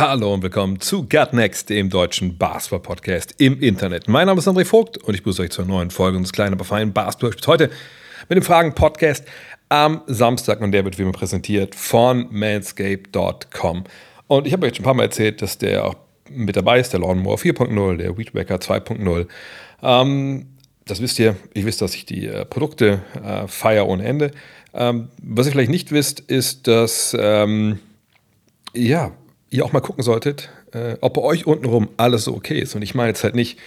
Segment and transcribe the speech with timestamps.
[0.00, 4.08] Hallo und willkommen zu Gut Next, dem deutschen Basketball-Podcast im Internet.
[4.08, 6.64] Mein Name ist André Vogt und ich begrüße euch zur neuen Folge unseres kleinen, aber
[6.64, 7.34] feinen Basketball.
[7.46, 7.68] Heute
[8.30, 9.26] mit dem Fragen-Podcast
[9.68, 13.84] am Samstag und der wird wie immer präsentiert von manscape.com.
[14.26, 15.96] Und ich habe euch schon ein paar Mal erzählt, dass der auch
[16.30, 19.26] mit dabei ist, der Lawnmower 4.0, der Weedwacker 2.0.
[19.82, 20.46] Ähm,
[20.86, 21.36] das wisst ihr.
[21.52, 24.30] Ich wisst, dass ich die äh, Produkte äh, feiere ohne Ende.
[24.72, 27.80] Ähm, was ihr vielleicht nicht wisst, ist, dass ähm,
[28.72, 29.12] ja,
[29.50, 32.74] ihr auch mal gucken solltet, äh, ob bei euch untenrum alles so okay ist.
[32.74, 33.58] Und ich meine jetzt halt nicht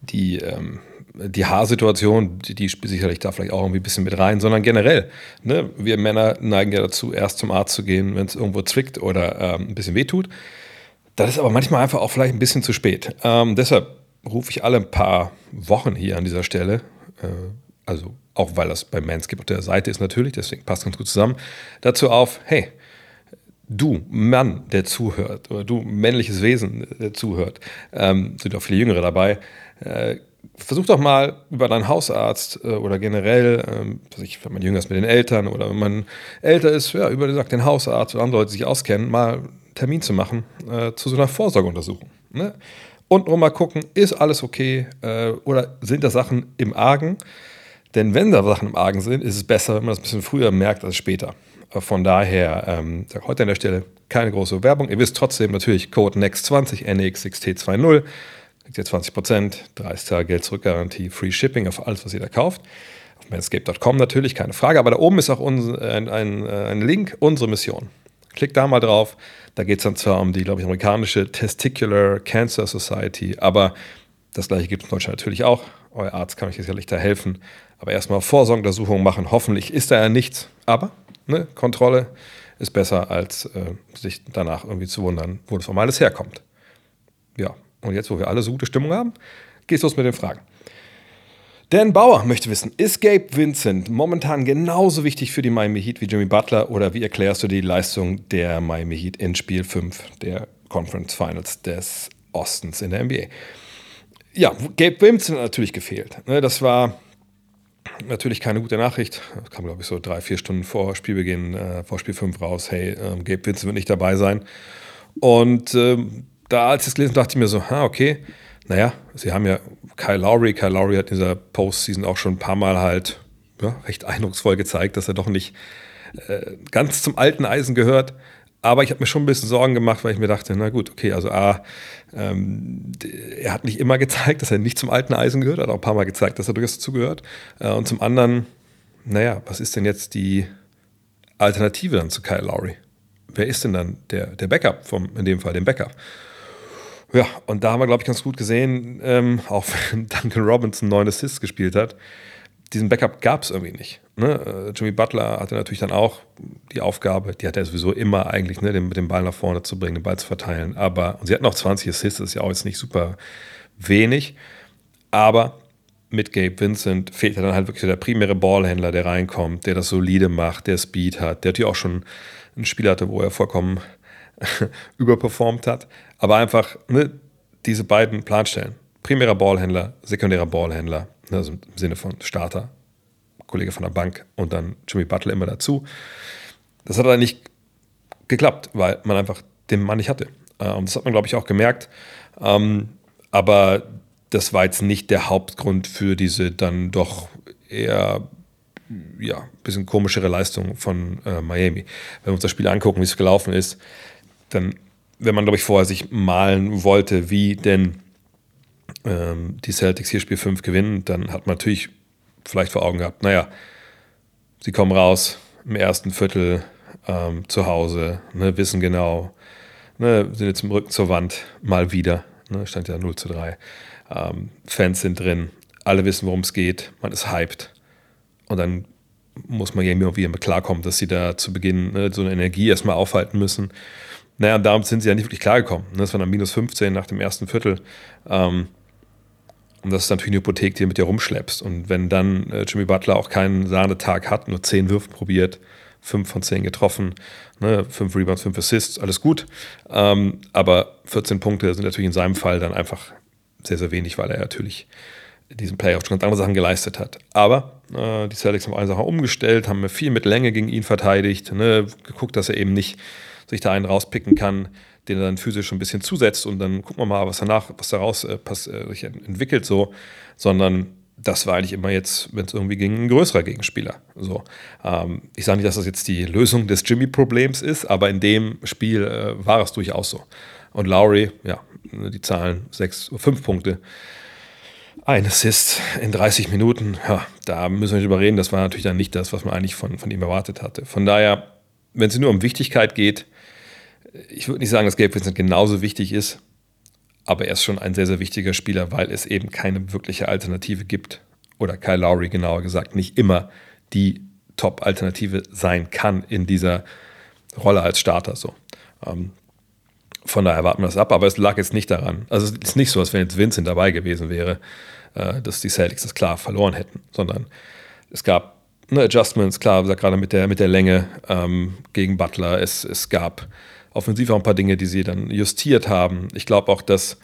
[0.00, 0.80] die, ähm,
[1.14, 4.62] die Haarsituation, die, die spielt sicherlich da vielleicht auch irgendwie ein bisschen mit rein, sondern
[4.62, 5.10] generell.
[5.42, 5.70] Ne?
[5.76, 9.40] Wir Männer neigen ja dazu, erst zum Arzt zu gehen, wenn es irgendwo zwickt oder
[9.40, 10.28] ähm, ein bisschen wehtut.
[11.16, 13.14] Das ist aber manchmal einfach auch vielleicht ein bisschen zu spät.
[13.22, 16.80] Ähm, deshalb rufe ich alle ein paar Wochen hier an dieser Stelle,
[17.22, 17.28] äh,
[17.86, 21.06] also auch weil das bei Manscaped auf der Seite ist natürlich, deswegen passt ganz gut
[21.06, 21.36] zusammen,
[21.82, 22.68] dazu auf, hey,
[23.76, 27.60] du Mann, der zuhört, oder du männliches Wesen, der zuhört,
[27.92, 29.38] ähm, sind auch viele Jüngere dabei,
[29.80, 30.16] äh,
[30.56, 34.90] versuch doch mal über deinen Hausarzt äh, oder generell, ähm, ich, wenn man jünger ist
[34.90, 36.04] mit den Eltern oder wenn man
[36.40, 39.48] älter ist, ja, über sagt, den Hausarzt oder andere Leute, die sich auskennen, mal einen
[39.74, 42.10] Termin zu machen äh, zu so einer Vorsorgeuntersuchung.
[42.30, 42.54] Ne?
[43.08, 47.18] Und mal gucken, ist alles okay äh, oder sind da Sachen im Argen?
[47.94, 50.22] Denn wenn da Sachen im Argen sind, ist es besser, wenn man das ein bisschen
[50.22, 51.34] früher merkt als später.
[51.74, 54.88] Äh, Von daher, ähm, sag heute an der Stelle keine große Werbung.
[54.88, 58.02] Ihr wisst trotzdem natürlich Code NEXT20, NEXXT20.
[58.64, 62.60] Kriegt ihr 20%, 30 Tage Geld zurückgarantie, Free Shipping auf alles, was ihr da kauft.
[63.18, 64.78] Auf manscape.com natürlich, keine Frage.
[64.78, 67.88] Aber da oben ist auch uns, ein, ein, ein Link, unsere Mission.
[68.34, 69.16] Klickt da mal drauf.
[69.54, 73.74] Da geht es dann zwar um die, glaube ich, amerikanische Testicular Cancer Society, aber
[74.32, 75.62] das gleiche gibt es in Deutschland natürlich auch.
[75.94, 77.38] Euer Arzt kann euch sicherlich da helfen.
[77.78, 79.30] Aber erstmal Vorsorgeuntersuchungen machen.
[79.30, 80.48] Hoffentlich ist da ja nichts.
[80.64, 80.92] Aber
[81.26, 82.08] ne, Kontrolle
[82.58, 86.42] ist besser, als äh, sich danach irgendwie zu wundern, wo das von alles herkommt.
[87.36, 89.12] Ja, und jetzt, wo wir alle so gute Stimmung haben,
[89.66, 90.40] geht's los mit den Fragen.
[91.70, 96.04] Dan Bauer möchte wissen, ist Gabe Vincent momentan genauso wichtig für die Miami Heat wie
[96.04, 100.48] Jimmy Butler oder wie erklärst du die Leistung der Miami Heat in Spiel 5 der
[100.68, 103.22] Conference Finals des Ostens in der NBA?
[104.34, 106.18] Ja, Gabe Vincent hat natürlich gefehlt.
[106.28, 107.00] Ne, Das war
[108.08, 109.22] natürlich keine gute Nachricht.
[109.40, 112.70] Das kam, glaube ich, so drei, vier Stunden vor Spielbeginn, äh, vor Spiel 5 raus.
[112.70, 114.44] Hey, ähm, Gabe Vincent wird nicht dabei sein.
[115.20, 118.18] Und ähm, da, als ich es gelesen habe, dachte ich mir so, ha, okay,
[118.68, 119.58] naja, sie haben ja
[119.96, 120.54] Kyle Lowry.
[120.54, 123.20] Kyle Lowry hat in dieser Postseason auch schon ein paar Mal halt
[123.60, 125.54] ja, recht eindrucksvoll gezeigt, dass er doch nicht
[126.28, 128.14] äh, ganz zum alten Eisen gehört.
[128.64, 130.90] Aber ich habe mir schon ein bisschen Sorgen gemacht, weil ich mir dachte, na gut,
[130.90, 131.64] okay, also A,
[132.14, 132.92] ähm,
[133.40, 135.80] er hat nicht immer gezeigt, dass er nicht zum alten Eisen gehört, hat auch ein
[135.80, 137.22] paar Mal gezeigt, dass er durchaus dazu gehört.
[137.58, 138.46] Äh, und zum anderen,
[139.04, 140.46] naja, was ist denn jetzt die
[141.38, 142.76] Alternative dann zu Kyle Lowry?
[143.34, 145.96] Wer ist denn dann der, der Backup, vom, in dem Fall den Backup?
[147.12, 150.88] Ja, und da haben wir, glaube ich, ganz gut gesehen, ähm, auch wenn Duncan Robinson
[150.88, 151.96] neun Assists gespielt hat,
[152.72, 154.00] diesen Backup gab es irgendwie nicht.
[154.16, 154.68] Ne?
[154.68, 156.20] Äh, Jimmy Butler hatte natürlich dann auch
[156.72, 159.62] die Aufgabe, die hat er sowieso immer eigentlich, ne, den, mit dem Ball nach vorne
[159.62, 160.76] zu bringen, den Ball zu verteilen.
[160.76, 163.16] Aber, und sie hatten auch 20 Assists, das ist ja auch jetzt nicht super
[163.78, 164.36] wenig.
[165.10, 165.58] Aber
[166.10, 170.28] mit Gabe Vincent fehlt dann halt wirklich der primäre Ballhändler, der reinkommt, der das solide
[170.28, 172.04] macht, der Speed hat, der natürlich auch schon
[172.56, 173.80] ein Spiel hatte, wo er vollkommen
[174.98, 175.88] überperformt hat.
[176.18, 177.10] Aber einfach ne,
[177.66, 178.74] diese beiden Planstellen.
[179.02, 182.68] Primärer Ballhändler, sekundärer Ballhändler, also im Sinne von Starter,
[183.46, 185.84] Kollege von der Bank und dann Jimmy Butler immer dazu.
[186.84, 187.42] Das hat dann nicht
[188.28, 190.28] geklappt, weil man einfach den Mann nicht hatte.
[190.58, 191.88] Äh, Und das hat man, glaube ich, auch gemerkt.
[192.40, 192.88] Ähm,
[193.30, 193.82] Aber
[194.30, 197.28] das war jetzt nicht der Hauptgrund für diese dann doch
[197.68, 198.28] eher
[199.18, 201.84] ja, ein bisschen komischere Leistung von äh, Miami.
[202.22, 203.78] Wenn wir uns das Spiel angucken, wie es gelaufen ist,
[204.50, 204.74] dann,
[205.18, 208.00] wenn man, glaube ich, vorher sich malen wollte, wie denn
[209.04, 211.88] ähm, die Celtics hier Spiel 5 gewinnen, dann hat man natürlich
[212.46, 213.48] vielleicht vor Augen gehabt, naja,
[214.60, 216.64] sie kommen raus im ersten Viertel
[217.06, 219.32] ähm, zu Hause, ne, wissen genau,
[219.98, 223.56] ne, sind jetzt im Rücken zur Wand, mal wieder, ne, stand ja 0 zu 3.
[224.10, 225.50] Ähm, Fans sind drin,
[225.84, 227.72] alle wissen, worum es geht, man ist hyped.
[228.48, 228.84] Und dann
[229.48, 232.96] muss man irgendwie mit klarkommen, dass sie da zu Beginn ne, so eine Energie erstmal
[232.96, 233.72] aufhalten müssen.
[234.38, 235.86] Naja, und damit sind sie ja nicht wirklich klargekommen.
[235.92, 235.98] Ne?
[235.98, 237.80] Das waren dann minus 15 nach dem ersten Viertel.
[238.28, 238.68] Ähm,
[239.82, 241.60] Und das ist natürlich eine Hypothek, die du mit dir rumschleppst.
[241.60, 245.58] Und wenn dann äh, Jimmy Butler auch keinen Sahnetag hat, nur zehn Würfe probiert,
[246.00, 247.14] fünf von zehn getroffen,
[247.60, 249.46] ne, fünf Rebounds, fünf Assists, alles gut.
[249.90, 253.12] Ähm, aber 14 Punkte sind natürlich in seinem Fall dann einfach
[253.64, 254.86] sehr, sehr wenig, weil er natürlich
[255.48, 257.18] in diesem Playoff schon ganz andere Sachen geleistet hat.
[257.32, 261.52] Aber äh, die Celtics haben eine Sache umgestellt, haben viel mit Länge gegen ihn verteidigt,
[261.52, 262.98] ne, geguckt, dass er eben nicht
[263.48, 264.68] sich da einen rauspicken kann,
[265.08, 267.88] den er dann physisch ein bisschen zusetzt und dann gucken wir mal, was danach, was
[267.88, 269.92] daraus äh, pass, äh, sich entwickelt, so,
[270.36, 273.96] sondern das war eigentlich immer jetzt, wenn es irgendwie ging, ein größerer Gegenspieler.
[274.16, 274.42] So,
[274.84, 278.58] ähm, ich sage nicht, dass das jetzt die Lösung des Jimmy-Problems ist, aber in dem
[278.64, 280.22] Spiel äh, war es durchaus so.
[280.72, 283.80] Und Lowry, ja, die Zahlen, sechs, fünf Punkte,
[285.04, 288.36] ein Assist in 30 Minuten, ja, da müssen wir nicht drüber reden.
[288.36, 290.86] Das war natürlich dann nicht das, was man eigentlich von, von ihm erwartet hatte.
[290.86, 291.54] Von daher,
[291.92, 293.26] wenn es nur um Wichtigkeit geht,
[294.28, 296.38] ich würde nicht sagen, dass Gabe Vincent genauso wichtig ist,
[297.24, 300.84] aber er ist schon ein sehr, sehr wichtiger Spieler, weil es eben keine wirkliche Alternative
[300.84, 301.20] gibt.
[301.58, 303.50] Oder Kyle Lowry genauer gesagt, nicht immer
[303.92, 304.22] die
[304.56, 306.84] Top-Alternative sein kann in dieser
[307.56, 308.34] Rolle als Starter.
[308.34, 308.54] So.
[309.06, 309.30] Ähm,
[310.24, 312.26] von daher warten wir das ab, aber es lag jetzt nicht daran.
[312.30, 314.58] Also es ist nicht so, als wenn jetzt Vincent dabei gewesen wäre,
[315.14, 317.46] äh, dass die Celtics das klar verloren hätten, sondern
[318.10, 318.56] es gab
[318.90, 322.60] ne, Adjustments, klar, gerade mit der, mit der Länge ähm, gegen Butler.
[322.60, 323.46] Es, es gab
[323.94, 326.28] offensiv auch ein paar Dinge, die sie dann justiert haben.
[326.34, 327.18] Ich glaube auch, dass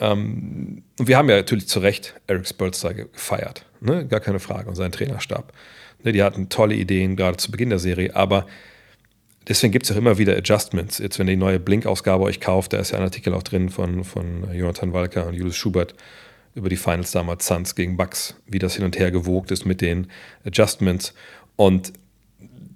[0.00, 4.06] ähm, wir haben ja natürlich zu Recht Eric Spolster gefeiert, ne?
[4.06, 5.52] gar keine Frage, und seinen Trainerstab.
[6.02, 8.46] Ne, die hatten tolle Ideen, gerade zu Beginn der Serie, aber
[9.48, 10.98] deswegen gibt es auch immer wieder Adjustments.
[10.98, 13.70] Jetzt, wenn ihr die neue Blink-Ausgabe euch kauft, da ist ja ein Artikel auch drin
[13.70, 15.94] von, von Jonathan Walker und Julius Schubert
[16.54, 19.80] über die Finals damals Suns gegen Bucks, wie das hin und her gewogt ist mit
[19.80, 20.08] den
[20.44, 21.14] Adjustments.
[21.54, 21.92] Und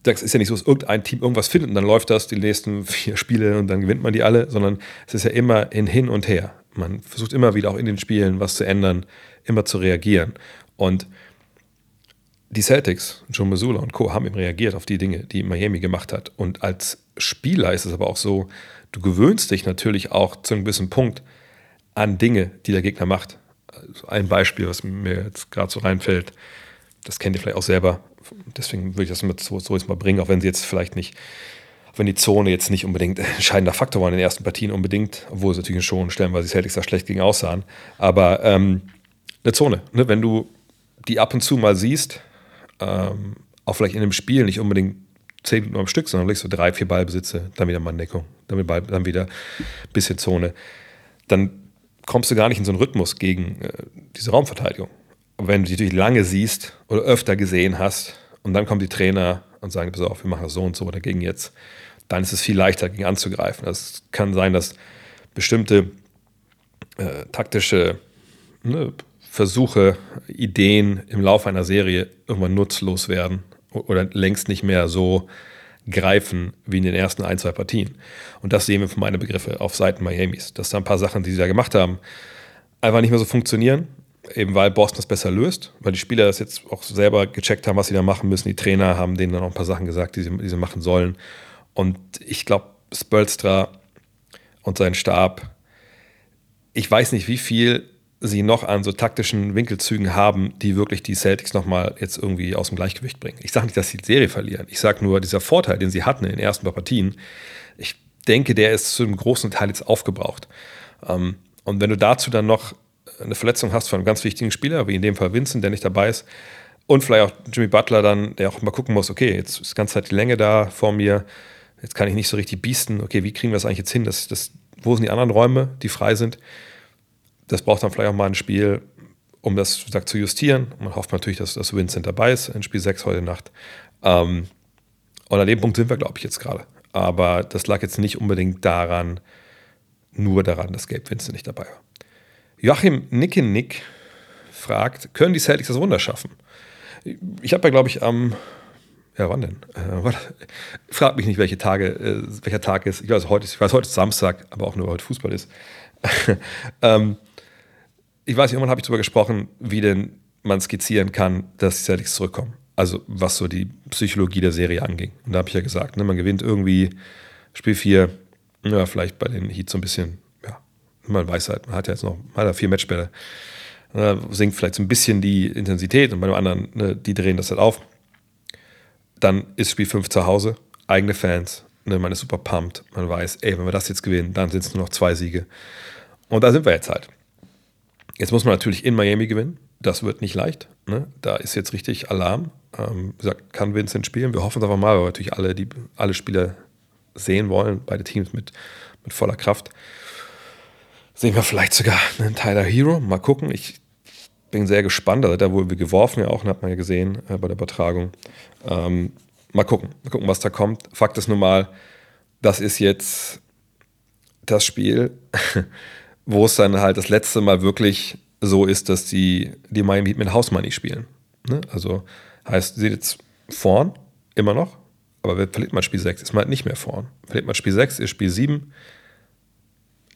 [0.02, 2.37] das ist ja nicht so, dass irgendein Team irgendwas findet und dann läuft das die
[2.37, 5.87] nächsten vier Spiele und dann gewinnt man die alle, sondern es ist ja immer in
[5.87, 6.55] hin und her.
[6.75, 9.05] Man versucht immer wieder auch in den Spielen was zu ändern,
[9.44, 10.35] immer zu reagieren.
[10.76, 11.06] Und
[12.49, 14.12] die Celtics, Joe Missoula und Co.
[14.12, 16.32] haben eben reagiert auf die Dinge, die Miami gemacht hat.
[16.37, 18.49] Und als Spieler ist es aber auch so,
[18.93, 21.23] du gewöhnst dich natürlich auch zu einem gewissen Punkt
[21.94, 23.38] an Dinge, die der Gegner macht.
[23.69, 26.32] Also ein Beispiel, was mir jetzt gerade so reinfällt,
[27.05, 28.03] das kennt ihr vielleicht auch selber
[28.56, 30.97] deswegen würde ich das mit so, so jetzt mal bringen, auch wenn sie jetzt vielleicht
[30.97, 31.15] nicht,
[31.97, 35.53] wenn die Zone jetzt nicht unbedingt entscheidender Faktor war in den ersten Partien unbedingt, obwohl
[35.53, 37.65] es natürlich schon stellenweise die Celtics da schlecht gegen aussahen.
[37.99, 38.82] Aber ähm,
[39.44, 40.09] eine Zone, ne?
[40.09, 40.49] wenn du
[41.09, 42.21] die ab und zu mal siehst,
[42.81, 44.97] ähm, auch vielleicht in einem Spiel nicht unbedingt
[45.43, 48.81] zehn Minuten am Stück, sondern vielleicht so drei, vier Ballbesitze, dann wieder Manndeckung, dann wieder,
[48.81, 50.55] dann wieder ein bisschen Zone,
[51.29, 51.50] dann
[52.06, 53.73] kommst du gar nicht in so einen Rhythmus gegen äh,
[54.17, 54.88] diese Raumverteidigung.
[55.37, 58.88] Und wenn du die natürlich lange siehst oder öfter gesehen hast und dann kommen die
[58.88, 61.52] Trainer und sagen, pass auf, wir machen das so und so dagegen jetzt,
[62.08, 63.66] dann ist es viel leichter, gegen anzugreifen.
[63.66, 64.75] Also es kann sein, dass
[65.34, 65.90] bestimmte
[66.96, 67.98] äh, taktische
[68.62, 69.96] ne, Versuche,
[70.26, 75.28] Ideen im Laufe einer Serie irgendwann nutzlos werden oder längst nicht mehr so
[75.88, 77.94] greifen wie in den ersten ein, zwei Partien.
[78.43, 81.22] Und das sehen wir von meinen Begriffe auf Seiten Miamis, dass da ein paar Sachen,
[81.22, 82.00] die sie da gemacht haben,
[82.81, 83.86] einfach nicht mehr so funktionieren
[84.35, 87.77] eben weil Boston das besser löst, weil die Spieler das jetzt auch selber gecheckt haben,
[87.77, 88.49] was sie da machen müssen.
[88.49, 90.82] Die Trainer haben denen dann auch ein paar Sachen gesagt, die sie, die sie machen
[90.82, 91.17] sollen.
[91.75, 93.69] Und ich glaube, Spolstra
[94.62, 95.50] und sein Stab,
[96.73, 97.89] ich weiß nicht, wie viel
[98.20, 102.69] sie noch an so taktischen Winkelzügen haben, die wirklich die Celtics nochmal jetzt irgendwie aus
[102.69, 103.39] dem Gleichgewicht bringen.
[103.43, 104.67] Ich sage nicht, dass sie die Serie verlieren.
[104.69, 107.17] Ich sage nur, dieser Vorteil, den sie hatten in den ersten paar Partien,
[107.79, 107.96] ich
[108.29, 110.49] denke, der ist zu einem großen Teil jetzt aufgebraucht.
[111.06, 112.75] Ähm, und wenn du dazu dann noch
[113.20, 115.84] eine Verletzung hast von einem ganz wichtigen Spieler, wie in dem Fall Vincent, der nicht
[115.84, 116.24] dabei ist,
[116.86, 119.74] und vielleicht auch Jimmy Butler dann, der auch mal gucken muss, okay, jetzt ist die
[119.74, 121.24] ganze Zeit die Länge da vor mir,
[121.82, 124.05] jetzt kann ich nicht so richtig biesten, okay, wie kriegen wir das eigentlich jetzt hin,
[124.05, 124.50] dass, dass,
[124.82, 126.39] wo sind die anderen Räume, die frei sind?
[127.46, 128.82] Das braucht dann vielleicht auch mal ein Spiel,
[129.41, 130.74] um das gesagt, zu justieren.
[130.79, 133.50] Man hofft natürlich, dass, dass Vincent dabei ist in Spiel 6 heute Nacht.
[134.03, 134.48] Ähm,
[135.29, 136.67] und an dem Punkt sind wir, glaube ich, jetzt gerade.
[136.93, 139.20] Aber das lag jetzt nicht unbedingt daran,
[140.12, 141.81] nur daran, dass Gabe Vincent nicht dabei war.
[142.60, 143.82] Joachim Nickennick
[144.50, 146.31] fragt, können die Celtics das Wunder schaffen?
[147.40, 148.34] Ich habe ja, glaube ich, am,
[149.17, 149.56] ja, wann denn?
[149.74, 150.12] Äh,
[150.90, 153.00] frag mich nicht, welche Tage, äh, welcher Tag ist.
[153.00, 155.50] Ich weiß, heute, ich weiß, heute ist Samstag, aber auch nur, weil heute Fußball ist.
[156.82, 157.17] ähm,
[158.26, 161.84] ich weiß nicht, irgendwann habe ich darüber gesprochen, wie denn man skizzieren kann, dass die
[161.84, 162.55] Celtics zurückkommen.
[162.76, 165.12] Also, was so die Psychologie der Serie anging.
[165.24, 166.90] Und da habe ich ja gesagt, ne, man gewinnt irgendwie
[167.55, 168.10] Spiel 4,
[168.64, 170.19] ja, vielleicht bei den Heat so ein bisschen
[171.06, 173.10] man weiß halt, man hat ja jetzt noch hat ja vier Matchbälle.
[173.92, 177.36] Da sinkt vielleicht so ein bisschen die Intensität und bei dem anderen, ne, die drehen
[177.36, 177.80] das halt auf.
[179.19, 183.38] Dann ist Spiel 5 zu Hause, eigene Fans, ne, man ist super pumped, man weiß,
[183.42, 185.46] ey, wenn wir das jetzt gewinnen, dann sind es nur noch zwei Siege.
[186.28, 187.08] Und da sind wir jetzt halt.
[188.19, 189.58] Jetzt muss man natürlich in Miami gewinnen.
[189.80, 190.69] Das wird nicht leicht.
[190.86, 191.06] Ne?
[191.22, 192.50] Da ist jetzt richtig Alarm.
[192.78, 194.34] Ähm, gesagt, kann Vincent spielen.
[194.34, 195.66] Wir hoffen es einfach mal, weil wir natürlich alle, die,
[195.96, 196.54] alle Spieler
[197.14, 198.52] sehen wollen, beide Teams mit,
[199.04, 199.70] mit voller Kraft.
[201.20, 202.98] Sehen wir vielleicht sogar einen Tyler Hero.
[202.98, 203.53] Mal gucken.
[203.53, 203.79] Ich
[204.50, 205.22] bin sehr gespannt.
[205.22, 208.12] Da wurde geworfen ja auch, hat man ja gesehen äh, bei der Übertragung.
[208.67, 209.12] Ähm,
[209.53, 209.91] mal gucken.
[210.03, 210.84] Mal gucken, was da kommt.
[210.94, 211.69] Fakt ist nun mal,
[212.41, 213.43] das ist jetzt
[214.46, 215.10] das Spiel,
[216.24, 220.17] wo es dann halt das letzte Mal wirklich so ist, dass die, die Miami Heat
[220.17, 221.06] mit House Money spielen.
[221.46, 221.60] Ne?
[221.70, 222.03] Also
[222.48, 223.19] heißt, sie jetzt
[223.50, 223.93] vorn,
[224.36, 224.79] immer noch,
[225.22, 227.08] aber verliert man Spiel 6, ist man halt nicht mehr vorn.
[227.27, 228.72] Verliert man Spiel 6, ist Spiel 7,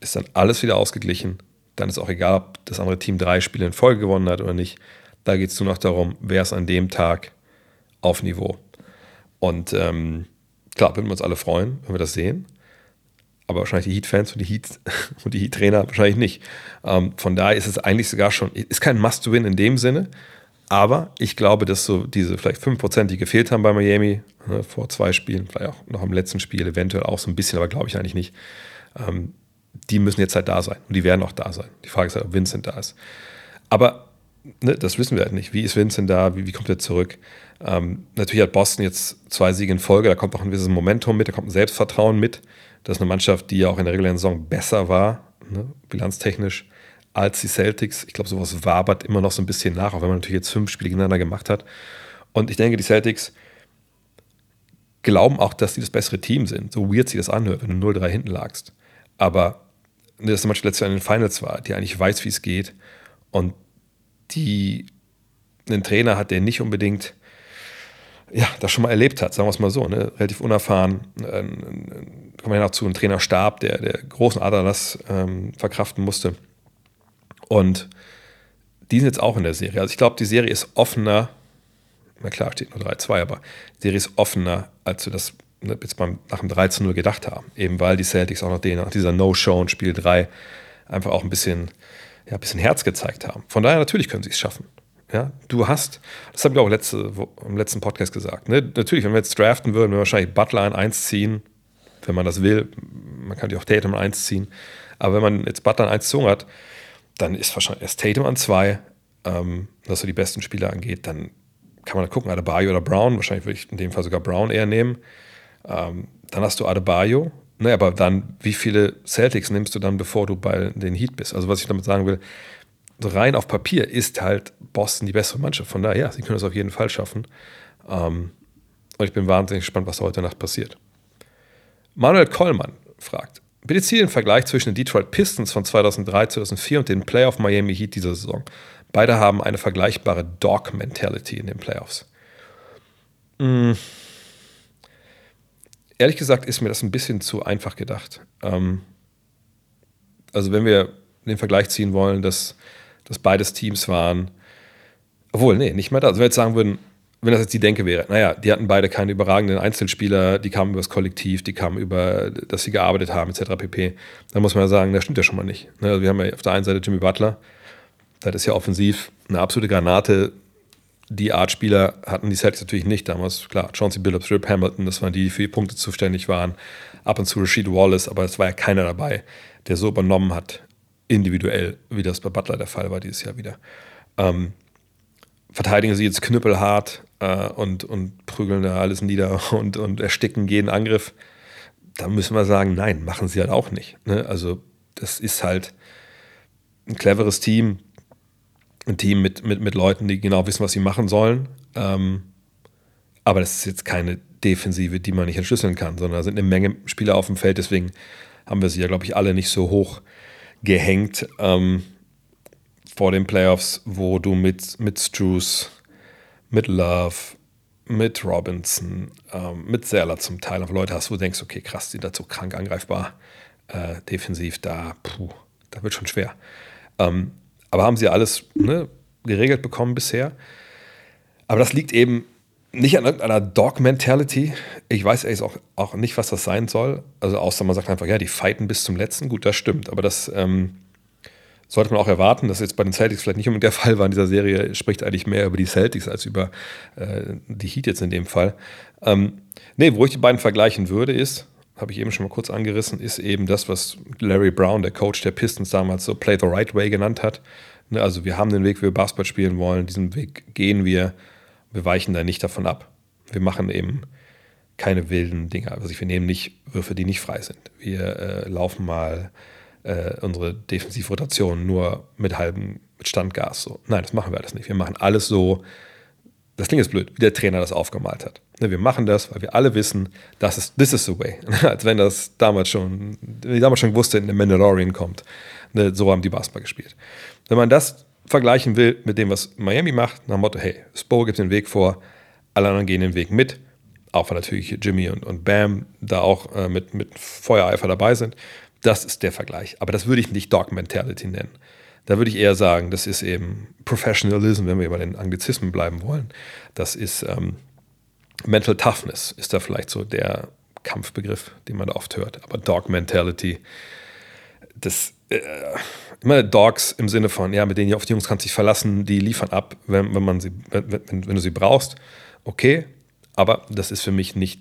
[0.04, 1.38] ist dann alles wieder ausgeglichen.
[1.76, 4.54] Dann ist auch egal, ob das andere Team drei Spiele in Folge gewonnen hat oder
[4.54, 4.78] nicht.
[5.24, 7.32] Da geht es nur noch darum, wer ist an dem Tag
[8.00, 8.58] auf Niveau.
[9.40, 10.26] Und ähm,
[10.76, 12.46] klar, würden wir uns alle freuen, wenn wir das sehen
[13.46, 14.80] aber wahrscheinlich die Heat-Fans und die Heat
[15.24, 16.42] und die Heat-Trainer wahrscheinlich nicht.
[16.84, 20.08] Ähm, von daher ist es eigentlich sogar schon, ist kein Must-Win in dem Sinne,
[20.68, 24.88] aber ich glaube, dass so diese vielleicht 5%, die gefehlt haben bei Miami, ne, vor
[24.88, 27.88] zwei Spielen, vielleicht auch noch im letzten Spiel, eventuell auch so ein bisschen, aber glaube
[27.88, 28.34] ich eigentlich nicht,
[28.96, 29.34] ähm,
[29.90, 31.68] die müssen jetzt halt da sein und die werden auch da sein.
[31.84, 32.94] Die Frage ist halt, ob Vincent da ist.
[33.70, 34.08] Aber
[34.62, 35.52] ne, das wissen wir halt nicht.
[35.52, 36.36] Wie ist Vincent da?
[36.36, 37.18] Wie, wie kommt er zurück?
[37.64, 41.16] Ähm, natürlich hat Boston jetzt zwei Siege in Folge, da kommt auch ein gewisses Momentum
[41.16, 42.42] mit, da kommt ein Selbstvertrauen mit.
[42.82, 46.68] Das ist eine Mannschaft, die ja auch in der regulären Saison besser war, ne, bilanztechnisch,
[47.14, 48.04] als die Celtics.
[48.04, 50.50] Ich glaube, sowas wabert immer noch so ein bisschen nach, auch wenn man natürlich jetzt
[50.50, 51.64] fünf Spiele gegeneinander gemacht hat.
[52.32, 53.32] Und ich denke, die Celtics
[55.02, 56.72] glauben auch, dass sie das bessere Team sind.
[56.72, 58.72] So weird sich das anhört, wenn du 0-3 hinten lagst.
[59.16, 59.63] Aber
[60.18, 62.74] das Mannschaft, die letztes Jahr in den Finals war, die eigentlich weiß, wie es geht
[63.30, 63.54] und
[64.30, 64.86] die
[65.68, 67.14] einen Trainer hat, der nicht unbedingt
[68.32, 70.12] ja, das schon mal erlebt hat, sagen wir es mal so, ne?
[70.18, 71.06] relativ unerfahren.
[71.20, 76.34] Äh, kommen wir ja noch zu einem Trainerstab, der, der großen Aderlass ähm, verkraften musste.
[77.48, 77.88] Und
[78.90, 79.80] die sind jetzt auch in der Serie.
[79.80, 81.30] Also ich glaube, die Serie ist offener.
[82.22, 83.40] Na klar, steht nur 3-2, aber
[83.76, 87.46] die Serie ist offener, als wir das jetzt beim, nach dem 13-0 gedacht haben.
[87.56, 90.28] Eben weil die Celtics auch noch den, nach dieser No-Show in Spiel 3
[90.86, 91.70] einfach auch ein bisschen,
[92.26, 93.44] ja, ein bisschen Herz gezeigt haben.
[93.48, 94.66] Von daher natürlich können sie es schaffen.
[95.12, 96.00] Ja, du hast,
[96.32, 97.12] das haben wir auch letzte,
[97.46, 98.48] im letzten Podcast gesagt.
[98.48, 98.60] Ne?
[98.74, 101.42] Natürlich, wenn wir jetzt draften würden, würden wir wahrscheinlich Butler an 1 ziehen,
[102.04, 102.68] wenn man das will.
[103.20, 104.48] Man kann die auch Tatum an 1 ziehen.
[104.98, 106.46] Aber wenn man jetzt Butler an 1 gezogen hat,
[107.18, 108.78] dann ist wahrscheinlich erst Tatum an 2,
[109.24, 111.06] ähm, was so die besten Spieler angeht.
[111.06, 111.30] Dann
[111.84, 113.16] kann man da gucken, Adebayo oder Brown.
[113.16, 114.98] Wahrscheinlich würde ich in dem Fall sogar Brown eher nehmen.
[115.66, 117.30] Ähm, dann hast du Adebayo.
[117.58, 121.34] Ne, aber dann, wie viele Celtics nimmst du dann, bevor du bei den Heat bist?
[121.34, 122.18] Also, was ich damit sagen will,
[123.02, 125.70] rein auf Papier ist halt Boston die bessere Mannschaft.
[125.70, 127.26] Von daher, ja, sie können das auf jeden Fall schaffen.
[127.88, 128.32] Ähm,
[128.98, 130.76] und ich bin wahnsinnig gespannt, was heute Nacht passiert.
[131.94, 136.88] Manuel Kollmann fragt, bitte zieh den Vergleich zwischen den Detroit Pistons von 2003, 2004 und
[136.88, 138.42] den Playoff Miami Heat dieser Saison.
[138.92, 142.06] Beide haben eine vergleichbare Dog-Mentality in den Playoffs.
[143.40, 143.76] Hm.
[145.98, 148.20] Ehrlich gesagt ist mir das ein bisschen zu einfach gedacht.
[148.42, 148.80] Ähm,
[150.32, 150.90] also wenn wir
[151.24, 152.56] den Vergleich ziehen wollen, dass,
[153.04, 154.30] dass beides Teams waren,
[155.32, 156.10] obwohl, nee, nicht mal das.
[156.10, 156.78] Also wenn wir jetzt sagen würden,
[157.22, 160.72] wenn das jetzt die Denke wäre, naja, die hatten beide keine überragenden Einzelspieler, die kamen
[160.72, 163.56] über das Kollektiv, die kamen über, dass sie gearbeitet haben, etc.
[163.56, 163.94] pp.
[164.32, 165.68] Dann muss man ja sagen, das stimmt ja schon mal nicht.
[165.80, 167.38] Ne, also wir haben ja auf der einen Seite Jimmy Butler,
[168.20, 170.32] das ist ja offensiv eine absolute Granate.
[171.16, 173.48] Die Art Spieler hatten die Celtics natürlich nicht damals.
[173.48, 176.54] Klar, Chauncey Billups, Rip Hamilton, das waren die, die für die Punkte zuständig waren.
[177.04, 179.22] Ab und zu Rasheed Wallace, aber es war ja keiner dabei,
[179.68, 180.64] der so übernommen hat,
[181.06, 183.58] individuell, wie das bei Butler der Fall war dieses Jahr wieder.
[184.16, 184.54] Ähm,
[185.52, 190.68] verteidigen sie jetzt knüppelhart äh, und, und prügeln da alles nieder und, und ersticken jeden
[190.68, 191.14] Angriff,
[191.96, 193.98] da müssen wir sagen, nein, machen sie halt auch nicht.
[194.04, 194.26] Ne?
[194.26, 194.64] Also
[194.96, 195.74] das ist halt
[196.88, 197.78] ein cleveres Team,
[198.86, 201.48] ein Team mit, mit, mit Leuten, die genau wissen, was sie machen sollen.
[201.74, 202.22] Ähm,
[203.24, 206.46] aber das ist jetzt keine Defensive, die man nicht entschlüsseln kann, sondern da sind eine
[206.46, 207.58] Menge Spieler auf dem Feld.
[207.58, 207.90] Deswegen
[208.46, 210.02] haben wir sie ja, glaube ich, alle nicht so hoch
[210.62, 211.26] gehängt.
[211.38, 211.82] Ähm,
[212.96, 215.70] vor den Playoffs, wo du mit, mit Struce,
[216.50, 217.16] mit Love,
[217.86, 221.86] mit Robinson, ähm, mit Serler zum Teil auch Leute hast, wo du denkst, okay, krass,
[221.86, 223.14] die sind dazu krank angreifbar,
[223.68, 225.30] äh, defensiv, da, puh,
[225.70, 226.34] da wird schon schwer.
[226.98, 227.32] Ähm,
[227.74, 228.88] aber haben sie alles ne,
[229.26, 230.30] geregelt bekommen bisher.
[231.48, 232.24] Aber das liegt eben
[232.70, 234.52] nicht an irgendeiner Dog-Mentality.
[234.88, 237.02] Ich weiß ehrlich auch, auch nicht, was das sein soll.
[237.18, 239.28] Also außer man sagt einfach, ja, die fighten bis zum letzten.
[239.28, 239.90] Gut, das stimmt.
[239.90, 240.76] Aber das ähm,
[241.66, 244.06] sollte man auch erwarten, dass jetzt bei den Celtics vielleicht nicht unbedingt der Fall war
[244.06, 246.52] in dieser Serie, spricht eigentlich mehr über die Celtics als über
[246.94, 248.54] äh, die Heat jetzt in dem Fall.
[249.02, 249.38] Ähm,
[249.76, 253.00] nee, wo ich die beiden vergleichen würde, ist, habe ich eben schon mal kurz angerissen,
[253.00, 256.74] ist eben das, was Larry Brown, der Coach der Pistons damals so Play the Right
[256.74, 257.40] Way genannt hat.
[257.90, 261.14] Ne, also wir haben den Weg, wie wir Basketball spielen wollen, diesen Weg gehen wir,
[261.72, 262.90] wir weichen da nicht davon ab.
[263.30, 264.02] Wir machen eben
[264.76, 265.72] keine wilden Dinge.
[265.72, 267.58] Also wir nehmen nicht Würfe, die nicht frei sind.
[267.78, 269.30] Wir äh, laufen mal
[269.82, 273.62] äh, unsere Defensivrotation nur mit halbem mit Standgas.
[273.62, 273.80] So.
[273.86, 274.68] Nein, das machen wir alles nicht.
[274.68, 275.62] Wir machen alles so,
[276.56, 278.40] das klingt jetzt blöd, wie der Trainer das aufgemalt hat.
[278.60, 281.38] Ne, wir machen das, weil wir alle wissen, das ist this is the way.
[281.62, 285.24] Als wenn das damals schon, wenn damals schon wusste, in der Mandalorian kommt.
[285.72, 286.94] Ne, so haben die Basketball gespielt.
[287.48, 291.24] Wenn man das vergleichen will mit dem, was Miami macht, nach dem Motto, hey, Spo
[291.24, 292.00] gibt den Weg vor,
[292.54, 293.58] alle anderen gehen den Weg mit,
[294.12, 298.36] auch weil natürlich Jimmy und, und Bam da auch äh, mit, mit Feuereifer dabei sind.
[298.82, 299.76] Das ist der Vergleich.
[299.80, 301.50] Aber das würde ich nicht Dog Mentality nennen.
[302.06, 306.02] Da würde ich eher sagen, das ist eben Professionalism, wenn wir bei den Anglizismen bleiben
[306.02, 306.28] wollen.
[306.74, 307.56] Das ist ähm,
[308.46, 310.48] Mental Toughness, ist da vielleicht so der
[310.82, 312.42] Kampfbegriff, den man da oft hört.
[312.44, 313.60] Aber Dog Mentality,
[314.74, 315.40] das, äh,
[316.20, 319.20] immer Dogs im Sinne von, ja, mit denen auf die Jungs kannst dich verlassen, die
[319.20, 321.96] liefern ab, wenn, wenn, man sie, wenn, wenn, wenn du sie brauchst.
[322.44, 322.86] Okay,
[323.34, 324.60] aber das ist für mich nicht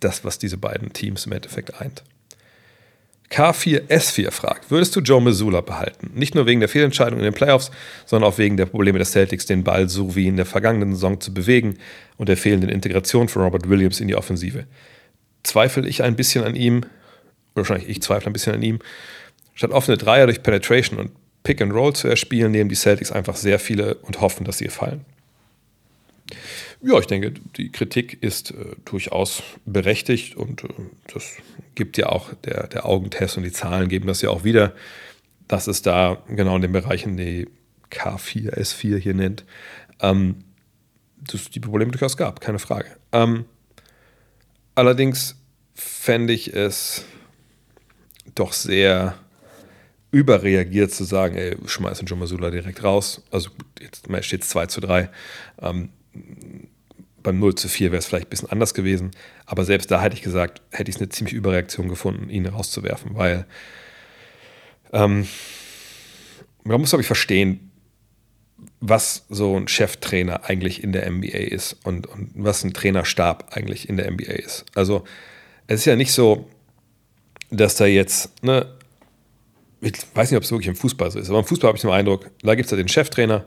[0.00, 2.04] das, was diese beiden Teams im Endeffekt eint.
[3.30, 6.10] K4S4 fragt, würdest du Joe Missoula behalten?
[6.14, 7.70] Nicht nur wegen der Fehlentscheidung in den Playoffs,
[8.06, 11.20] sondern auch wegen der Probleme der Celtics, den Ball so wie in der vergangenen Saison
[11.20, 11.76] zu bewegen
[12.16, 14.64] und der fehlenden Integration von Robert Williams in die Offensive.
[15.42, 16.84] Zweifle ich ein bisschen an ihm,
[17.54, 18.78] wahrscheinlich ich zweifle ein bisschen an ihm.
[19.54, 21.10] Statt offene Dreier durch Penetration und
[21.42, 24.68] Pick and Roll zu erspielen, nehmen die Celtics einfach sehr viele und hoffen, dass sie
[24.68, 25.04] fallen.
[26.80, 30.68] Ja, ich denke, die Kritik ist äh, durchaus berechtigt und äh,
[31.12, 31.36] das
[31.74, 34.74] gibt ja auch der, der Augentest und die Zahlen geben das ja auch wieder,
[35.48, 37.48] dass es da genau in den Bereichen, die
[37.90, 39.44] K4, S4 hier nennt,
[40.00, 40.44] ähm,
[41.16, 42.96] das die Probleme durchaus gab, keine Frage.
[43.10, 43.44] Ähm,
[44.76, 45.36] allerdings
[45.74, 47.04] fände ich es
[48.36, 49.18] doch sehr
[50.12, 53.22] überreagiert zu sagen, ey, schmeißen Joe Masula direkt raus.
[53.30, 55.10] Also jetzt steht es 2 zu 3.
[55.60, 55.90] Ähm,
[57.22, 59.10] beim 0 zu 4 wäre es vielleicht ein bisschen anders gewesen.
[59.46, 63.14] Aber selbst da hätte ich gesagt, hätte ich es eine ziemlich Überreaktion gefunden, ihn rauszuwerfen,
[63.14, 63.46] weil
[64.92, 65.26] ähm,
[66.64, 67.70] man muss, glaube ich, verstehen,
[68.80, 73.88] was so ein Cheftrainer eigentlich in der NBA ist und, und was ein Trainerstab eigentlich
[73.88, 74.66] in der NBA ist.
[74.74, 75.04] Also
[75.66, 76.48] es ist ja nicht so,
[77.50, 78.66] dass da jetzt, ne,
[79.80, 81.82] ich weiß nicht, ob es wirklich im Fußball so ist, aber im Fußball habe ich
[81.82, 83.44] den Eindruck, da gibt es ja den Cheftrainer,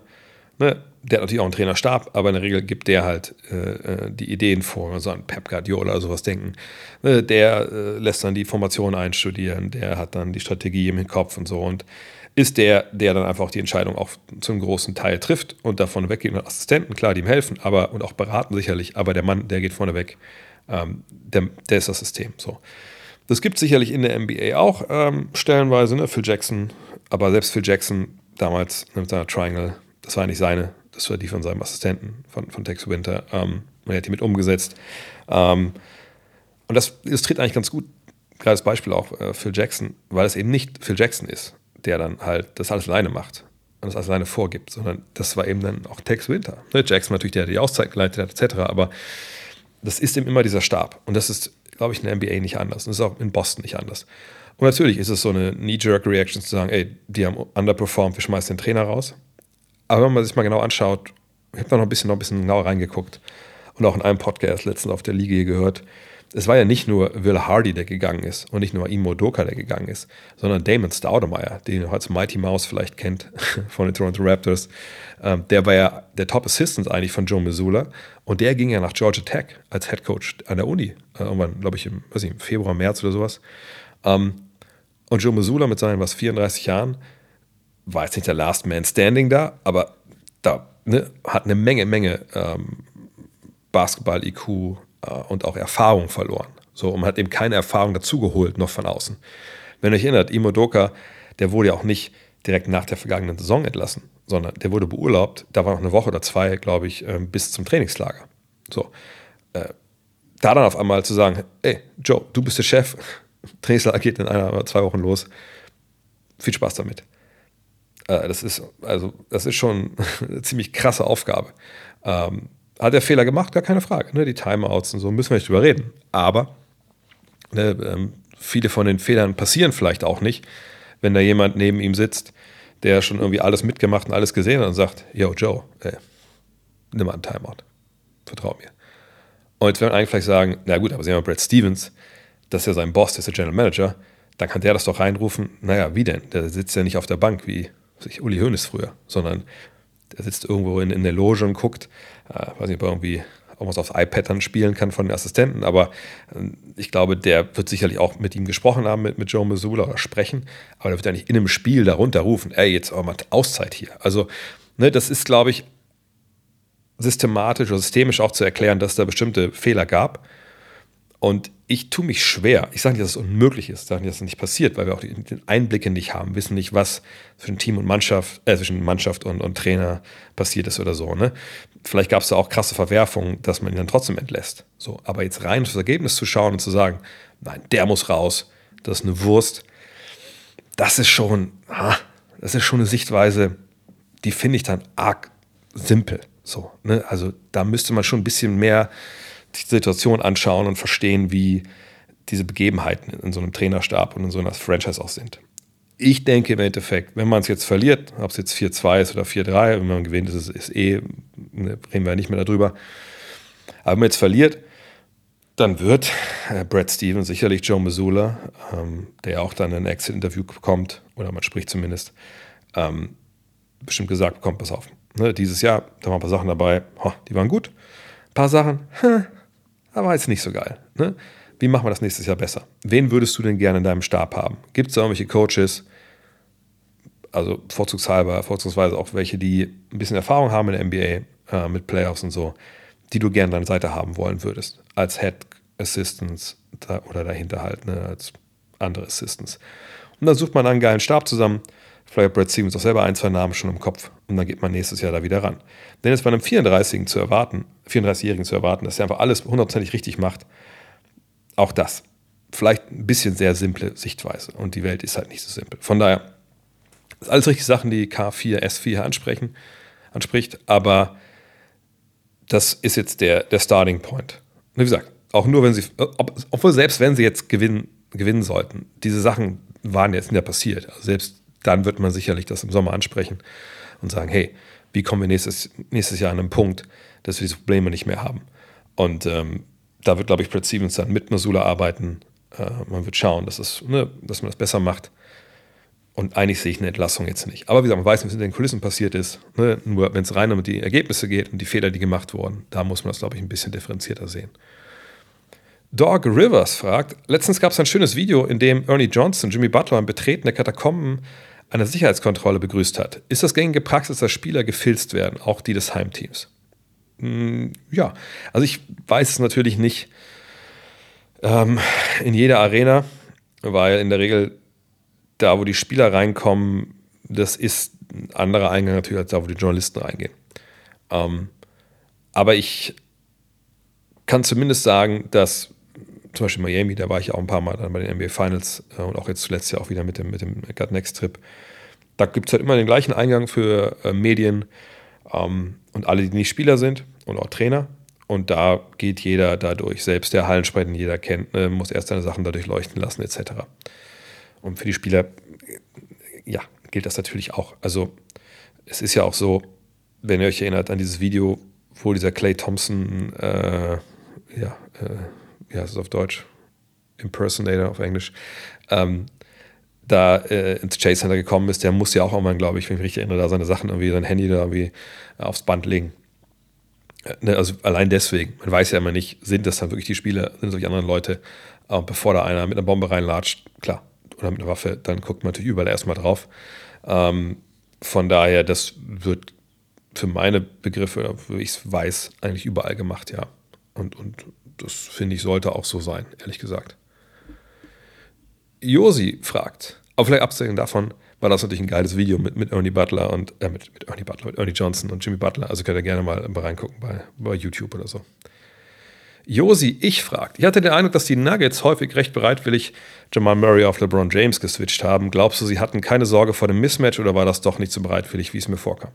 [0.61, 3.55] ne, der hat natürlich auch einen Trainerstab, aber in der Regel gibt der halt äh,
[3.55, 6.53] äh, die Ideen vor, so an Pep Guardiola oder sowas denken.
[7.01, 11.37] Ne, der äh, lässt dann die Formation einstudieren, der hat dann die Strategie im Kopf
[11.37, 11.85] und so und
[12.35, 16.07] ist der, der dann einfach auch die Entscheidung auch zum großen Teil trifft und davon
[16.07, 19.49] weggeht mit Assistenten, klar, die ihm helfen, aber und auch beraten sicherlich, aber der Mann,
[19.49, 20.17] der geht vorne weg.
[20.69, 22.33] Ähm, der, der ist das System.
[22.37, 22.59] So.
[23.27, 26.07] Das gibt es sicherlich in der NBA auch ähm, stellenweise, ne?
[26.07, 26.69] Phil Jackson,
[27.09, 31.27] aber selbst Phil Jackson damals mit seiner Triangle, das war nicht seine, das war die
[31.27, 33.25] von seinem Assistenten, von, von Tex Winter.
[33.31, 34.75] Ähm, er hat die mit umgesetzt.
[35.27, 35.73] Ähm,
[36.67, 37.85] und das illustriert eigentlich ganz gut,
[38.43, 42.19] das Beispiel auch äh, Phil Jackson, weil es eben nicht Phil Jackson ist, der dann
[42.19, 43.43] halt das alles alleine macht
[43.81, 46.57] und das alles alleine vorgibt, sondern das war eben dann auch Tex Winter.
[46.73, 46.83] Ne?
[46.85, 48.89] Jackson natürlich, der die Auszeit geleitet hat, etc., aber
[49.81, 51.01] das ist eben immer dieser Stab.
[51.05, 52.85] Und das ist, glaube ich, in der NBA nicht anders.
[52.85, 54.05] Und das ist auch in Boston nicht anders.
[54.57, 58.55] Und natürlich ist es so eine Knee-Jerk-Reaction zu sagen, ey, die haben underperformed, wir schmeißen
[58.55, 59.15] den Trainer raus.
[59.91, 61.13] Aber wenn man sich mal genau anschaut,
[61.51, 63.19] ich habe da noch ein bisschen, noch ein bisschen genauer reingeguckt
[63.73, 65.83] und auch in einem Podcast letztens auf der Liga gehört,
[66.33, 69.43] es war ja nicht nur Will Hardy, der gegangen ist und nicht nur Imo Doka,
[69.43, 73.29] der gegangen ist, sondern Damon Staudemeyer, den ihr als Mighty Mouse vielleicht kennt
[73.67, 74.69] von den Toronto Raptors.
[75.21, 77.87] Ähm, der war ja der Top Assistant eigentlich von Joe Missoula
[78.23, 81.59] und der ging ja nach Georgia Tech als Head Coach an der Uni, äh, irgendwann,
[81.59, 83.41] glaube ich, im, im Februar, März oder sowas.
[84.05, 84.35] Ähm,
[85.09, 86.95] und Joe Missoula mit seinen was 34 Jahren
[87.93, 89.95] war jetzt nicht der Last Man Standing da, aber
[90.41, 92.83] da ne, hat eine Menge, Menge ähm,
[93.71, 96.47] Basketball-IQ äh, und auch Erfahrung verloren.
[96.73, 99.17] So, und man hat eben keine Erfahrung dazugeholt, noch von außen.
[99.81, 100.91] Wenn ihr euch erinnert, Imo Doka,
[101.39, 102.13] der wurde ja auch nicht
[102.45, 106.09] direkt nach der vergangenen Saison entlassen, sondern der wurde beurlaubt, da war noch eine Woche
[106.09, 108.27] oder zwei, glaube ich, ähm, bis zum Trainingslager.
[108.71, 108.91] So,
[109.53, 109.69] äh,
[110.41, 112.95] da dann auf einmal zu sagen, ey, Joe, du bist der Chef,
[113.61, 115.27] Trainingslager geht in einer oder zwei Wochen los,
[116.39, 117.03] viel Spaß damit.
[118.11, 119.91] Äh, das ist, also, das ist schon
[120.27, 121.49] eine ziemlich krasse Aufgabe.
[122.03, 123.53] Ähm, hat er Fehler gemacht?
[123.53, 124.15] Gar keine Frage.
[124.17, 124.25] Ne?
[124.25, 125.93] Die Timeouts und so müssen wir nicht drüber reden.
[126.11, 126.55] Aber
[127.51, 130.47] ne, ähm, viele von den Fehlern passieren vielleicht auch nicht,
[130.99, 132.33] wenn da jemand neben ihm sitzt,
[132.83, 135.93] der schon irgendwie alles mitgemacht und alles gesehen hat und sagt: Yo, Joe, ey,
[136.91, 137.57] nimm mal einen Timeout.
[138.25, 138.69] Vertrau mir.
[139.59, 141.91] Und jetzt werden eigentlich vielleicht sagen: Na gut, aber sehen wir Brad Stevens,
[142.49, 143.95] das ist ja sein Boss, das ist der General Manager,
[144.37, 145.51] dann kann der das doch reinrufen.
[145.61, 146.27] Naja, wie denn?
[146.31, 147.69] Der sitzt ja nicht auf der Bank wie
[148.03, 149.43] sich Uli Hoeneß früher, sondern
[150.17, 151.89] der sitzt irgendwo in, in der Loge und guckt,
[152.29, 155.63] äh, weiß nicht, ob er irgendwie irgendwas aufs iPad dann spielen kann von den Assistenten,
[155.63, 155.91] aber
[156.33, 159.83] äh, ich glaube, der wird sicherlich auch mit ihm gesprochen haben, mit, mit Joe Missoula
[159.83, 160.47] oder sprechen,
[160.79, 163.73] aber der wird ja nicht in einem Spiel darunter rufen, ey, jetzt auch mal Auszeit
[163.73, 163.89] hier.
[163.99, 164.27] Also,
[164.77, 165.63] ne, das ist, glaube ich,
[166.97, 170.27] systematisch oder systemisch auch zu erklären, dass es da bestimmte Fehler gab.
[171.19, 172.67] Und ich tue mich schwer.
[172.73, 174.93] Ich sage nicht, dass es unmöglich ist, sage nicht, dass es nicht passiert, weil wir
[174.93, 177.01] auch den Einblicke nicht haben, wissen nicht, was
[177.37, 180.01] zwischen Team und Mannschaft, äh, zwischen Mannschaft und, und Trainer
[180.35, 181.15] passiert ist oder so.
[181.15, 181.31] Ne?
[181.85, 184.65] Vielleicht gab es da auch krasse Verwerfungen, dass man ihn dann trotzdem entlässt.
[184.77, 186.99] So, aber jetzt rein auf das Ergebnis zu schauen und zu sagen,
[187.39, 188.51] nein, der muss raus,
[188.83, 189.63] das ist eine Wurst,
[190.75, 191.53] das ist schon,
[192.41, 193.55] das ist schon eine Sichtweise,
[194.25, 195.31] die finde ich dann arg
[195.73, 196.19] simpel.
[196.43, 197.05] So, ne?
[197.07, 198.89] Also da müsste man schon ein bisschen mehr
[199.55, 201.63] die Situation anschauen und verstehen, wie
[202.29, 205.39] diese Begebenheiten in so einem Trainerstab und in so einer Franchise auch sind.
[205.97, 209.23] Ich denke im Endeffekt, wenn man es jetzt verliert, ob es jetzt 4-2 ist oder
[209.23, 211.01] 4-3, wenn man gewinnt, ist es ist eh,
[211.51, 212.73] ne, reden wir nicht mehr darüber.
[213.83, 214.57] Aber wenn man jetzt verliert,
[215.55, 216.11] dann wird
[216.49, 218.39] äh, Brad Stevens sicherlich Joe Missoula,
[218.73, 222.13] ähm, der auch dann ein Exit-Interview bekommt, oder man spricht zumindest,
[222.75, 223.15] ähm,
[223.85, 224.87] bestimmt gesagt bekommt, pass auf,
[225.17, 227.67] ne, dieses Jahr, da waren ein paar Sachen dabei, ho, die waren gut.
[228.29, 229.25] Ein paar Sachen, hm,
[229.93, 230.77] aber jetzt nicht so geil.
[230.95, 231.15] Ne?
[231.59, 232.67] Wie machen wir das nächstes Jahr besser?
[232.83, 234.57] Wen würdest du denn gerne in deinem Stab haben?
[234.73, 235.85] Gibt es da irgendwelche Coaches,
[237.31, 241.23] also vorzugshalber, vorzugsweise auch welche, die ein bisschen Erfahrung haben in der
[241.53, 242.53] NBA äh, mit Playoffs und so,
[243.13, 245.35] die du gerne an deiner Seite haben wollen würdest, als Head
[245.77, 248.33] Assistants da, oder dahinter halt, ne, als
[248.79, 249.59] andere Assistants.
[250.19, 251.61] Und dann sucht man einen geilen Stab zusammen.
[252.11, 254.61] Vielleicht hat Brad Stevens auch selber ein, zwei Namen schon im Kopf und dann geht
[254.61, 255.55] man nächstes Jahr da wieder ran.
[256.03, 259.93] Denn jetzt bei einem 34-Jährigen zu erwarten, 34-Jährigen zu erwarten, dass er einfach alles hundertprozentig
[259.93, 260.45] richtig macht,
[261.55, 262.03] auch das.
[262.51, 264.51] Vielleicht ein bisschen sehr simple Sichtweise.
[264.51, 265.79] Und die Welt ist halt nicht so simpel.
[265.79, 266.17] Von daher,
[267.19, 269.55] das sind alles richtige Sachen, die K4, S4 ansprechen,
[270.11, 271.15] anspricht, aber
[272.49, 274.41] das ist jetzt der, der Starting Point.
[274.75, 278.87] Wie gesagt, auch nur wenn sie, ob, obwohl selbst wenn sie jetzt gewinnen, gewinnen sollten,
[279.01, 280.89] diese Sachen waren jetzt ja passiert.
[280.89, 283.39] Also selbst dann wird man sicherlich das im Sommer ansprechen
[284.01, 284.55] und sagen, hey,
[284.93, 286.83] wie kommen wir nächstes, nächstes Jahr an einen Punkt,
[287.23, 288.41] dass wir diese Probleme nicht mehr haben.
[288.95, 289.63] Und ähm,
[290.03, 292.21] da wird, glaube ich, Brad Stevens dann mit Masula arbeiten.
[292.57, 295.11] Äh, man wird schauen, dass, es, ne, dass man das besser macht.
[296.13, 297.69] Und eigentlich sehe ich eine Entlassung jetzt nicht.
[297.69, 299.39] Aber wie gesagt, man weiß, was in den Kulissen passiert ist.
[299.55, 299.77] Ne?
[299.85, 302.83] Nur wenn es rein um die Ergebnisse geht und die Fehler, die gemacht wurden, da
[302.83, 304.49] muss man das, glaube ich, ein bisschen differenzierter sehen.
[305.93, 309.99] Dog Rivers fragt, letztens gab es ein schönes Video, in dem Ernie Johnson Jimmy Butler
[309.99, 311.19] im Betreten der Katakomben
[311.71, 313.21] einer Sicherheitskontrolle begrüßt hat.
[313.29, 316.49] Ist das gängige Praxis, dass Spieler gefilzt werden, auch die des Heimteams?
[317.19, 318.13] Hm, ja,
[318.53, 320.09] also ich weiß es natürlich nicht
[321.41, 321.79] ähm,
[322.23, 323.05] in jeder Arena,
[323.61, 324.57] weil in der Regel
[325.37, 329.53] da, wo die Spieler reinkommen, das ist ein anderer Eingang natürlich als da, wo die
[329.53, 330.33] Journalisten reingehen.
[331.09, 331.49] Ähm,
[332.33, 332.95] aber ich
[334.25, 335.73] kann zumindest sagen, dass
[336.33, 338.83] zum Beispiel Miami, da war ich auch ein paar Mal dann bei den NBA Finals
[338.97, 341.37] äh, und auch jetzt zuletzt ja auch wieder mit dem, mit dem Gut Next Trip.
[342.17, 344.65] Da gibt es halt immer den gleichen Eingang für äh, Medien
[345.33, 347.87] ähm, und alle, die nicht Spieler sind und auch Trainer.
[348.27, 352.21] Und da geht jeder dadurch, selbst der Hallensprecher, den jeder kennt, äh, muss erst seine
[352.21, 353.51] Sachen dadurch leuchten lassen, etc.
[354.61, 355.25] Und für die Spieler,
[356.45, 357.75] ja, gilt das natürlich auch.
[357.81, 358.13] Also,
[358.85, 359.61] es ist ja auch so,
[360.21, 361.59] wenn ihr euch erinnert an dieses Video,
[361.95, 363.97] wo dieser Clay Thompson, äh,
[364.57, 365.40] ja, äh,
[365.71, 366.45] wie heißt es auf Deutsch?
[367.17, 368.33] Impersonator auf Englisch,
[368.89, 369.27] ähm,
[370.07, 372.95] da äh, ins Chase Center gekommen ist, der muss ja auch irgendwann, glaube ich, wenn
[372.95, 374.91] ich mich richtig erinnere, da seine Sachen irgendwie, sein Handy da irgendwie
[375.37, 376.13] aufs Band legen.
[377.23, 380.15] Äh, ne, also allein deswegen, man weiß ja immer nicht, sind das dann wirklich die
[380.15, 381.41] Spieler, sind solche anderen Leute,
[381.89, 384.03] äh, bevor da einer mit einer Bombe reinlatscht, klar,
[384.37, 386.49] oder mit einer Waffe, dann guckt man natürlich überall erstmal drauf.
[387.05, 387.57] Ähm,
[388.01, 389.53] von daher, das wird
[390.15, 393.47] für meine Begriffe, wie ich es weiß, eigentlich überall gemacht, ja.
[393.93, 394.45] Und, und
[394.85, 396.95] das finde ich sollte auch so sein, ehrlich gesagt.
[398.81, 402.91] Josi fragt, aber vielleicht abgesehen davon, war das natürlich ein geiles Video mit, mit Ernie
[402.91, 405.69] Butler und äh, mit, mit Ernie Butler, mit Ernie Johnson und Jimmy Butler.
[405.69, 408.21] Also könnt ihr gerne mal reingucken bei, bei YouTube oder so.
[409.47, 412.93] Josi, ich fragt, ich hatte den Eindruck, dass die Nuggets häufig recht bereitwillig
[413.33, 415.31] Jamal Murray auf LeBron James geswitcht haben.
[415.31, 418.01] Glaubst du, sie hatten keine Sorge vor dem Mismatch oder war das doch nicht so
[418.01, 419.11] bereitwillig, wie es mir vorkam?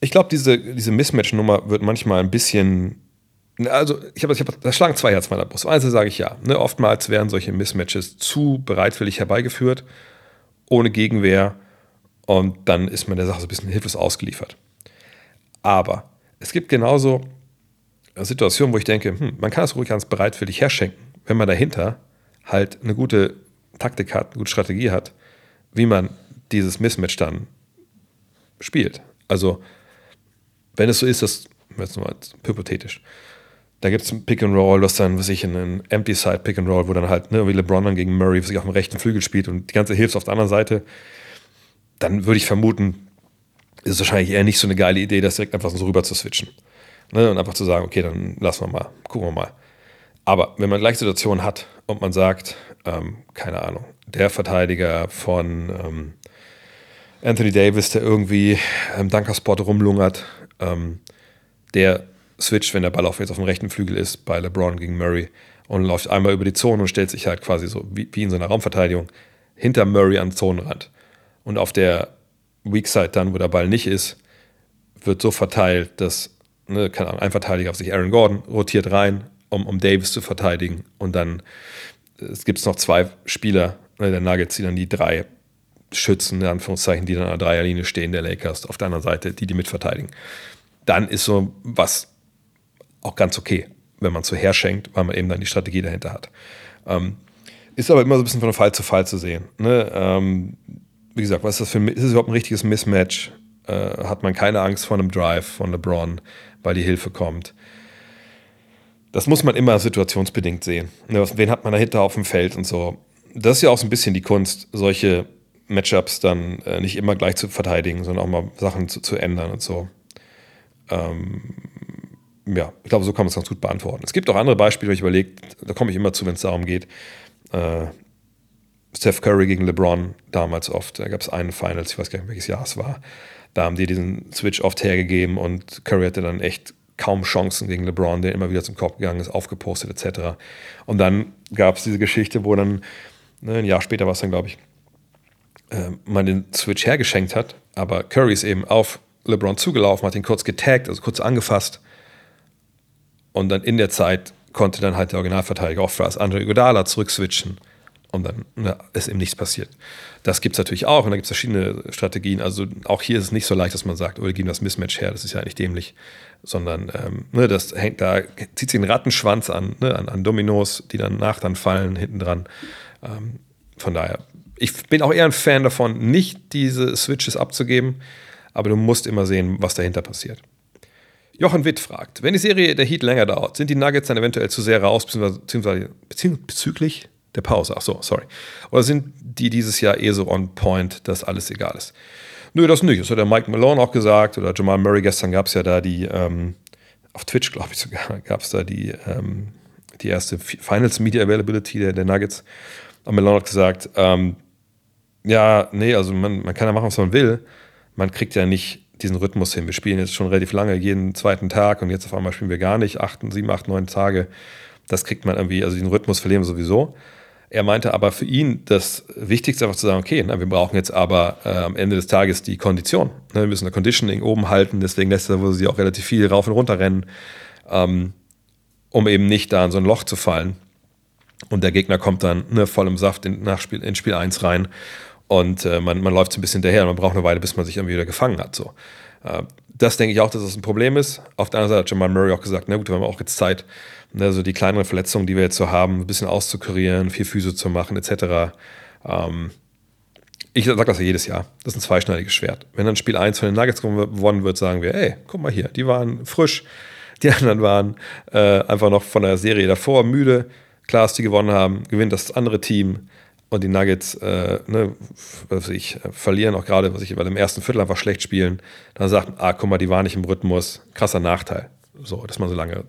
[0.00, 3.02] Ich glaube, diese, diese Mismatch-Nummer wird manchmal ein bisschen
[3.66, 5.66] also ich habe, ich hab, da schlagen zwei Herzen meiner Brust.
[5.66, 6.36] Also sage ich ja.
[6.44, 9.84] Ne, oftmals werden solche Mismatches zu bereitwillig herbeigeführt,
[10.70, 11.56] ohne Gegenwehr.
[12.26, 14.56] Und dann ist man der Sache so ein bisschen hilflos ausgeliefert.
[15.62, 17.22] Aber es gibt genauso
[18.16, 21.98] Situationen, wo ich denke, hm, man kann das ruhig ganz bereitwillig herschenken, wenn man dahinter
[22.44, 23.36] halt eine gute
[23.78, 25.12] Taktik hat, eine gute Strategie hat,
[25.72, 26.10] wie man
[26.52, 27.46] dieses Mismatch dann
[28.60, 29.02] spielt.
[29.28, 29.62] Also,
[30.76, 33.02] wenn es so ist, das jetzt mal hypothetisch,
[33.80, 36.58] da gibt es ein Pick and Roll, was dann, was ich, in Empty Side Pick
[36.58, 38.98] and Roll, wo dann halt, ne, wie LeBron dann gegen Murray sich auf dem rechten
[38.98, 40.82] Flügel spielt und die ganze Hilfe auf der anderen Seite,
[41.98, 43.08] dann würde ich vermuten,
[43.84, 46.14] ist es wahrscheinlich eher nicht so eine geile Idee, das direkt einfach so rüber zu
[46.14, 46.48] switchen.
[47.12, 49.52] Ne, und einfach zu sagen, okay, dann lassen wir mal, gucken wir mal.
[50.24, 55.70] Aber wenn man gleich Situationen hat und man sagt, ähm, keine Ahnung, der Verteidiger von
[55.70, 56.12] ähm,
[57.22, 58.58] Anthony Davis, der irgendwie
[58.98, 60.26] im Dunkerspot rumlungert,
[60.60, 61.00] ähm,
[61.72, 62.04] der
[62.40, 65.28] switcht, wenn der Ball auf jetzt auf dem rechten Flügel ist, bei LeBron gegen Murray
[65.66, 68.30] und läuft einmal über die Zone und stellt sich halt quasi so wie, wie in
[68.30, 69.08] so einer Raumverteidigung
[69.54, 70.90] hinter Murray an Zonenrand.
[71.44, 72.16] Und auf der
[72.64, 74.18] Weak Side dann, wo der Ball nicht ist,
[75.02, 79.24] wird so verteilt, dass ne, keine Ahnung, ein Verteidiger auf sich Aaron Gordon rotiert rein,
[79.48, 80.84] um, um Davis zu verteidigen.
[80.98, 81.42] Und dann
[82.20, 85.24] es gibt noch zwei Spieler ne, der Nuggets, die dann die drei
[85.92, 89.32] Schützen, in Anführungszeichen, die dann an der Dreierlinie stehen, der Lakers auf der anderen Seite,
[89.32, 90.10] die die mitverteidigen.
[90.84, 92.08] Dann ist so was
[93.02, 93.66] auch ganz okay,
[94.00, 96.30] wenn man so herschenkt, weil man eben dann die Strategie dahinter hat.
[96.86, 97.16] Ähm,
[97.76, 99.44] ist aber immer so ein bisschen von Fall zu Fall zu sehen.
[99.58, 99.90] Ne?
[99.94, 100.56] Ähm,
[101.14, 103.32] wie gesagt, was ist das für ist es überhaupt ein richtiges Mismatch?
[103.66, 106.20] Äh, hat man keine Angst vor einem Drive von LeBron,
[106.62, 107.54] weil die Hilfe kommt?
[109.12, 110.88] Das muss man immer situationsbedingt sehen.
[111.08, 111.24] Ne?
[111.34, 112.98] Wen hat man dahinter auf dem Feld und so?
[113.34, 115.26] Das ist ja auch so ein bisschen die Kunst, solche
[115.68, 119.50] Matchups dann äh, nicht immer gleich zu verteidigen, sondern auch mal Sachen zu, zu ändern
[119.52, 119.88] und so.
[120.90, 121.54] Ähm,
[122.54, 124.02] ja, ich glaube, so kann man es ganz gut beantworten.
[124.04, 125.30] Es gibt auch andere Beispiele, ich überlege,
[125.64, 126.86] da komme ich immer zu, wenn es darum geht.
[127.52, 127.86] Äh,
[128.96, 132.28] Steph Curry gegen LeBron damals oft, da gab es einen Finals, ich weiß gar nicht,
[132.28, 133.00] welches Jahr es war.
[133.54, 137.84] Da haben die diesen Switch oft hergegeben und Curry hatte dann echt kaum Chancen gegen
[137.84, 140.36] LeBron, der immer wieder zum Korb gegangen ist, aufgepostet etc.
[140.86, 142.82] Und dann gab es diese Geschichte, wo dann,
[143.40, 144.58] ne, ein Jahr später war es dann, glaube ich,
[145.70, 150.22] äh, man den Switch hergeschenkt hat, aber Curry ist eben auf LeBron zugelaufen, hat ihn
[150.22, 151.80] kurz getaggt, also kurz angefasst.
[153.32, 157.58] Und dann in der Zeit konnte dann halt der Originalverteidiger oft als Andre Iguodala zurückswitchen
[158.10, 159.68] und dann na, ist eben nichts passiert.
[160.22, 162.40] Das gibt es natürlich auch und da gibt es verschiedene Strategien.
[162.40, 164.60] Also auch hier ist es nicht so leicht, dass man sagt, oh, wir geben das
[164.60, 165.94] Mismatch her, das ist ja eigentlich dämlich,
[166.42, 168.22] sondern ähm, ne, das hängt, da
[168.54, 172.18] zieht sich ein Rattenschwanz an, ne, an, an, Dominos, die dann nach dann fallen hinten
[172.18, 172.48] dran.
[173.02, 173.40] Ähm,
[173.76, 174.20] von daher,
[174.56, 178.00] ich bin auch eher ein Fan davon, nicht diese Switches abzugeben,
[178.54, 180.40] aber du musst immer sehen, was dahinter passiert.
[181.38, 184.50] Jochen Witt fragt, wenn die Serie der Heat länger dauert, sind die Nuggets dann eventuell
[184.50, 185.40] zu sehr raus, beziehungsweise,
[186.08, 188.24] beziehungsweise bezüglich der Pause, ach so, sorry.
[188.72, 191.94] Oder sind die dieses Jahr eh so on point, dass alles egal ist?
[192.54, 193.00] Nö, das nicht.
[193.00, 195.00] Das hat der Mike Malone auch gesagt oder Jamal Murray.
[195.00, 196.56] Gestern gab es ja da die, ähm,
[197.12, 199.48] auf Twitch glaube ich sogar, gab es da die, ähm,
[200.00, 202.42] die erste Finals Media Availability der, der Nuggets.
[203.04, 204.36] Und Malone hat gesagt, ähm,
[205.22, 207.44] ja, nee, also man, man kann ja machen, was man will.
[207.94, 209.66] Man kriegt ja nicht diesen Rhythmus hin.
[209.66, 212.58] Wir spielen jetzt schon relativ lange, jeden zweiten Tag und jetzt auf einmal spielen wir
[212.58, 214.28] gar nicht, acht, sieben, acht, neun Tage.
[214.88, 216.94] Das kriegt man irgendwie, also den Rhythmus verlieren wir sowieso.
[217.50, 220.92] Er meinte aber für ihn das Wichtigste einfach zu sagen, okay, na, wir brauchen jetzt
[220.92, 223.10] aber äh, am Ende des Tages die Kondition.
[223.32, 226.46] Ne, wir müssen das Conditioning oben halten, deswegen lässt er sie auch relativ viel rauf
[226.46, 227.06] und runter rennen,
[227.70, 228.12] ähm,
[228.90, 230.56] um eben nicht da in so ein Loch zu fallen.
[231.48, 234.42] Und der Gegner kommt dann ne, voll im Saft in, nach Spiel, in Spiel 1
[234.42, 234.68] rein
[235.28, 237.56] und äh, man, man läuft so ein bisschen hinterher und man braucht eine Weile, bis
[237.56, 238.56] man sich irgendwie wieder gefangen hat.
[238.56, 238.72] So.
[239.22, 241.22] Äh, das denke ich auch, dass das ein Problem ist.
[241.36, 243.36] Auf der anderen Seite hat Jamal Murray auch gesagt, na gut, wir haben auch jetzt
[243.36, 243.64] Zeit,
[244.18, 247.68] also die kleineren Verletzungen, die wir jetzt so haben, ein bisschen auszukurieren, viel Füße zu
[247.68, 248.52] machen, etc.
[249.04, 249.50] Ähm,
[250.54, 251.46] ich sage das ja jedes Jahr.
[251.62, 252.66] Das ist ein zweischneidiges Schwert.
[252.74, 255.68] Wenn dann Spiel 1 von den Nuggets gewonnen wird, sagen wir, ey, guck mal hier,
[255.68, 256.64] die waren frisch.
[257.24, 257.96] Die anderen waren
[258.30, 260.48] äh, einfach noch von der Serie davor müde.
[260.86, 263.08] Klar, dass die gewonnen haben, gewinnt das andere Team
[263.50, 264.94] und die Nuggets äh, ne,
[265.48, 268.60] was ich, verlieren auch gerade, was ich weil im ersten Viertel einfach schlecht spielen.
[268.94, 270.82] Dann sagt, ah, guck mal, die waren nicht im Rhythmus.
[270.94, 271.70] Krasser Nachteil.
[272.02, 272.84] So, dass man so lange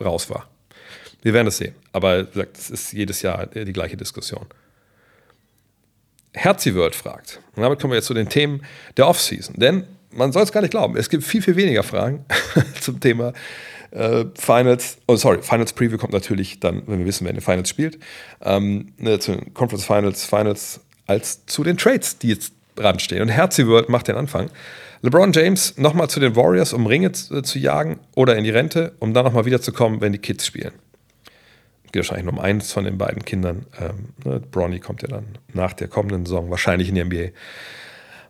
[0.00, 0.48] raus war.
[1.22, 1.74] Wir werden es sehen.
[1.92, 4.46] Aber das ist jedes Jahr die gleiche Diskussion.
[6.34, 8.62] Herzi World fragt, und damit kommen wir jetzt zu den Themen
[8.96, 9.54] der Offseason.
[9.58, 12.24] Denn man soll es gar nicht glauben, es gibt viel, viel weniger Fragen
[12.80, 13.32] zum Thema
[13.92, 14.98] äh, Finals.
[15.06, 17.98] Oh, sorry, Finals Preview kommt natürlich dann, wenn wir wissen, wer in den Finals spielt.
[18.42, 23.22] Ähm, ne, zu den Conference Finals, Finals, als zu den Trades, die jetzt ranstehen.
[23.22, 24.50] Und Herzi World macht den Anfang.
[25.02, 28.92] LeBron James nochmal zu den Warriors, um Ringe zu, zu jagen oder in die Rente,
[29.00, 30.72] um dann nochmal wiederzukommen, wenn die Kids spielen
[31.92, 33.66] geht wahrscheinlich nur um eins von den beiden Kindern.
[33.78, 37.28] Ähm, ne, Bronny kommt ja dann nach der kommenden Saison wahrscheinlich in die NBA.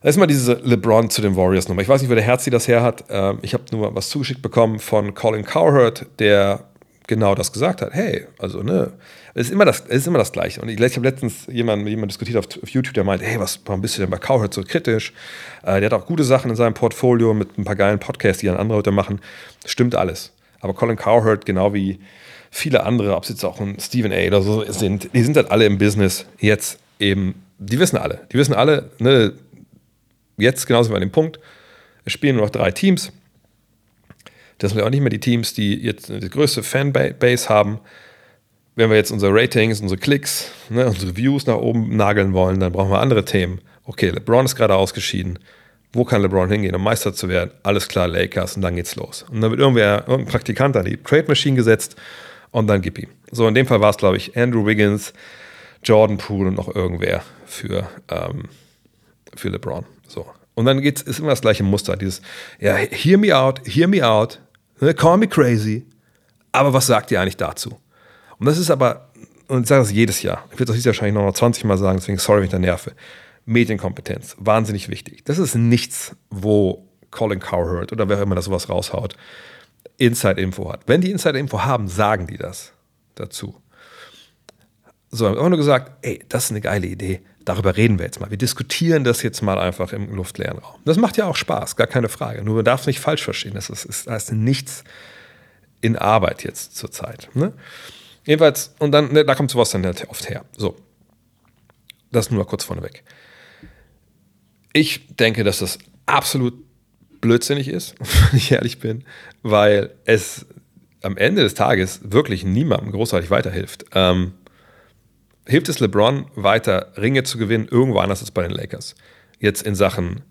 [0.03, 1.81] Erstmal diese LeBron zu den Warriors Nummer.
[1.81, 3.05] Ich weiß nicht, wo der Herzi das her hat.
[3.09, 6.65] Ähm, ich habe nur was zugeschickt bekommen von Colin Cowherd, der
[7.07, 7.93] genau das gesagt hat.
[7.93, 8.91] Hey, also ne,
[9.33, 10.61] es ist immer das, ist immer das Gleiche.
[10.61, 13.61] Und ich, ich habe letztens jemanden jemand diskutiert auf, auf, YouTube, der meinte, hey, was,
[13.65, 15.13] warum bist du denn bei Cowherd so kritisch?
[15.63, 18.47] Äh, der hat auch gute Sachen in seinem Portfolio mit ein paar geilen Podcasts, die
[18.47, 19.21] dann andere Leute machen.
[19.65, 20.33] Stimmt alles.
[20.59, 21.99] Aber Colin Cowherd, genau wie
[22.51, 24.27] viele andere, ob es jetzt auch ein Stephen A.
[24.27, 28.37] oder so sind, die sind halt alle im Business jetzt eben, die wissen alle, die
[28.37, 29.33] wissen alle, ne,
[30.37, 31.39] jetzt genauso wie an dem Punkt,
[32.05, 33.11] es spielen nur noch drei Teams.
[34.57, 37.79] Das sind ja auch nicht mehr die Teams, die jetzt die größte Fanbase haben.
[38.75, 42.71] Wenn wir jetzt unsere Ratings, unsere Klicks, ne, unsere Views nach oben nageln wollen, dann
[42.71, 43.61] brauchen wir andere Themen.
[43.85, 45.37] Okay, LeBron ist gerade ausgeschieden.
[45.91, 47.51] Wo kann LeBron hingehen, um Meister zu werden?
[47.61, 49.25] Alles klar, Lakers und dann geht's los.
[49.29, 51.95] Und dann wird irgendwer, irgendein Praktikant an die Trade Machine gesetzt
[52.49, 53.09] und dann gib ihm.
[53.31, 55.13] So, in dem Fall war es, glaube ich, Andrew Wiggins,
[55.83, 58.45] Jordan Poole und noch irgendwer für, ähm,
[59.35, 59.85] für LeBron.
[60.13, 60.27] So.
[60.53, 62.21] Und dann geht's, ist immer das gleiche Muster, dieses,
[62.59, 64.39] ja, hear me out, hear me out,
[64.79, 65.87] ne, call me crazy,
[66.51, 67.79] aber was sagt ihr eigentlich dazu?
[68.37, 69.09] Und das ist aber,
[69.47, 72.19] und ich sage das jedes Jahr, ich würde das wahrscheinlich noch 20 Mal sagen, deswegen
[72.19, 72.91] sorry, wenn ich da nerve,
[73.45, 75.25] Medienkompetenz, wahnsinnig wichtig.
[75.25, 79.15] Das ist nichts, wo Colin Cowherd oder wer immer da sowas raushaut,
[79.97, 80.81] Inside-Info hat.
[80.85, 82.73] Wenn die Inside-Info haben, sagen die das
[83.15, 83.55] dazu.
[85.09, 88.19] So, haben immer nur gesagt, ey, das ist eine geile Idee darüber reden wir jetzt
[88.19, 88.29] mal.
[88.29, 90.79] Wir diskutieren das jetzt mal einfach im luftleeren Raum.
[90.85, 92.43] Das macht ja auch Spaß, gar keine Frage.
[92.43, 93.53] Nur man darf es nicht falsch verstehen.
[93.53, 94.83] Das ist, ist, ist nichts
[95.81, 97.29] in Arbeit jetzt zurzeit.
[97.33, 97.53] Ne?
[98.25, 100.45] Jedenfalls, und dann, ne, da kommt sowas dann halt oft her.
[100.55, 100.75] So.
[102.11, 103.03] Das nur mal kurz vorneweg.
[104.71, 106.53] Ich denke, dass das absolut
[107.21, 109.03] blödsinnig ist, wenn ich ehrlich bin,
[109.41, 110.45] weil es
[111.01, 113.85] am Ende des Tages wirklich niemandem großartig weiterhilft.
[113.93, 114.33] Ähm,
[115.47, 118.95] hilft es LeBron weiter, Ringe zu gewinnen, irgendwo anders als bei den Lakers.
[119.39, 120.21] Jetzt in Sachen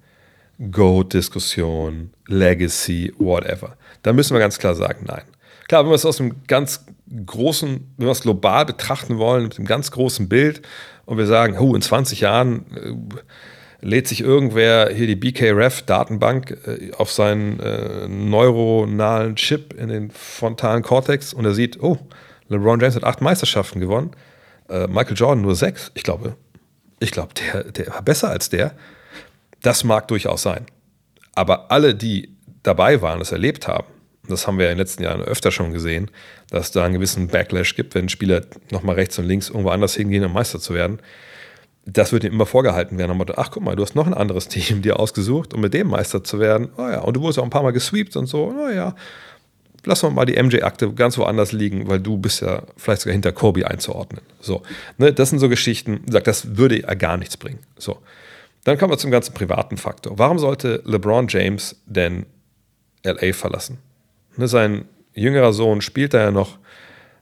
[0.70, 3.76] Goat-Diskussion, Legacy, whatever.
[4.02, 5.24] Da müssen wir ganz klar sagen, nein.
[5.68, 6.84] Klar, wenn wir es aus einem ganz
[7.26, 10.62] großen, wenn wir es global betrachten wollen, mit einem ganz großen Bild
[11.04, 16.92] und wir sagen, oh, in 20 Jahren äh, lädt sich irgendwer hier die BKRF-Datenbank äh,
[16.96, 21.98] auf seinen äh, neuronalen Chip in den frontalen Cortex und er sieht, oh,
[22.48, 24.12] LeBron James hat acht Meisterschaften gewonnen
[24.72, 25.92] äh, Michael Jordan nur sechs.
[25.94, 26.36] Ich glaube,
[26.98, 28.74] ich glaube, der, der war besser als der.
[29.60, 30.66] Das mag durchaus sein.
[31.34, 33.86] Aber alle, die dabei waren, das erlebt haben,
[34.28, 36.10] das haben wir in den letzten Jahren öfter schon gesehen,
[36.48, 40.24] dass da einen gewissen Backlash gibt, wenn Spieler nochmal rechts und links irgendwo anders hingehen,
[40.24, 41.00] um Meister zu werden.
[41.84, 43.16] Das wird ihm immer vorgehalten werden.
[43.16, 45.88] Motto, ach guck mal, du hast noch ein anderes Team dir ausgesucht, um mit dem
[45.88, 46.68] Meister zu werden.
[46.76, 48.54] Oh ja, und du wurdest auch ein paar Mal gesweept und so.
[48.56, 48.70] Oh
[49.84, 53.68] lass mal die MJ-Akte ganz woanders liegen, weil du bist ja vielleicht sogar hinter Kobe
[53.68, 54.22] einzuordnen.
[54.40, 54.62] So,
[54.98, 57.60] ne, das sind so Geschichten, sagt, das würde ja gar nichts bringen.
[57.76, 57.98] So,
[58.64, 60.18] dann kommen wir zum ganzen privaten Faktor.
[60.18, 62.26] Warum sollte LeBron James denn
[63.04, 63.78] LA verlassen?
[64.36, 66.58] Ne, sein jüngerer Sohn spielt da ja noch,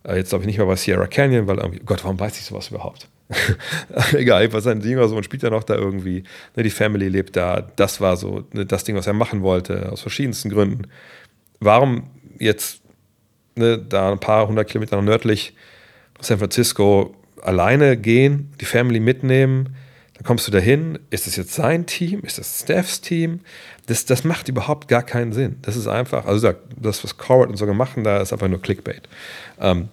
[0.04, 2.44] äh, jetzt glaube ich nicht mehr bei Sierra Canyon, weil irgendwie, Gott, warum weiß ich
[2.44, 3.08] sowas überhaupt?
[4.12, 6.24] Egal, weil sein jüngerer Sohn spielt ja noch da irgendwie,
[6.56, 9.90] ne, die Family lebt da, das war so ne, das Ding, was er machen wollte,
[9.90, 10.88] aus verschiedensten Gründen.
[11.60, 12.80] Warum jetzt
[13.54, 15.54] ne, da ein paar hundert Kilometer nördlich
[16.20, 19.76] San Francisco alleine gehen, die Family mitnehmen,
[20.14, 20.98] dann kommst du dahin.
[21.08, 22.20] Ist das jetzt sein Team?
[22.20, 23.40] Ist das Stephs Team?
[23.86, 25.56] Das, das macht überhaupt gar keinen Sinn.
[25.62, 28.60] Das ist einfach, also das, was Coward und so gemacht haben, da ist einfach nur
[28.60, 29.08] Clickbait.
[29.58, 29.88] Ähm,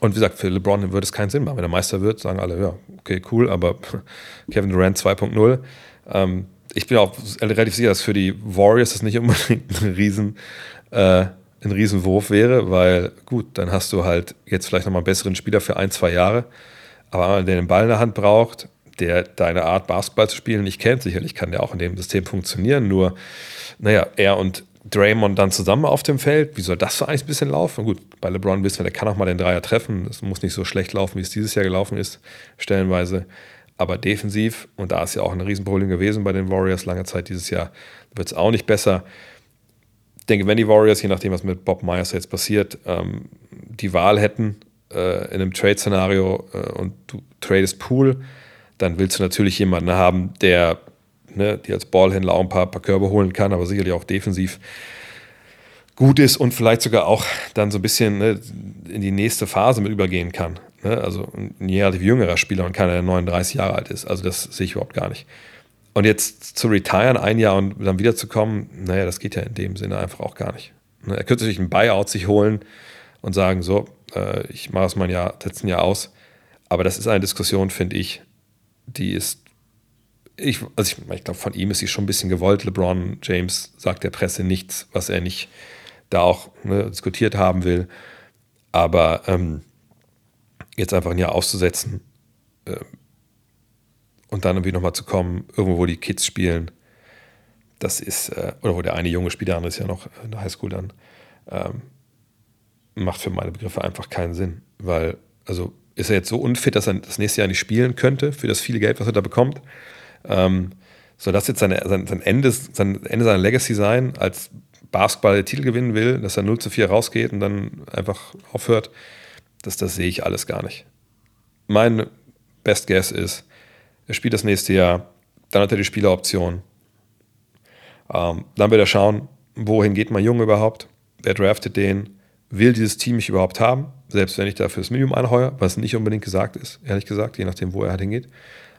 [0.00, 1.56] und wie gesagt, für LeBron würde es keinen Sinn machen.
[1.56, 3.76] Wenn er Meister wird, sagen alle, ja, okay, cool, aber
[4.50, 5.60] Kevin Durant 2.0.
[6.10, 10.36] Ähm, ich bin auch relativ sicher, dass für die Warriors das nicht unbedingt ein riesen
[10.90, 11.26] äh,
[11.64, 15.60] ein Riesenwurf wäre, weil gut, dann hast du halt jetzt vielleicht nochmal einen besseren Spieler
[15.60, 16.44] für ein, zwei Jahre,
[17.10, 20.80] aber der den Ball in der Hand braucht, der deine Art Basketball zu spielen nicht
[20.80, 23.14] kennt, sicherlich kann der auch in dem System funktionieren, nur,
[23.78, 27.28] naja, er und Draymond dann zusammen auf dem Feld, wie soll das so eigentlich ein
[27.28, 27.84] bisschen laufen?
[27.84, 30.52] Gut, bei LeBron wissen wir, der kann auch mal den Dreier treffen, das muss nicht
[30.52, 32.20] so schlecht laufen, wie es dieses Jahr gelaufen ist,
[32.58, 33.26] stellenweise,
[33.78, 37.28] aber defensiv, und da ist ja auch ein Riesenproblem gewesen bei den Warriors lange Zeit
[37.28, 37.70] dieses Jahr,
[38.14, 39.04] wird es auch nicht besser
[40.22, 43.92] ich denke, wenn die Warriors, je nachdem, was mit Bob Myers jetzt passiert, ähm, die
[43.92, 44.54] Wahl hätten
[44.94, 48.22] äh, in einem Trade-Szenario äh, und du tradest Pool,
[48.78, 50.78] dann willst du natürlich jemanden haben, der
[51.34, 54.60] ne, die als Ballhändler auch ein paar, paar Körbe holen kann, aber sicherlich auch defensiv
[55.96, 57.24] gut ist und vielleicht sogar auch
[57.54, 58.38] dann so ein bisschen ne,
[58.88, 60.60] in die nächste Phase mit übergehen kann.
[60.84, 60.98] Ne?
[60.98, 64.04] Also ein relativ jüngerer Spieler und keiner, der 39 Jahre alt ist.
[64.04, 65.26] Also das sehe ich überhaupt gar nicht.
[65.94, 69.76] Und jetzt zu retiren, ein Jahr und dann wiederzukommen, naja, das geht ja in dem
[69.76, 70.72] Sinne einfach auch gar nicht.
[71.04, 72.60] Ne, er könnte sich ein Buyout sich holen
[73.20, 76.12] und sagen, so, äh, ich mache es mal ein Jahr, setze ein Jahr aus.
[76.68, 78.22] Aber das ist eine Diskussion, finde ich,
[78.86, 79.42] die ist,
[80.36, 82.64] ich, also ich, ich glaube, von ihm ist sie schon ein bisschen gewollt.
[82.64, 85.48] LeBron James sagt der Presse nichts, was er nicht
[86.08, 87.88] da auch ne, diskutiert haben will.
[88.70, 89.60] Aber ähm,
[90.76, 92.00] jetzt einfach ein Jahr auszusetzen
[92.64, 92.76] äh,
[94.32, 96.70] und dann irgendwie nochmal zu kommen, irgendwo, wo die Kids spielen,
[97.78, 100.30] das ist, äh, oder wo der eine junge Spieler, der andere ist ja noch in
[100.30, 100.92] der Highschool dann,
[101.50, 101.82] ähm,
[102.94, 104.62] macht für meine Begriffe einfach keinen Sinn.
[104.78, 108.32] Weil, also ist er jetzt so unfit, dass er das nächste Jahr nicht spielen könnte,
[108.32, 109.60] für das viele Geld, was er da bekommt.
[110.24, 110.70] Ähm,
[111.18, 114.48] soll das jetzt seine, sein, sein, Ende, sein Ende seiner Legacy sein, als
[114.92, 118.90] Basketball den Titel gewinnen will, dass er 0 zu 4 rausgeht und dann einfach aufhört?
[119.60, 120.86] Das, das sehe ich alles gar nicht.
[121.66, 122.06] Mein
[122.64, 123.44] Best Guess ist,
[124.06, 125.12] er spielt das nächste Jahr,
[125.50, 126.62] dann hat er die Spieleroption.
[128.12, 130.88] Ähm, dann wird er schauen, wohin geht mein Junge überhaupt?
[131.22, 132.18] Wer draftet den?
[132.50, 133.86] Will dieses Team mich überhaupt haben?
[134.08, 137.44] Selbst wenn ich dafür das Minimum anheuere, was nicht unbedingt gesagt ist, ehrlich gesagt, je
[137.44, 138.28] nachdem, wo er halt hingeht,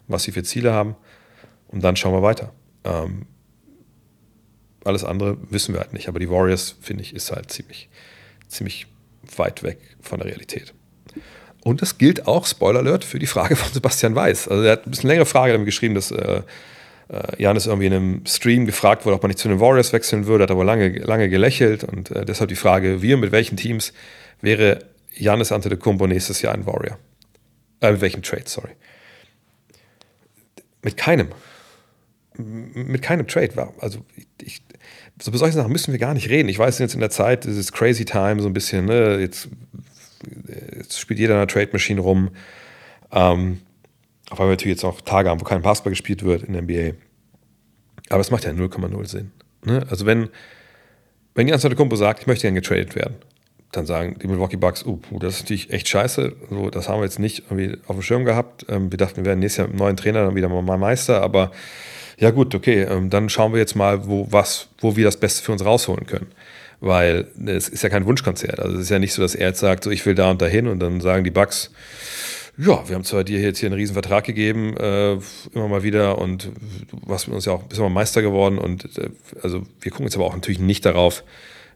[0.07, 0.95] was sie für Ziele haben.
[1.67, 2.53] Und dann schauen wir weiter.
[2.84, 3.26] Ähm,
[4.84, 6.07] alles andere wissen wir halt nicht.
[6.07, 7.89] Aber die Warriors, finde ich, ist halt ziemlich,
[8.47, 8.88] ziemlich
[9.38, 10.74] weit weg von der Realität.
[11.64, 14.49] Und das gilt auch, Spoiler Alert, für die Frage von Sebastian Weiß.
[14.49, 16.41] Also er hat ein bisschen längere Frage damit geschrieben, dass äh,
[17.07, 20.26] äh, Janis irgendwie in einem Stream gefragt wurde, ob man nicht zu den Warriors wechseln
[20.26, 23.93] würde, hat aber lange, lange gelächelt und äh, deshalb die Frage, und mit welchen Teams
[24.41, 24.80] wäre
[25.16, 26.97] Janis Antetokounmpo nächstes Jahr ein Warrior?
[27.80, 28.72] Äh, mit welchem Trade, sorry.
[30.82, 31.30] Mit keinem.
[32.36, 33.74] Mit keinem Trade war.
[33.80, 34.03] Also
[34.41, 34.64] ich,
[35.22, 36.49] so bei solchen Sachen müssen wir gar nicht reden.
[36.49, 39.47] Ich weiß jetzt in der Zeit, dieses Crazy Time so ein bisschen, ne, jetzt,
[40.78, 42.30] jetzt spielt jeder in einer Trade Machine rum.
[43.11, 43.59] Ähm,
[44.30, 46.61] auch weil wir natürlich jetzt auch Tage haben, wo kein Basketball gespielt wird in der
[46.61, 46.97] NBA.
[48.09, 49.32] Aber es macht ja 0,0 Sinn.
[49.65, 49.86] Ne?
[49.89, 50.30] Also wenn,
[51.36, 53.15] wenn Jan Kumpel sagt, ich möchte gerne getradet werden,
[53.71, 56.36] dann sagen die Milwaukee Bucks, uh, das ist natürlich echt scheiße.
[56.49, 58.65] So, das haben wir jetzt nicht irgendwie auf dem Schirm gehabt.
[58.69, 61.21] Ähm, wir dachten, wir werden nächstes Jahr mit einem neuen Trainer dann wieder mal Meister,
[61.21, 61.51] aber
[62.17, 65.43] ja gut, okay, ähm, dann schauen wir jetzt mal, wo, was, wo wir das Beste
[65.43, 66.32] für uns rausholen können.
[66.84, 68.59] Weil es ist ja kein Wunschkonzert.
[68.59, 70.41] Also es ist ja nicht so, dass er jetzt sagt, so ich will da und
[70.41, 71.71] dahin und dann sagen die Bucks,
[72.57, 75.13] ja, wir haben zwar dir jetzt hier einen riesen Vertrag gegeben, äh,
[75.53, 76.51] immer mal wieder und
[76.91, 79.11] du warst mit uns ja auch bist mal Meister geworden und äh,
[79.41, 81.23] also wir gucken jetzt aber auch natürlich nicht darauf,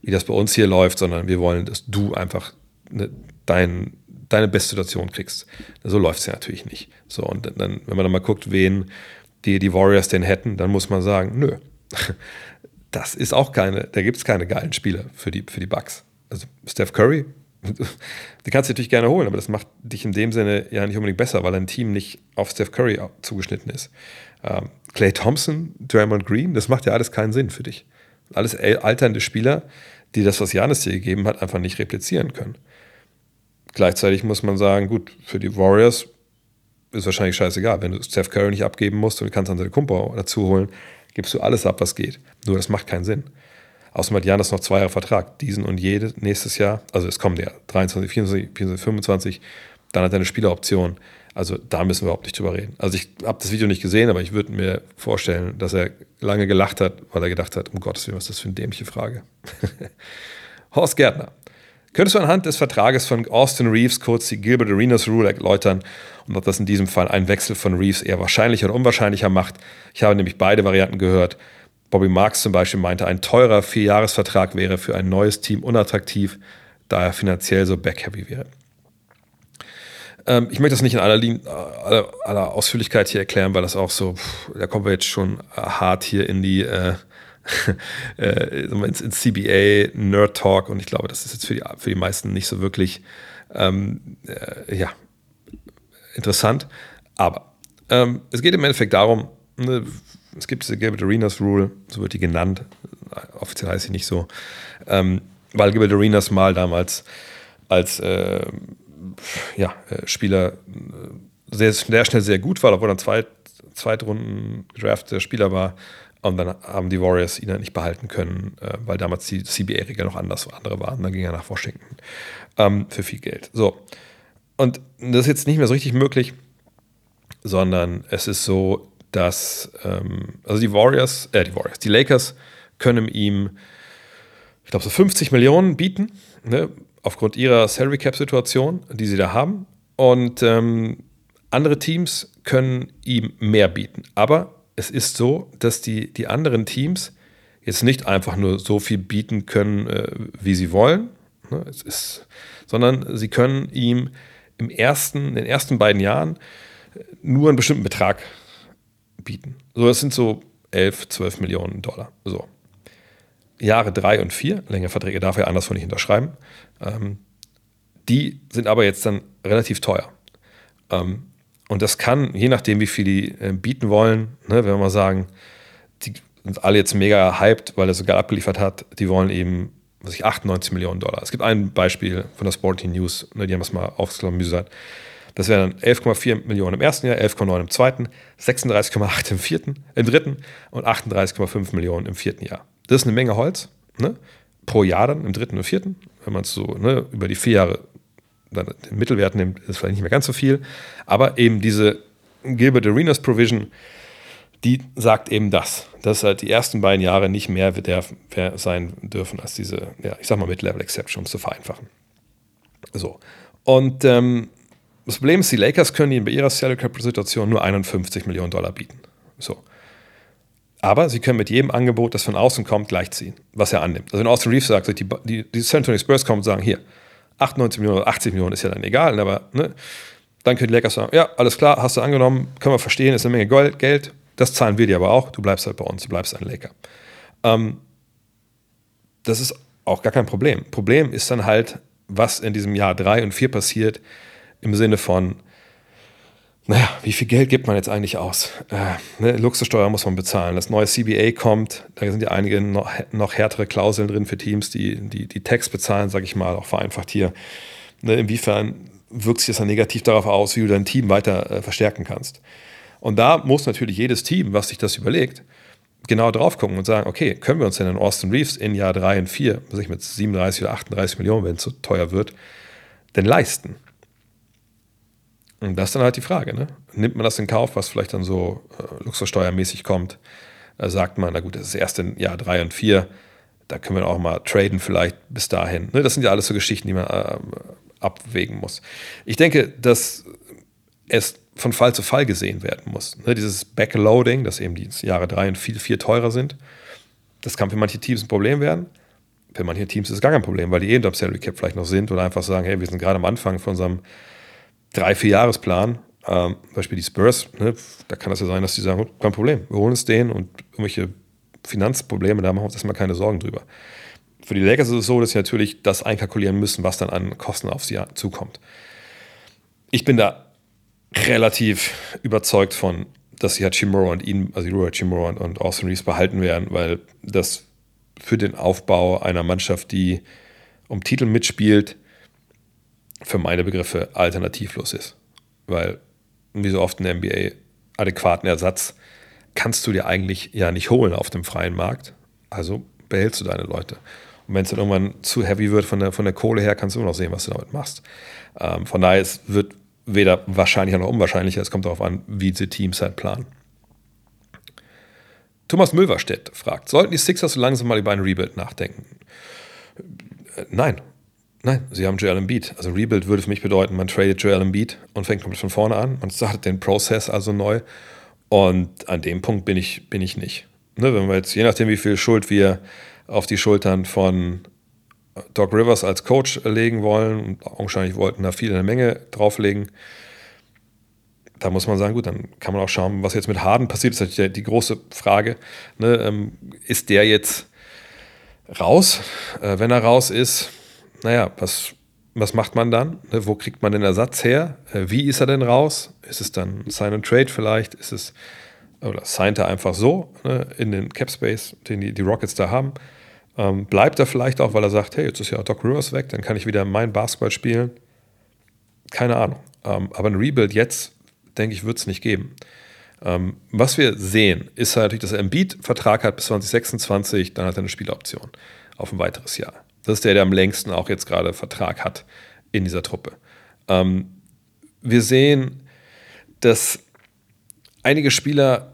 [0.02, 2.54] wie das bei uns hier läuft, sondern wir wollen, dass du einfach
[2.92, 3.10] ne,
[3.46, 3.94] dein,
[4.28, 5.48] deine beste Situation kriegst.
[5.86, 6.90] So läuft es ja natürlich nicht.
[7.08, 8.92] So, und dann, wenn man dann mal guckt, wen
[9.46, 11.56] die, die Warriors denn hätten, dann muss man sagen, nö.
[12.92, 16.04] Das ist auch keine, da gibt es keine geilen Spieler für die, für die Bucks.
[16.30, 17.26] Also Steph Curry,
[17.64, 20.96] die kannst du natürlich gerne holen, aber das macht dich in dem Sinne ja nicht
[20.96, 23.90] unbedingt besser, weil dein Team nicht auf Steph Curry zugeschnitten ist.
[24.44, 27.86] Ähm, Clay Thompson, Draymond Green, das macht ja alles keinen Sinn für dich.
[28.34, 29.64] Alles alternde Spieler,
[30.16, 32.58] die das, was Janis dir gegeben hat, einfach nicht replizieren können.
[33.74, 36.08] Gleichzeitig muss man sagen, gut, für die Warriors
[36.92, 37.82] ist wahrscheinlich scheißegal.
[37.82, 40.70] Wenn du Steph Curry nicht abgeben musst und kannst dann seine Kumpel dazu holen,
[41.18, 42.20] gibst du alles ab, was geht.
[42.46, 43.24] Nur das macht keinen Sinn.
[43.92, 45.40] Außerdem hat Janis noch zwei Jahre Vertrag.
[45.40, 46.84] Diesen und jedes nächstes Jahr.
[46.94, 49.42] Also es kommt ja 23, 24, 24, 25.
[49.92, 50.98] Dann hat er eine Spieleroption.
[51.34, 52.76] Also da müssen wir überhaupt nicht drüber reden.
[52.78, 55.90] Also ich habe das Video nicht gesehen, aber ich würde mir vorstellen, dass er
[56.20, 58.54] lange gelacht hat, weil er gedacht hat, um Gottes Willen, was ist das für eine
[58.54, 59.24] dämliche Frage.
[60.76, 61.32] Horst Gärtner.
[61.98, 65.84] Könntest du anhand des Vertrages von Austin Reeves kurz die Gilbert Arenas Rule erläutern
[66.28, 69.56] und ob das in diesem Fall einen Wechsel von Reeves eher wahrscheinlicher oder unwahrscheinlicher macht?
[69.96, 71.38] Ich habe nämlich beide Varianten gehört.
[71.90, 76.38] Bobby Marks zum Beispiel meinte, ein teurer Vierjahresvertrag wäre für ein neues Team unattraktiv,
[76.88, 78.46] da er finanziell so backheavy wäre.
[80.28, 81.20] Ähm, ich möchte das nicht in aller,
[81.84, 85.40] aller, aller, Ausführlichkeit hier erklären, weil das auch so, pff, da kommen wir jetzt schon
[85.52, 86.94] hart hier in die äh,
[88.18, 91.90] äh, ins, ins CBA Nerd Talk und ich glaube, das ist jetzt für die, für
[91.90, 93.02] die meisten nicht so wirklich
[93.54, 94.92] ähm, äh, ja,
[96.16, 96.68] interessant.
[97.16, 97.54] Aber
[97.90, 99.86] ähm, es geht im Endeffekt darum, ne,
[100.38, 102.64] es gibt diese Gilbert Arenas Rule, so wird die genannt,
[103.40, 104.28] offiziell heißt sie nicht so,
[104.86, 105.22] ähm,
[105.54, 107.04] weil Gilbert Arenas mal damals
[107.70, 108.46] als äh,
[109.56, 113.28] ja, äh, Spieler äh, sehr, sehr schnell sehr gut war, obwohl er ein Zweit,
[113.74, 115.76] Zweitrunden gedrafteter Spieler war.
[116.22, 120.08] Und dann haben die Warriors ihn halt nicht behalten können, äh, weil damals die CBA-Regeln
[120.08, 121.04] noch anders andere waren.
[121.04, 121.98] Dann ging er nach Washington
[122.58, 123.50] ähm, für viel Geld.
[123.54, 123.78] So.
[124.56, 126.34] Und das ist jetzt nicht mehr so richtig möglich,
[127.44, 132.36] sondern es ist so, dass ähm, also die Warriors, äh, die Warriors, die Lakers
[132.80, 133.52] können ihm,
[134.66, 136.12] ich glaube, so 50 Millionen bieten,
[136.44, 136.70] ne,
[137.04, 139.66] aufgrund ihrer Salary Cap Situation, die sie da haben.
[139.96, 140.98] Und ähm,
[141.52, 144.04] andere Teams können ihm mehr bieten.
[144.14, 147.12] Aber es ist so, dass die, die anderen Teams
[147.62, 150.12] jetzt nicht einfach nur so viel bieten können, äh,
[150.42, 151.10] wie sie wollen,
[151.52, 152.28] ne, es ist,
[152.66, 154.12] sondern sie können ihm
[154.58, 156.40] im ersten, in den ersten beiden Jahren
[157.22, 158.24] nur einen bestimmten Betrag
[159.24, 159.56] bieten.
[159.76, 162.12] So, das sind so 11, 12 Millionen Dollar.
[162.24, 162.48] So.
[163.60, 166.30] Jahre drei und vier, längere Verträge darf er anderswo nicht unterschreiben.
[166.80, 167.18] Ähm,
[168.10, 170.12] Die sind aber jetzt dann relativ teuer.
[170.90, 171.24] Ähm,
[171.70, 174.90] und das kann, je nachdem, wie viel die äh, bieten wollen, ne, wenn wir mal
[174.90, 175.28] sagen,
[176.04, 176.14] die
[176.44, 180.26] sind alle jetzt mega hyped, weil er sogar abgeliefert hat, die wollen eben, was ich,
[180.26, 181.22] 98 Millionen Dollar.
[181.22, 184.70] Es gibt ein Beispiel von der Sporting News, ne, die haben es mal aufgeschlüsselt.
[185.36, 188.10] Das wären dann 11,4 Millionen im ersten Jahr, 11,9 im zweiten,
[188.40, 190.38] 36,8 im vierten, im dritten
[190.72, 192.66] und 38,5 Millionen im vierten Jahr.
[192.88, 194.16] Das ist eine Menge Holz, ne?
[194.66, 195.96] Pro Jahr dann im dritten und vierten.
[196.26, 197.80] Wenn man es so ne, über die vier Jahre
[198.52, 200.62] dann den Mittelwert nimmt, ist vielleicht nicht mehr ganz so viel.
[201.06, 202.00] Aber eben diese
[202.44, 203.72] Gilbert Arenas Provision,
[204.64, 207.74] die sagt eben das, dass halt die ersten beiden Jahre nicht mehr
[208.56, 211.88] sein dürfen als diese, ja, ich sag mal Mid-Level Exception, um es zu vereinfachen.
[212.94, 213.20] So.
[213.64, 214.50] Und ähm,
[215.06, 218.52] das Problem ist, die Lakers können ihnen bei ihrer Salary Cap Situation nur 51 Millionen
[218.52, 219.00] Dollar bieten.
[219.38, 219.64] So.
[220.82, 224.14] Aber sie können mit jedem Angebot, das von außen kommt, gleichziehen, was er annimmt.
[224.14, 226.80] Also wenn Austin Reeves sagt, die, die, die San Antonio Spurs kommen und sagen, hier,
[227.40, 229.74] 98 Millionen oder 80 Millionen ist ja dann egal, aber ne,
[230.44, 233.26] dann können die Lakers sagen, ja, alles klar, hast du angenommen, können wir verstehen, ist
[233.26, 236.10] eine Menge Geld, das zahlen wir dir aber auch, du bleibst halt bei uns, du
[236.10, 236.70] bleibst ein Laker.
[237.44, 237.78] Ähm,
[239.24, 239.54] das ist
[239.86, 240.66] auch gar kein Problem.
[240.72, 244.00] Problem ist dann halt, was in diesem Jahr 3 und 4 passiert,
[244.62, 245.36] im Sinne von,
[246.68, 248.52] naja, wie viel Geld gibt man jetzt eigentlich aus?
[248.70, 250.56] Äh, ne, Luxussteuer muss man bezahlen.
[250.56, 254.70] Das neue CBA kommt, da sind ja einige noch, noch härtere Klauseln drin für Teams,
[254.70, 257.34] die die, die Tax bezahlen, sage ich mal, auch vereinfacht hier.
[258.02, 258.76] Ne, inwiefern
[259.10, 262.42] wirkt sich das dann negativ darauf aus, wie du dein Team weiter äh, verstärken kannst?
[263.00, 265.44] Und da muss natürlich jedes Team, was sich das überlegt,
[266.08, 268.92] genau drauf gucken und sagen, okay, können wir uns denn in Austin Reeves in Jahr
[268.92, 272.34] 3 und 4, was ich mit 37 oder 38 Millionen, wenn es so teuer wird,
[273.16, 273.76] denn leisten?
[275.60, 276.68] Und das ist dann halt die Frage, ne?
[276.94, 280.20] Nimmt man das in Kauf, was vielleicht dann so äh, luxussteuermäßig kommt?
[280.78, 283.08] Da sagt man, na gut, das ist erst in Jahr drei und vier,
[283.68, 285.90] da können wir auch mal traden vielleicht bis dahin.
[285.94, 286.04] Ne?
[286.04, 287.38] Das sind ja alles so Geschichten, die man äh,
[288.00, 288.82] abwägen muss.
[289.26, 290.24] Ich denke, dass
[291.10, 293.18] es von Fall zu Fall gesehen werden muss.
[293.26, 293.34] Ne?
[293.34, 296.56] Dieses Backloading, dass eben die Jahre drei und vier, vier teurer sind,
[297.42, 298.88] das kann für manche Teams ein Problem werden.
[299.54, 301.76] Für manche Teams ist es gar kein Problem, weil die eh unter Salary Cap vielleicht
[301.76, 304.00] noch sind oder einfach sagen, hey, wir sind gerade am Anfang von unserem
[304.94, 307.74] drei, vier Jahresplan, ähm, zum Beispiel die Spurs, ne,
[308.08, 310.50] da kann es ja sein, dass die sagen, kein Problem, wir holen es denen und
[310.72, 311.10] irgendwelche
[311.66, 313.62] Finanzprobleme, da machen wir uns erstmal keine Sorgen drüber.
[314.46, 317.38] Für die Lakers ist es so, dass sie natürlich das einkalkulieren müssen, was dann an
[317.38, 318.60] Kosten auf sie zukommt.
[319.92, 320.52] Ich bin da
[321.16, 323.08] relativ überzeugt von,
[323.40, 327.66] dass sie Hachimura und ihn, also Rua Hachimura und Austin Reeves behalten werden, weil das
[328.20, 330.22] für den Aufbau einer Mannschaft, die
[330.88, 331.98] um Titel mitspielt,
[333.24, 335.16] für meine Begriffe alternativlos ist.
[335.68, 336.00] Weil,
[336.54, 337.56] wie so oft in der NBA,
[337.98, 338.96] adäquaten Ersatz
[339.56, 342.14] kannst du dir eigentlich ja nicht holen auf dem freien Markt.
[342.50, 343.98] Also behältst du deine Leute.
[344.48, 346.96] Und wenn es dann irgendwann zu heavy wird von der, von der Kohle her, kannst
[346.96, 348.02] du immer noch sehen, was du damit machst.
[348.60, 349.74] Ähm, von daher es wird
[350.06, 351.62] weder wahrscheinlicher noch unwahrscheinlicher.
[351.62, 353.46] Es kommt darauf an, wie diese Teams halt planen.
[355.68, 359.06] Thomas Mülverstedt fragt, sollten die Sixers so langsam mal über ein Rebuild nachdenken?
[360.56, 361.02] Äh, nein,
[361.64, 362.76] Nein, sie haben Joel Embiid.
[362.78, 365.96] Also Rebuild würde für mich bedeuten, man tradet Joel Embiid und fängt komplett von vorne
[365.96, 366.18] an.
[366.22, 367.82] Man startet den Prozess also neu.
[368.50, 370.68] Und an dem Punkt bin ich, bin ich nicht.
[370.96, 372.80] Ne, wenn wir jetzt, je nachdem, wie viel Schuld wir
[373.28, 374.62] auf die Schultern von
[375.54, 379.92] Doc Rivers als Coach legen wollen, und wahrscheinlich wollten da viele eine Menge drauflegen,
[381.60, 384.14] da muss man sagen, gut, dann kann man auch schauen, was jetzt mit Harden passiert.
[384.14, 385.58] Das ist natürlich die große Frage.
[385.98, 386.52] Ne, ähm,
[386.86, 387.68] ist der jetzt
[388.80, 389.22] raus?
[389.62, 390.70] Äh, wenn er raus ist,
[391.24, 391.94] naja, was,
[392.34, 393.20] was macht man dann?
[393.32, 394.78] Ne, wo kriegt man den Ersatz her?
[394.94, 396.14] Äh, wie ist er denn raus?
[396.28, 397.94] Ist es dann Sign and Trade vielleicht?
[397.96, 398.34] Ist es,
[399.02, 402.70] oder signed er einfach so ne, in den Cap Space, den die, die Rockets da
[402.70, 402.94] haben?
[403.58, 406.30] Ähm, bleibt er vielleicht auch, weil er sagt, hey, jetzt ist ja Doc Rivers weg,
[406.30, 407.92] dann kann ich wieder mein Basketball spielen?
[409.10, 409.60] Keine Ahnung.
[409.84, 411.14] Ähm, aber ein Rebuild jetzt,
[411.58, 412.56] denke ich, wird es nicht geben.
[413.24, 417.66] Ähm, was wir sehen, ist halt natürlich, dass er einen Beat-Vertrag hat bis 2026, dann
[417.66, 418.50] hat er eine Spieloption
[418.98, 419.74] auf ein weiteres Jahr.
[420.08, 422.24] Das ist der, der am längsten auch jetzt gerade Vertrag hat
[422.72, 423.34] in dieser Truppe.
[423.90, 424.42] Ähm,
[425.02, 425.82] wir sehen,
[426.62, 427.00] dass
[428.04, 428.94] einige Spieler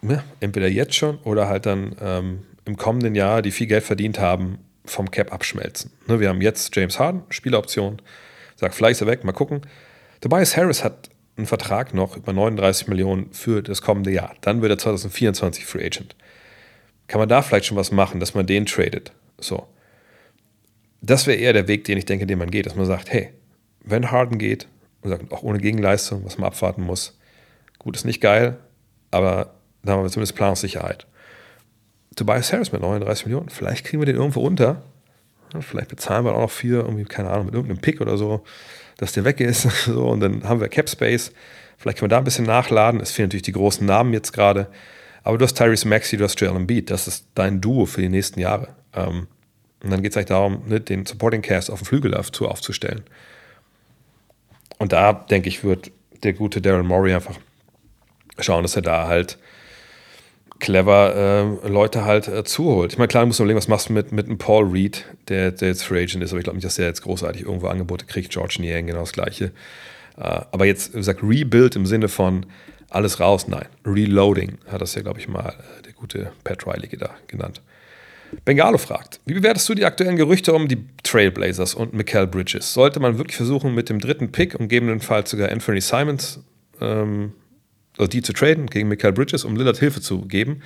[0.00, 4.20] ja, entweder jetzt schon oder halt dann ähm, im kommenden Jahr, die viel Geld verdient
[4.20, 5.90] haben, vom Cap abschmelzen.
[6.06, 8.00] Ne, wir haben jetzt James Harden, Spieleroption,
[8.56, 9.60] sagt, vielleicht ist er weg, mal gucken.
[10.22, 14.34] Tobias Harris hat einen Vertrag noch über 39 Millionen für das kommende Jahr.
[14.40, 16.16] Dann wird er 2024 Free Agent.
[17.06, 19.12] Kann man da vielleicht schon was machen, dass man den tradet?
[19.38, 19.68] So
[21.00, 23.30] das wäre eher der Weg, den ich denke, den man geht, dass man sagt, hey,
[23.84, 24.68] wenn Harden geht,
[25.00, 27.18] und sagt, auch ohne Gegenleistung, was man abwarten muss,
[27.78, 28.58] gut, ist nicht geil,
[29.10, 31.06] aber da haben wir zumindest Planungssicherheit.
[32.16, 34.82] Tobias Harris mit 39 Millionen, vielleicht kriegen wir den irgendwo unter.
[35.60, 38.44] Vielleicht bezahlen wir auch noch für, irgendwie, keine Ahnung, mit irgendeinem Pick oder so,
[38.98, 39.66] dass der weg ist.
[39.86, 41.32] So, und dann haben wir Cap Space.
[41.78, 43.00] Vielleicht können wir da ein bisschen nachladen.
[43.00, 44.66] Es fehlen natürlich die großen Namen jetzt gerade.
[45.22, 46.90] Aber du hast Tyrese Maxey, du hast Joel Embiid.
[46.90, 48.68] Das ist dein Duo für die nächsten Jahre.
[48.94, 49.28] Ähm,
[49.82, 53.02] und dann geht es eigentlich darum, ne, den Supporting Cast auf dem Flügel aufzustellen.
[54.78, 55.90] Und da, denke ich, wird
[56.22, 57.36] der gute Darren Murray einfach
[58.38, 59.38] schauen, dass er da halt
[60.58, 62.92] clever äh, Leute halt äh, zuholt.
[62.92, 65.52] Ich meine, klar, du musst überlegen, was machst du mit, mit einem Paul Reed, der,
[65.52, 68.06] der jetzt Free Agent ist, aber ich glaube nicht, dass er jetzt großartig irgendwo Angebote
[68.06, 68.30] kriegt.
[68.30, 69.52] George Niang, genau das Gleiche.
[70.16, 72.46] Äh, aber jetzt, wie gesagt, Rebuild im Sinne von
[72.90, 73.66] alles raus, nein.
[73.84, 77.62] Reloading hat das ja, glaube ich, mal äh, der gute Pat Riley da genannt.
[78.44, 82.74] Bengalo fragt, wie bewertest du die aktuellen Gerüchte um die Trailblazers und Mikael Bridges?
[82.74, 86.40] Sollte man wirklich versuchen, mit dem dritten Pick und gegebenenfalls sogar Anthony Simons
[86.80, 87.32] ähm,
[87.98, 90.62] also die zu traden gegen Mikael Bridges, um Lillard Hilfe zu geben?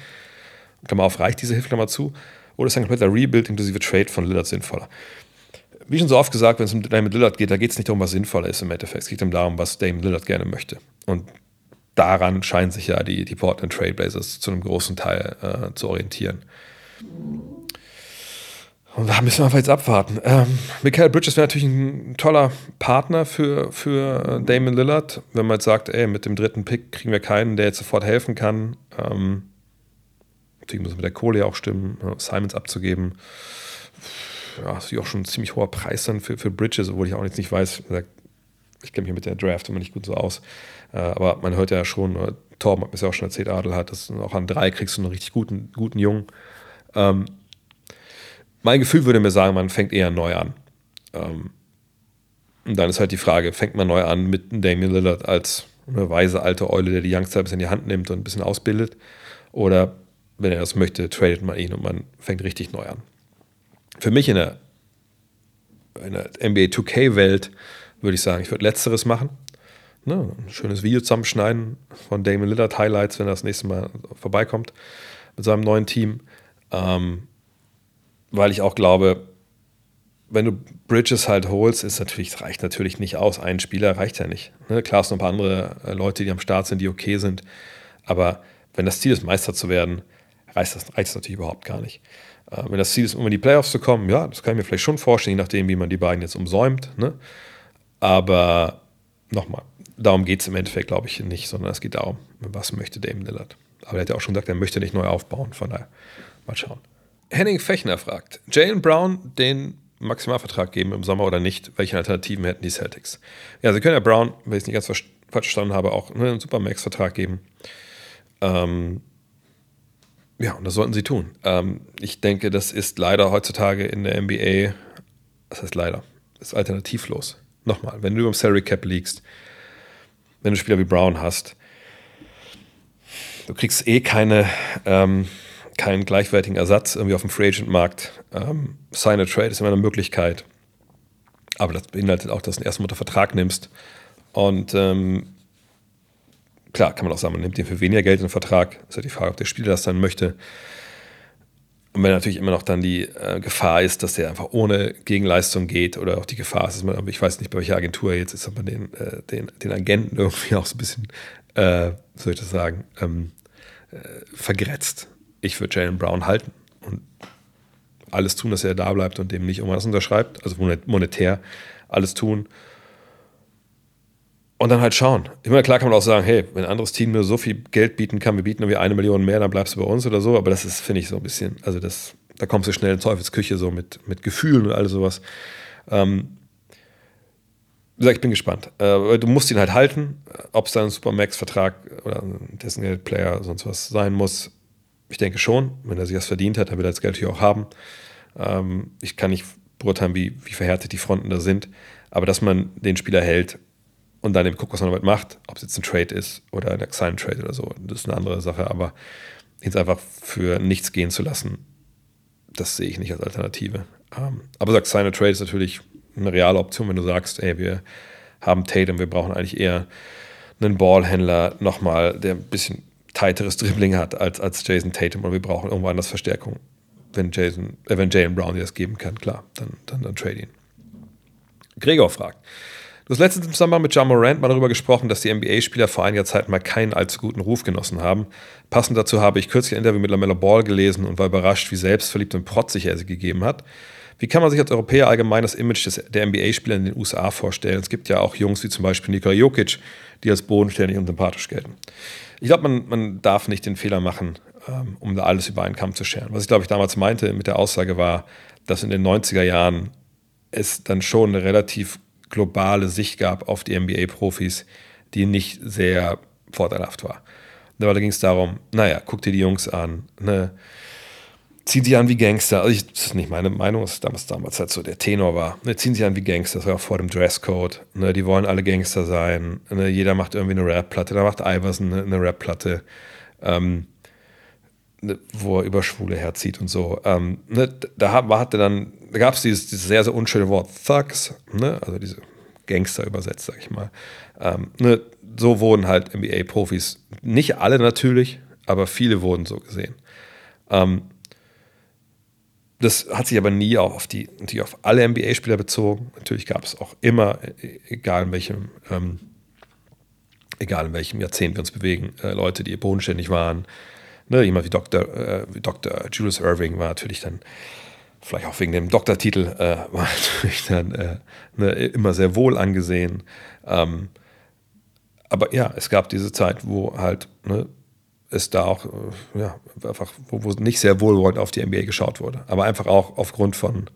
[0.86, 2.12] Klammer auf, reicht diese Hilfe Klammer zu?
[2.56, 4.88] Oder ist ein kompletter Rebuild inklusive Trade von Lillard sinnvoller?
[5.88, 7.88] Wie schon so oft gesagt, wenn es um Damon Lillard geht, da geht es nicht
[7.88, 9.04] darum, was sinnvoller ist im Endeffekt.
[9.04, 10.78] Es geht darum, was Damon Lillard gerne möchte.
[11.06, 11.24] Und
[11.94, 16.44] daran scheinen sich ja die, die Portland Trailblazers zu einem großen Teil äh, zu orientieren.
[18.94, 20.20] Und da müssen wir einfach jetzt abwarten.
[20.22, 25.64] Ähm, Michael Bridges wäre natürlich ein toller Partner für, für Damon Lillard, wenn man jetzt
[25.64, 28.76] sagt, ey, mit dem dritten Pick kriegen wir keinen, der jetzt sofort helfen kann.
[28.98, 29.44] Ähm,
[30.60, 33.14] natürlich muss mit der Kohle ja auch stimmen, Simons abzugeben.
[34.62, 37.14] Ja, das ist auch schon ein ziemlich hoher Preis dann für, für Bridges, obwohl ich
[37.14, 37.84] auch jetzt nicht weiß,
[38.82, 40.42] ich kenne mich mit der Draft immer nicht gut so aus.
[40.92, 43.74] Äh, aber man hört ja schon, äh, Torben hat mir ja auch schon erzählt, Adel
[43.74, 46.26] hat, dass auch an drei kriegst du einen richtig guten, guten Jungen.
[46.94, 47.26] Ähm,
[48.62, 50.54] mein Gefühl würde mir sagen, man fängt eher neu an.
[51.12, 51.50] Ähm,
[52.64, 56.08] und dann ist halt die Frage, fängt man neu an mit Damian Lillard als eine
[56.08, 58.42] weise alte Eule, der die Youngster ein bisschen in die Hand nimmt und ein bisschen
[58.42, 58.96] ausbildet?
[59.50, 59.96] Oder
[60.38, 62.98] wenn er das möchte, tradet man ihn und man fängt richtig neu an.
[63.98, 64.58] Für mich in der,
[66.04, 67.50] in der NBA 2K-Welt
[68.00, 69.30] würde ich sagen, ich würde Letzteres machen.
[70.04, 71.76] Ne, ein schönes Video zusammenschneiden
[72.08, 73.88] von Damon Lillard Highlights, wenn er das nächste Mal
[74.20, 74.72] vorbeikommt
[75.36, 76.20] mit seinem neuen Team.
[76.72, 77.28] Ähm,
[78.30, 79.28] weil ich auch glaube,
[80.30, 80.52] wenn du
[80.88, 83.38] Bridges halt holst, ist natürlich, reicht natürlich nicht aus.
[83.38, 84.52] Ein Spieler reicht ja nicht.
[84.70, 84.82] Ne?
[84.82, 87.42] Klar, es sind ein paar andere äh, Leute, die am Start sind, die okay sind.
[88.06, 88.42] Aber
[88.74, 90.00] wenn das Ziel ist, Meister zu werden,
[90.54, 92.00] reicht das, reicht das natürlich überhaupt gar nicht.
[92.50, 94.58] Äh, wenn das Ziel ist, um in die Playoffs zu kommen, ja, das kann ich
[94.58, 96.90] mir vielleicht schon vorstellen, je nachdem, wie man die beiden jetzt umsäumt.
[96.96, 97.12] Ne?
[98.00, 98.80] Aber
[99.30, 99.62] nochmal,
[99.98, 103.26] darum geht es im Endeffekt, glaube ich, nicht, sondern es geht darum, was möchte Damon
[103.26, 103.56] Lillard.
[103.84, 105.52] Aber er hat ja auch schon gesagt, er möchte nicht neu aufbauen.
[105.52, 105.88] Von daher,
[106.46, 106.80] mal schauen.
[107.30, 111.72] Henning Fechner fragt, Jalen Brown den Maximalvertrag geben im Sommer oder nicht?
[111.76, 113.20] Welche Alternativen hätten die Celtics?
[113.62, 116.40] Ja, sie können ja Brown, wenn ich es nicht ganz falsch verstanden habe, auch einen
[116.40, 117.40] Supermax-Vertrag geben.
[118.40, 119.00] Ähm,
[120.38, 121.30] ja, und das sollten sie tun.
[121.44, 124.74] Ähm, ich denke, das ist leider heutzutage in der NBA,
[125.48, 126.02] das heißt leider,
[126.40, 127.38] ist alternativlos.
[127.64, 129.22] Nochmal, wenn du im Salary Cap liegst,
[130.42, 131.54] wenn du Spieler wie Brown hast,
[133.46, 134.50] du kriegst eh keine
[134.84, 135.28] ähm,
[135.78, 138.22] keinen gleichwertigen Ersatz irgendwie auf dem Free Agent Markt.
[138.32, 140.44] Ähm, Sign a Trade ist immer eine Möglichkeit.
[141.58, 143.70] Aber das beinhaltet auch, dass du einen ersten unter Vertrag nimmst.
[144.32, 145.34] Und ähm,
[146.72, 148.78] klar, kann man auch sagen, man nimmt den für weniger Geld in den Vertrag.
[148.88, 150.34] Ist ja die Frage, ob der Spieler das dann möchte.
[151.92, 155.66] Und wenn natürlich immer noch dann die äh, Gefahr ist, dass der einfach ohne Gegenleistung
[155.66, 158.32] geht oder auch die Gefahr ist, dass man, ich weiß nicht, bei welcher Agentur jetzt
[158.32, 161.08] ist, aber den, äh, den, den Agenten irgendwie auch so ein bisschen,
[161.54, 163.32] äh, soll ich das sagen, ähm,
[163.90, 163.98] äh,
[164.34, 165.08] vergrätzt
[165.42, 167.02] ich würde Jalen Brown halten und
[168.10, 171.40] alles tun, dass er da bleibt und dem nicht irgendwas unterschreibt, also monetär
[171.88, 172.48] alles tun.
[174.58, 175.28] Und dann halt schauen.
[175.44, 177.96] Meine, klar kann man auch sagen, hey, wenn ein anderes Team nur so viel Geld
[177.96, 180.38] bieten kann, wir bieten irgendwie eine Million mehr, dann bleibst du bei uns oder so.
[180.38, 183.00] Aber das ist, finde ich, so ein bisschen, also das, da kommst du schnell in
[183.00, 185.20] Teufelsküche so mit, mit Gefühlen und all sowas.
[185.90, 186.36] Ähm,
[187.96, 188.70] wie gesagt, ich bin gespannt.
[188.78, 190.22] Äh, du musst ihn halt halten,
[190.52, 191.74] ob es dann ein Supermax-Vertrag
[192.04, 194.52] oder ein Designated-Player sonst was sein muss,
[195.12, 197.30] ich denke schon, wenn er sich das verdient hat, dann wird er das Geld hier
[197.30, 197.66] auch haben.
[198.36, 199.44] Ähm, ich kann nicht
[199.78, 201.68] beurteilen, wie, wie verhärtet die Fronten da sind,
[202.10, 203.58] aber dass man den Spieler hält
[204.22, 206.70] und dann eben guckt, was man damit macht, ob es jetzt ein Trade ist oder
[206.72, 208.94] ein Sign Trade oder so, das ist eine andere Sache, aber
[209.60, 211.58] jetzt einfach für nichts gehen zu lassen,
[212.48, 213.84] das sehe ich nicht als Alternative.
[214.16, 215.80] Ähm, aber sag, Sign Trade ist natürlich
[216.16, 217.82] eine reale Option, wenn du sagst, ey, wir
[218.40, 219.86] haben Tatum, wir brauchen eigentlich eher
[220.60, 222.82] einen Ballhändler nochmal, der ein bisschen
[223.14, 226.56] tightes Dribbling hat als, als Jason Tatum und wir brauchen irgendwo anders Verstärkung.
[227.12, 230.40] Wenn Jason, äh, wenn Jalen Brown dir das geben kann, klar, dann, dann, dann trade
[230.40, 230.50] ihn.
[231.78, 232.38] Gregor fragt.
[233.04, 236.04] Du hast letztens im Zusammenhang mit John Morant mal darüber gesprochen, dass die NBA-Spieler vor
[236.04, 238.26] einiger Zeit mal keinen allzu guten Ruf genossen haben.
[238.70, 241.76] Passend dazu habe ich kürzlich ein Interview mit LaMelo Ball gelesen und war überrascht, wie
[241.76, 243.64] selbstverliebt und protzig er sie gegeben hat.
[244.18, 247.32] Wie kann man sich als Europäer allgemein das Image des, der NBA-Spieler in den USA
[247.32, 247.80] vorstellen?
[247.80, 249.80] Es gibt ja auch Jungs wie zum Beispiel Nikola Jokic,
[250.24, 251.74] die als bodenständig und sympathisch gelten.
[252.40, 255.76] Ich glaube, man, man darf nicht den Fehler machen, ähm, um da alles über einen
[255.76, 256.28] Kamm zu scheren.
[256.30, 258.24] Was ich, glaube ich, damals meinte mit der Aussage war,
[258.66, 259.90] dass in den 90er Jahren
[260.50, 261.98] es dann schon eine relativ
[262.30, 264.66] globale Sicht gab auf die NBA-Profis,
[265.14, 266.18] die nicht sehr
[266.52, 267.22] vorteilhaft war.
[267.78, 270.52] Da ging es darum, naja, guck dir die Jungs an, ne?
[271.64, 272.62] Ziehen sich an wie Gangster.
[272.62, 275.34] Also ich, das ist nicht meine Meinung, das ist damals, damals halt so der Tenor
[275.34, 275.58] war.
[275.64, 277.82] Ne, ziehen sich an wie Gangster, das war vor dem Dresscode.
[277.94, 279.60] Ne, die wollen alle Gangster sein.
[279.70, 282.82] Ne, jeder macht irgendwie eine Rap-Platte, da macht Iverson eine, eine Rap-Platte.
[283.42, 283.86] Ähm,
[285.02, 287.00] ne, wo er über Schwule herzieht und so.
[287.04, 291.34] Ähm, ne, da hatte dann, da gab es dieses, dieses, sehr, sehr unschöne Wort Thugs,
[291.52, 292.16] ne, also diese
[292.66, 293.90] Gangster übersetzt, sag ich mal.
[294.40, 295.00] Ähm, ne,
[295.38, 299.94] so wurden halt NBA-Profis, nicht alle natürlich, aber viele wurden so gesehen.
[300.70, 301.02] Ähm,
[302.82, 306.10] das hat sich aber nie auf die, natürlich auf alle NBA-Spieler bezogen.
[306.16, 307.38] Natürlich gab es auch immer,
[307.88, 309.20] egal in welchem, ähm,
[310.58, 313.66] egal in welchem Jahrzehnt wir uns bewegen, äh, Leute, die bodenständig waren.
[314.28, 316.08] Ne, jemand wie Dr., äh, wie Dr.
[316.10, 317.40] Julius Irving war natürlich dann,
[318.20, 321.16] vielleicht auch wegen dem Doktortitel, äh, war natürlich dann äh,
[321.56, 323.22] ne, immer sehr wohl angesehen.
[323.64, 324.08] Ähm,
[325.28, 327.68] aber ja, es gab diese Zeit, wo halt ne,
[328.32, 332.20] es da auch, äh, ja, einfach, wo, wo nicht sehr wohlwollend auf die NBA geschaut
[332.20, 332.44] wurde.
[332.46, 333.90] Aber einfach auch aufgrund von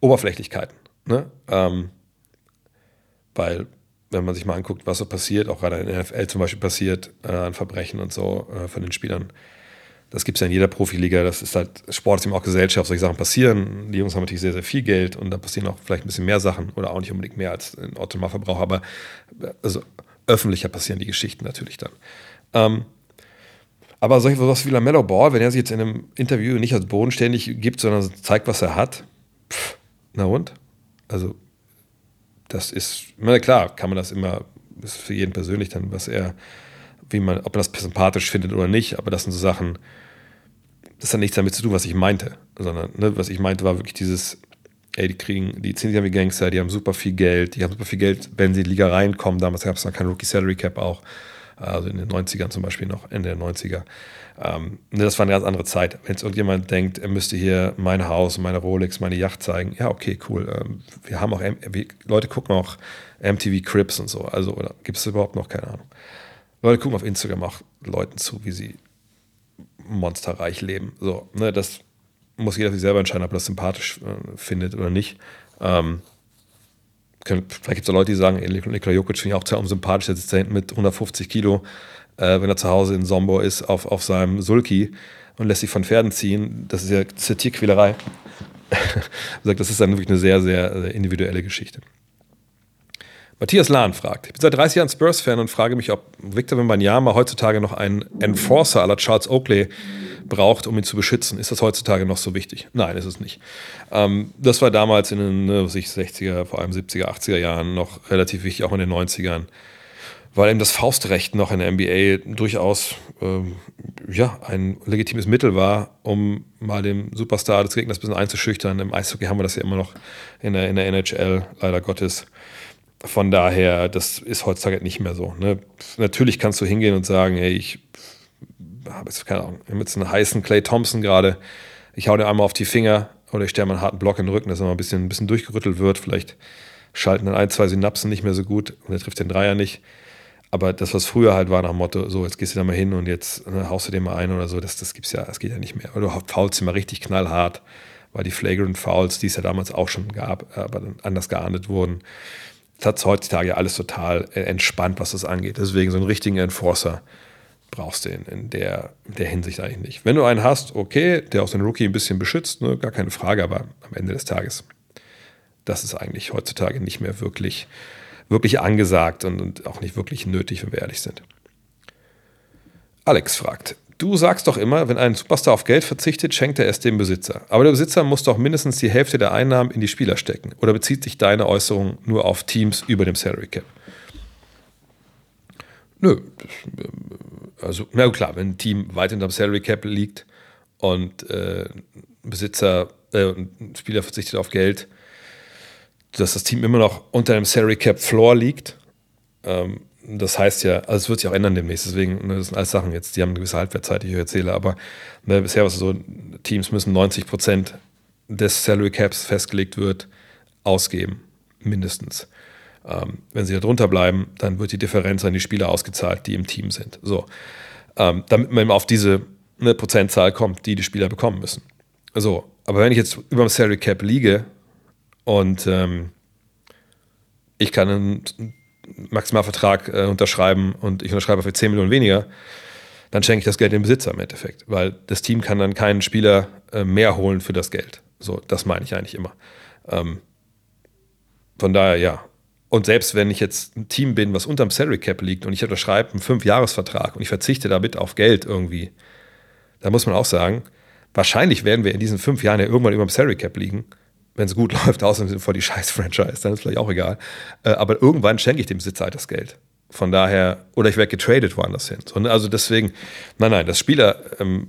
[0.00, 0.76] Oberflächlichkeiten.
[1.04, 1.30] Ne?
[1.48, 1.90] Ähm,
[3.34, 3.66] weil,
[4.10, 6.60] wenn man sich mal anguckt, was so passiert, auch gerade in der NFL zum Beispiel
[6.60, 9.32] passiert, äh, an Verbrechen und so äh, von den Spielern,
[10.10, 11.22] das gibt es ja in jeder Profiliga.
[11.22, 13.92] Das ist halt, Sport ist eben auch Gesellschaft, solche Sachen passieren.
[13.92, 16.26] Die Jungs haben natürlich sehr, sehr viel Geld und da passieren auch vielleicht ein bisschen
[16.26, 18.82] mehr Sachen oder auch nicht unbedingt mehr als ein Autonomalverbrauch, aber
[19.62, 19.82] also
[20.26, 21.92] öffentlicher passieren die Geschichten natürlich dann.
[22.52, 22.84] Ähm,
[24.02, 26.86] aber solche was wie Lamello Ball, wenn er sich jetzt in einem Interview nicht als
[26.86, 29.04] bodenständig gibt, sondern zeigt, was er hat,
[29.48, 29.78] pff,
[30.12, 30.52] na und?
[31.06, 31.36] Also,
[32.48, 34.44] das ist, na klar, kann man das immer,
[34.82, 36.34] ist für jeden persönlich dann, was er,
[37.10, 39.78] wie man, ob man das sympathisch findet oder nicht, aber das sind so Sachen,
[40.98, 43.78] das hat nichts damit zu tun, was ich meinte, sondern ne, was ich meinte, war
[43.78, 44.42] wirklich dieses,
[44.96, 47.62] ey, die kriegen, die ziehen sich an wie Gangster, die haben super viel Geld, die
[47.62, 49.40] haben super viel Geld, wenn sie in die Liga reinkommen.
[49.40, 51.02] Damals gab es noch kein Rookie Salary Cap auch
[51.56, 53.82] also in den 90ern zum Beispiel noch, Ende der 90er.
[54.40, 55.98] Ähm, ne, das war eine ganz andere Zeit.
[56.04, 59.88] Wenn jetzt irgendjemand denkt, er müsste hier mein Haus, meine Rolex, meine Yacht zeigen, ja,
[59.88, 60.60] okay, cool.
[60.60, 62.76] Ähm, wir haben auch, wir, Leute gucken auch
[63.20, 65.86] MTV Crips und so, also, gibt es überhaupt noch, keine Ahnung.
[66.62, 68.76] Leute gucken auf Instagram auch Leuten zu, wie sie
[69.86, 70.92] monsterreich leben.
[71.00, 71.80] So, ne, das
[72.36, 75.18] muss jeder sich selber entscheiden, ob er das sympathisch äh, findet oder nicht.
[75.60, 76.00] Ähm,
[77.24, 80.32] vielleicht gibt es Leute, die sagen, Nikola Jokic finde ich auch sehr sympathisch, der sitzt
[80.32, 81.62] da hinten mit 150 Kilo,
[82.16, 84.92] äh, wenn er zu Hause in Sombo ist, auf, auf seinem Sulki
[85.38, 86.66] und lässt sich von Pferden ziehen.
[86.68, 87.94] Das ist ja, das ist ja Tierquälerei.
[89.44, 91.80] das ist dann wirklich eine sehr, sehr individuelle Geschichte.
[93.42, 97.12] Matthias Lahn fragt, ich bin seit 30 Jahren Spurs-Fan und frage mich, ob Victor Wembanyama
[97.16, 99.68] heutzutage noch einen Enforcer aller Charles Oakley
[100.24, 101.40] braucht, um ihn zu beschützen.
[101.40, 102.68] Ist das heutzutage noch so wichtig?
[102.72, 103.40] Nein, ist es nicht.
[103.90, 108.44] Ähm, das war damals in den ne, 60er, vor allem 70er, 80er Jahren noch relativ
[108.44, 109.46] wichtig, auch in den 90ern,
[110.36, 113.56] weil eben das Faustrecht noch in der NBA durchaus ähm,
[114.08, 118.78] ja, ein legitimes Mittel war, um mal den Superstar des Gegners ein bisschen einzuschüchtern.
[118.78, 119.94] Im Eishockey haben wir das ja immer noch
[120.40, 122.26] in der, in der NHL, leider Gottes.
[123.04, 125.34] Von daher, das ist heutzutage nicht mehr so.
[125.38, 125.58] Ne?
[125.96, 127.80] Natürlich kannst du hingehen und sagen, hey, ich
[128.88, 131.38] habe jetzt keine Ahnung, mit so einem heißen Clay Thompson gerade,
[131.94, 134.26] ich hau dir einmal auf die Finger oder ich stelle mal einen harten Block in
[134.26, 135.98] den Rücken, dass er mal ein bisschen, ein bisschen durchgerüttelt wird.
[135.98, 136.36] Vielleicht
[136.92, 139.80] schalten dann ein, zwei Synapsen nicht mehr so gut und er trifft den Dreier nicht.
[140.50, 142.76] Aber das, was früher halt war nach dem Motto, so, jetzt gehst du da mal
[142.76, 145.24] hin und jetzt ne, haust du den mal ein oder so, das, das gibt's ja,
[145.24, 145.96] das geht ja nicht mehr.
[145.96, 147.62] Oder du faulst mal richtig knallhart,
[148.12, 151.70] weil die Flagrant Fouls, die es ja damals auch schon gab, aber dann anders geahndet
[151.70, 152.00] wurden,
[152.86, 155.58] hat heutzutage alles total äh, entspannt, was das angeht.
[155.58, 157.02] Deswegen so einen richtigen Enforcer
[157.70, 160.04] brauchst du in, in, der, der Hinsicht eigentlich nicht.
[160.04, 163.10] Wenn du einen hast, okay, der auch den Rookie ein bisschen beschützt, ne, gar keine
[163.10, 164.64] Frage, aber am Ende des Tages,
[165.64, 167.66] das ist eigentlich heutzutage nicht mehr wirklich,
[168.28, 171.22] wirklich angesagt und, und auch nicht wirklich nötig, wenn wir ehrlich sind.
[173.04, 176.80] Alex fragt, Du sagst doch immer, wenn ein Superstar auf Geld verzichtet, schenkt er es
[176.80, 177.42] dem Besitzer.
[177.48, 180.56] Aber der Besitzer muss doch mindestens die Hälfte der Einnahmen in die Spieler stecken.
[180.60, 183.62] Oder bezieht sich deine Äußerung nur auf Teams über dem Salary Cap?
[186.00, 186.20] Nö.
[187.60, 190.26] Also, na klar, wenn ein Team weit hinterm Salary Cap liegt
[190.78, 191.68] und äh,
[192.24, 194.88] Besitzer, äh, ein Spieler verzichtet auf Geld,
[196.10, 198.76] dass das Team immer noch unter dem Salary Cap Floor liegt,
[199.44, 199.82] ähm,
[200.18, 202.70] das heißt ja, also es wird sich auch ändern demnächst, deswegen, ne, das sind alles
[202.70, 204.76] Sachen jetzt, die haben eine gewisse Halbwertzeit, die ich erzähle, aber
[205.24, 205.94] ne, bisher war es so,
[206.42, 207.74] Teams müssen 90 Prozent
[208.28, 210.08] des Salary Caps festgelegt wird,
[210.64, 211.22] ausgeben.
[211.60, 212.28] Mindestens.
[212.84, 216.34] Ähm, wenn sie da drunter bleiben, dann wird die Differenz an die Spieler ausgezahlt, die
[216.34, 216.98] im Team sind.
[217.02, 217.26] So.
[217.96, 219.22] Ähm, damit man auf diese
[219.60, 221.62] eine Prozentzahl kommt, die die Spieler bekommen müssen.
[222.14, 224.44] So, aber wenn ich jetzt über dem Salary Cap liege
[225.24, 226.10] und ähm,
[227.58, 228.54] ich kann einen
[229.10, 232.26] Maximalvertrag äh, unterschreiben und ich unterschreibe für 10 Millionen weniger,
[233.10, 236.02] dann schenke ich das Geld dem Besitzer im Endeffekt, weil das Team kann dann keinen
[236.02, 238.00] Spieler äh, mehr holen für das Geld.
[238.18, 239.34] So, das meine ich eigentlich immer.
[239.88, 240.20] Ähm,
[241.58, 242.24] von daher, ja.
[242.68, 245.62] Und selbst wenn ich jetzt ein Team bin, was unterm Salary Cap liegt und ich
[245.62, 248.92] unterschreibe einen Fünfjahresvertrag und ich verzichte damit auf Geld irgendwie,
[249.80, 250.62] da muss man auch sagen,
[251.12, 253.84] wahrscheinlich werden wir in diesen fünf Jahren ja irgendwann über dem Salary Cap liegen.
[254.34, 257.18] Wenn es gut läuft, außer sind vor die Scheiß-Franchise, dann ist vielleicht auch egal.
[257.62, 259.58] Äh, aber irgendwann schenke ich dem Besitzer halt das Geld.
[259.90, 261.98] Von daher, oder ich werde getradet woanders hin.
[262.18, 262.92] Ne, also deswegen,
[263.38, 264.68] nein, nein, das Spieler, ähm,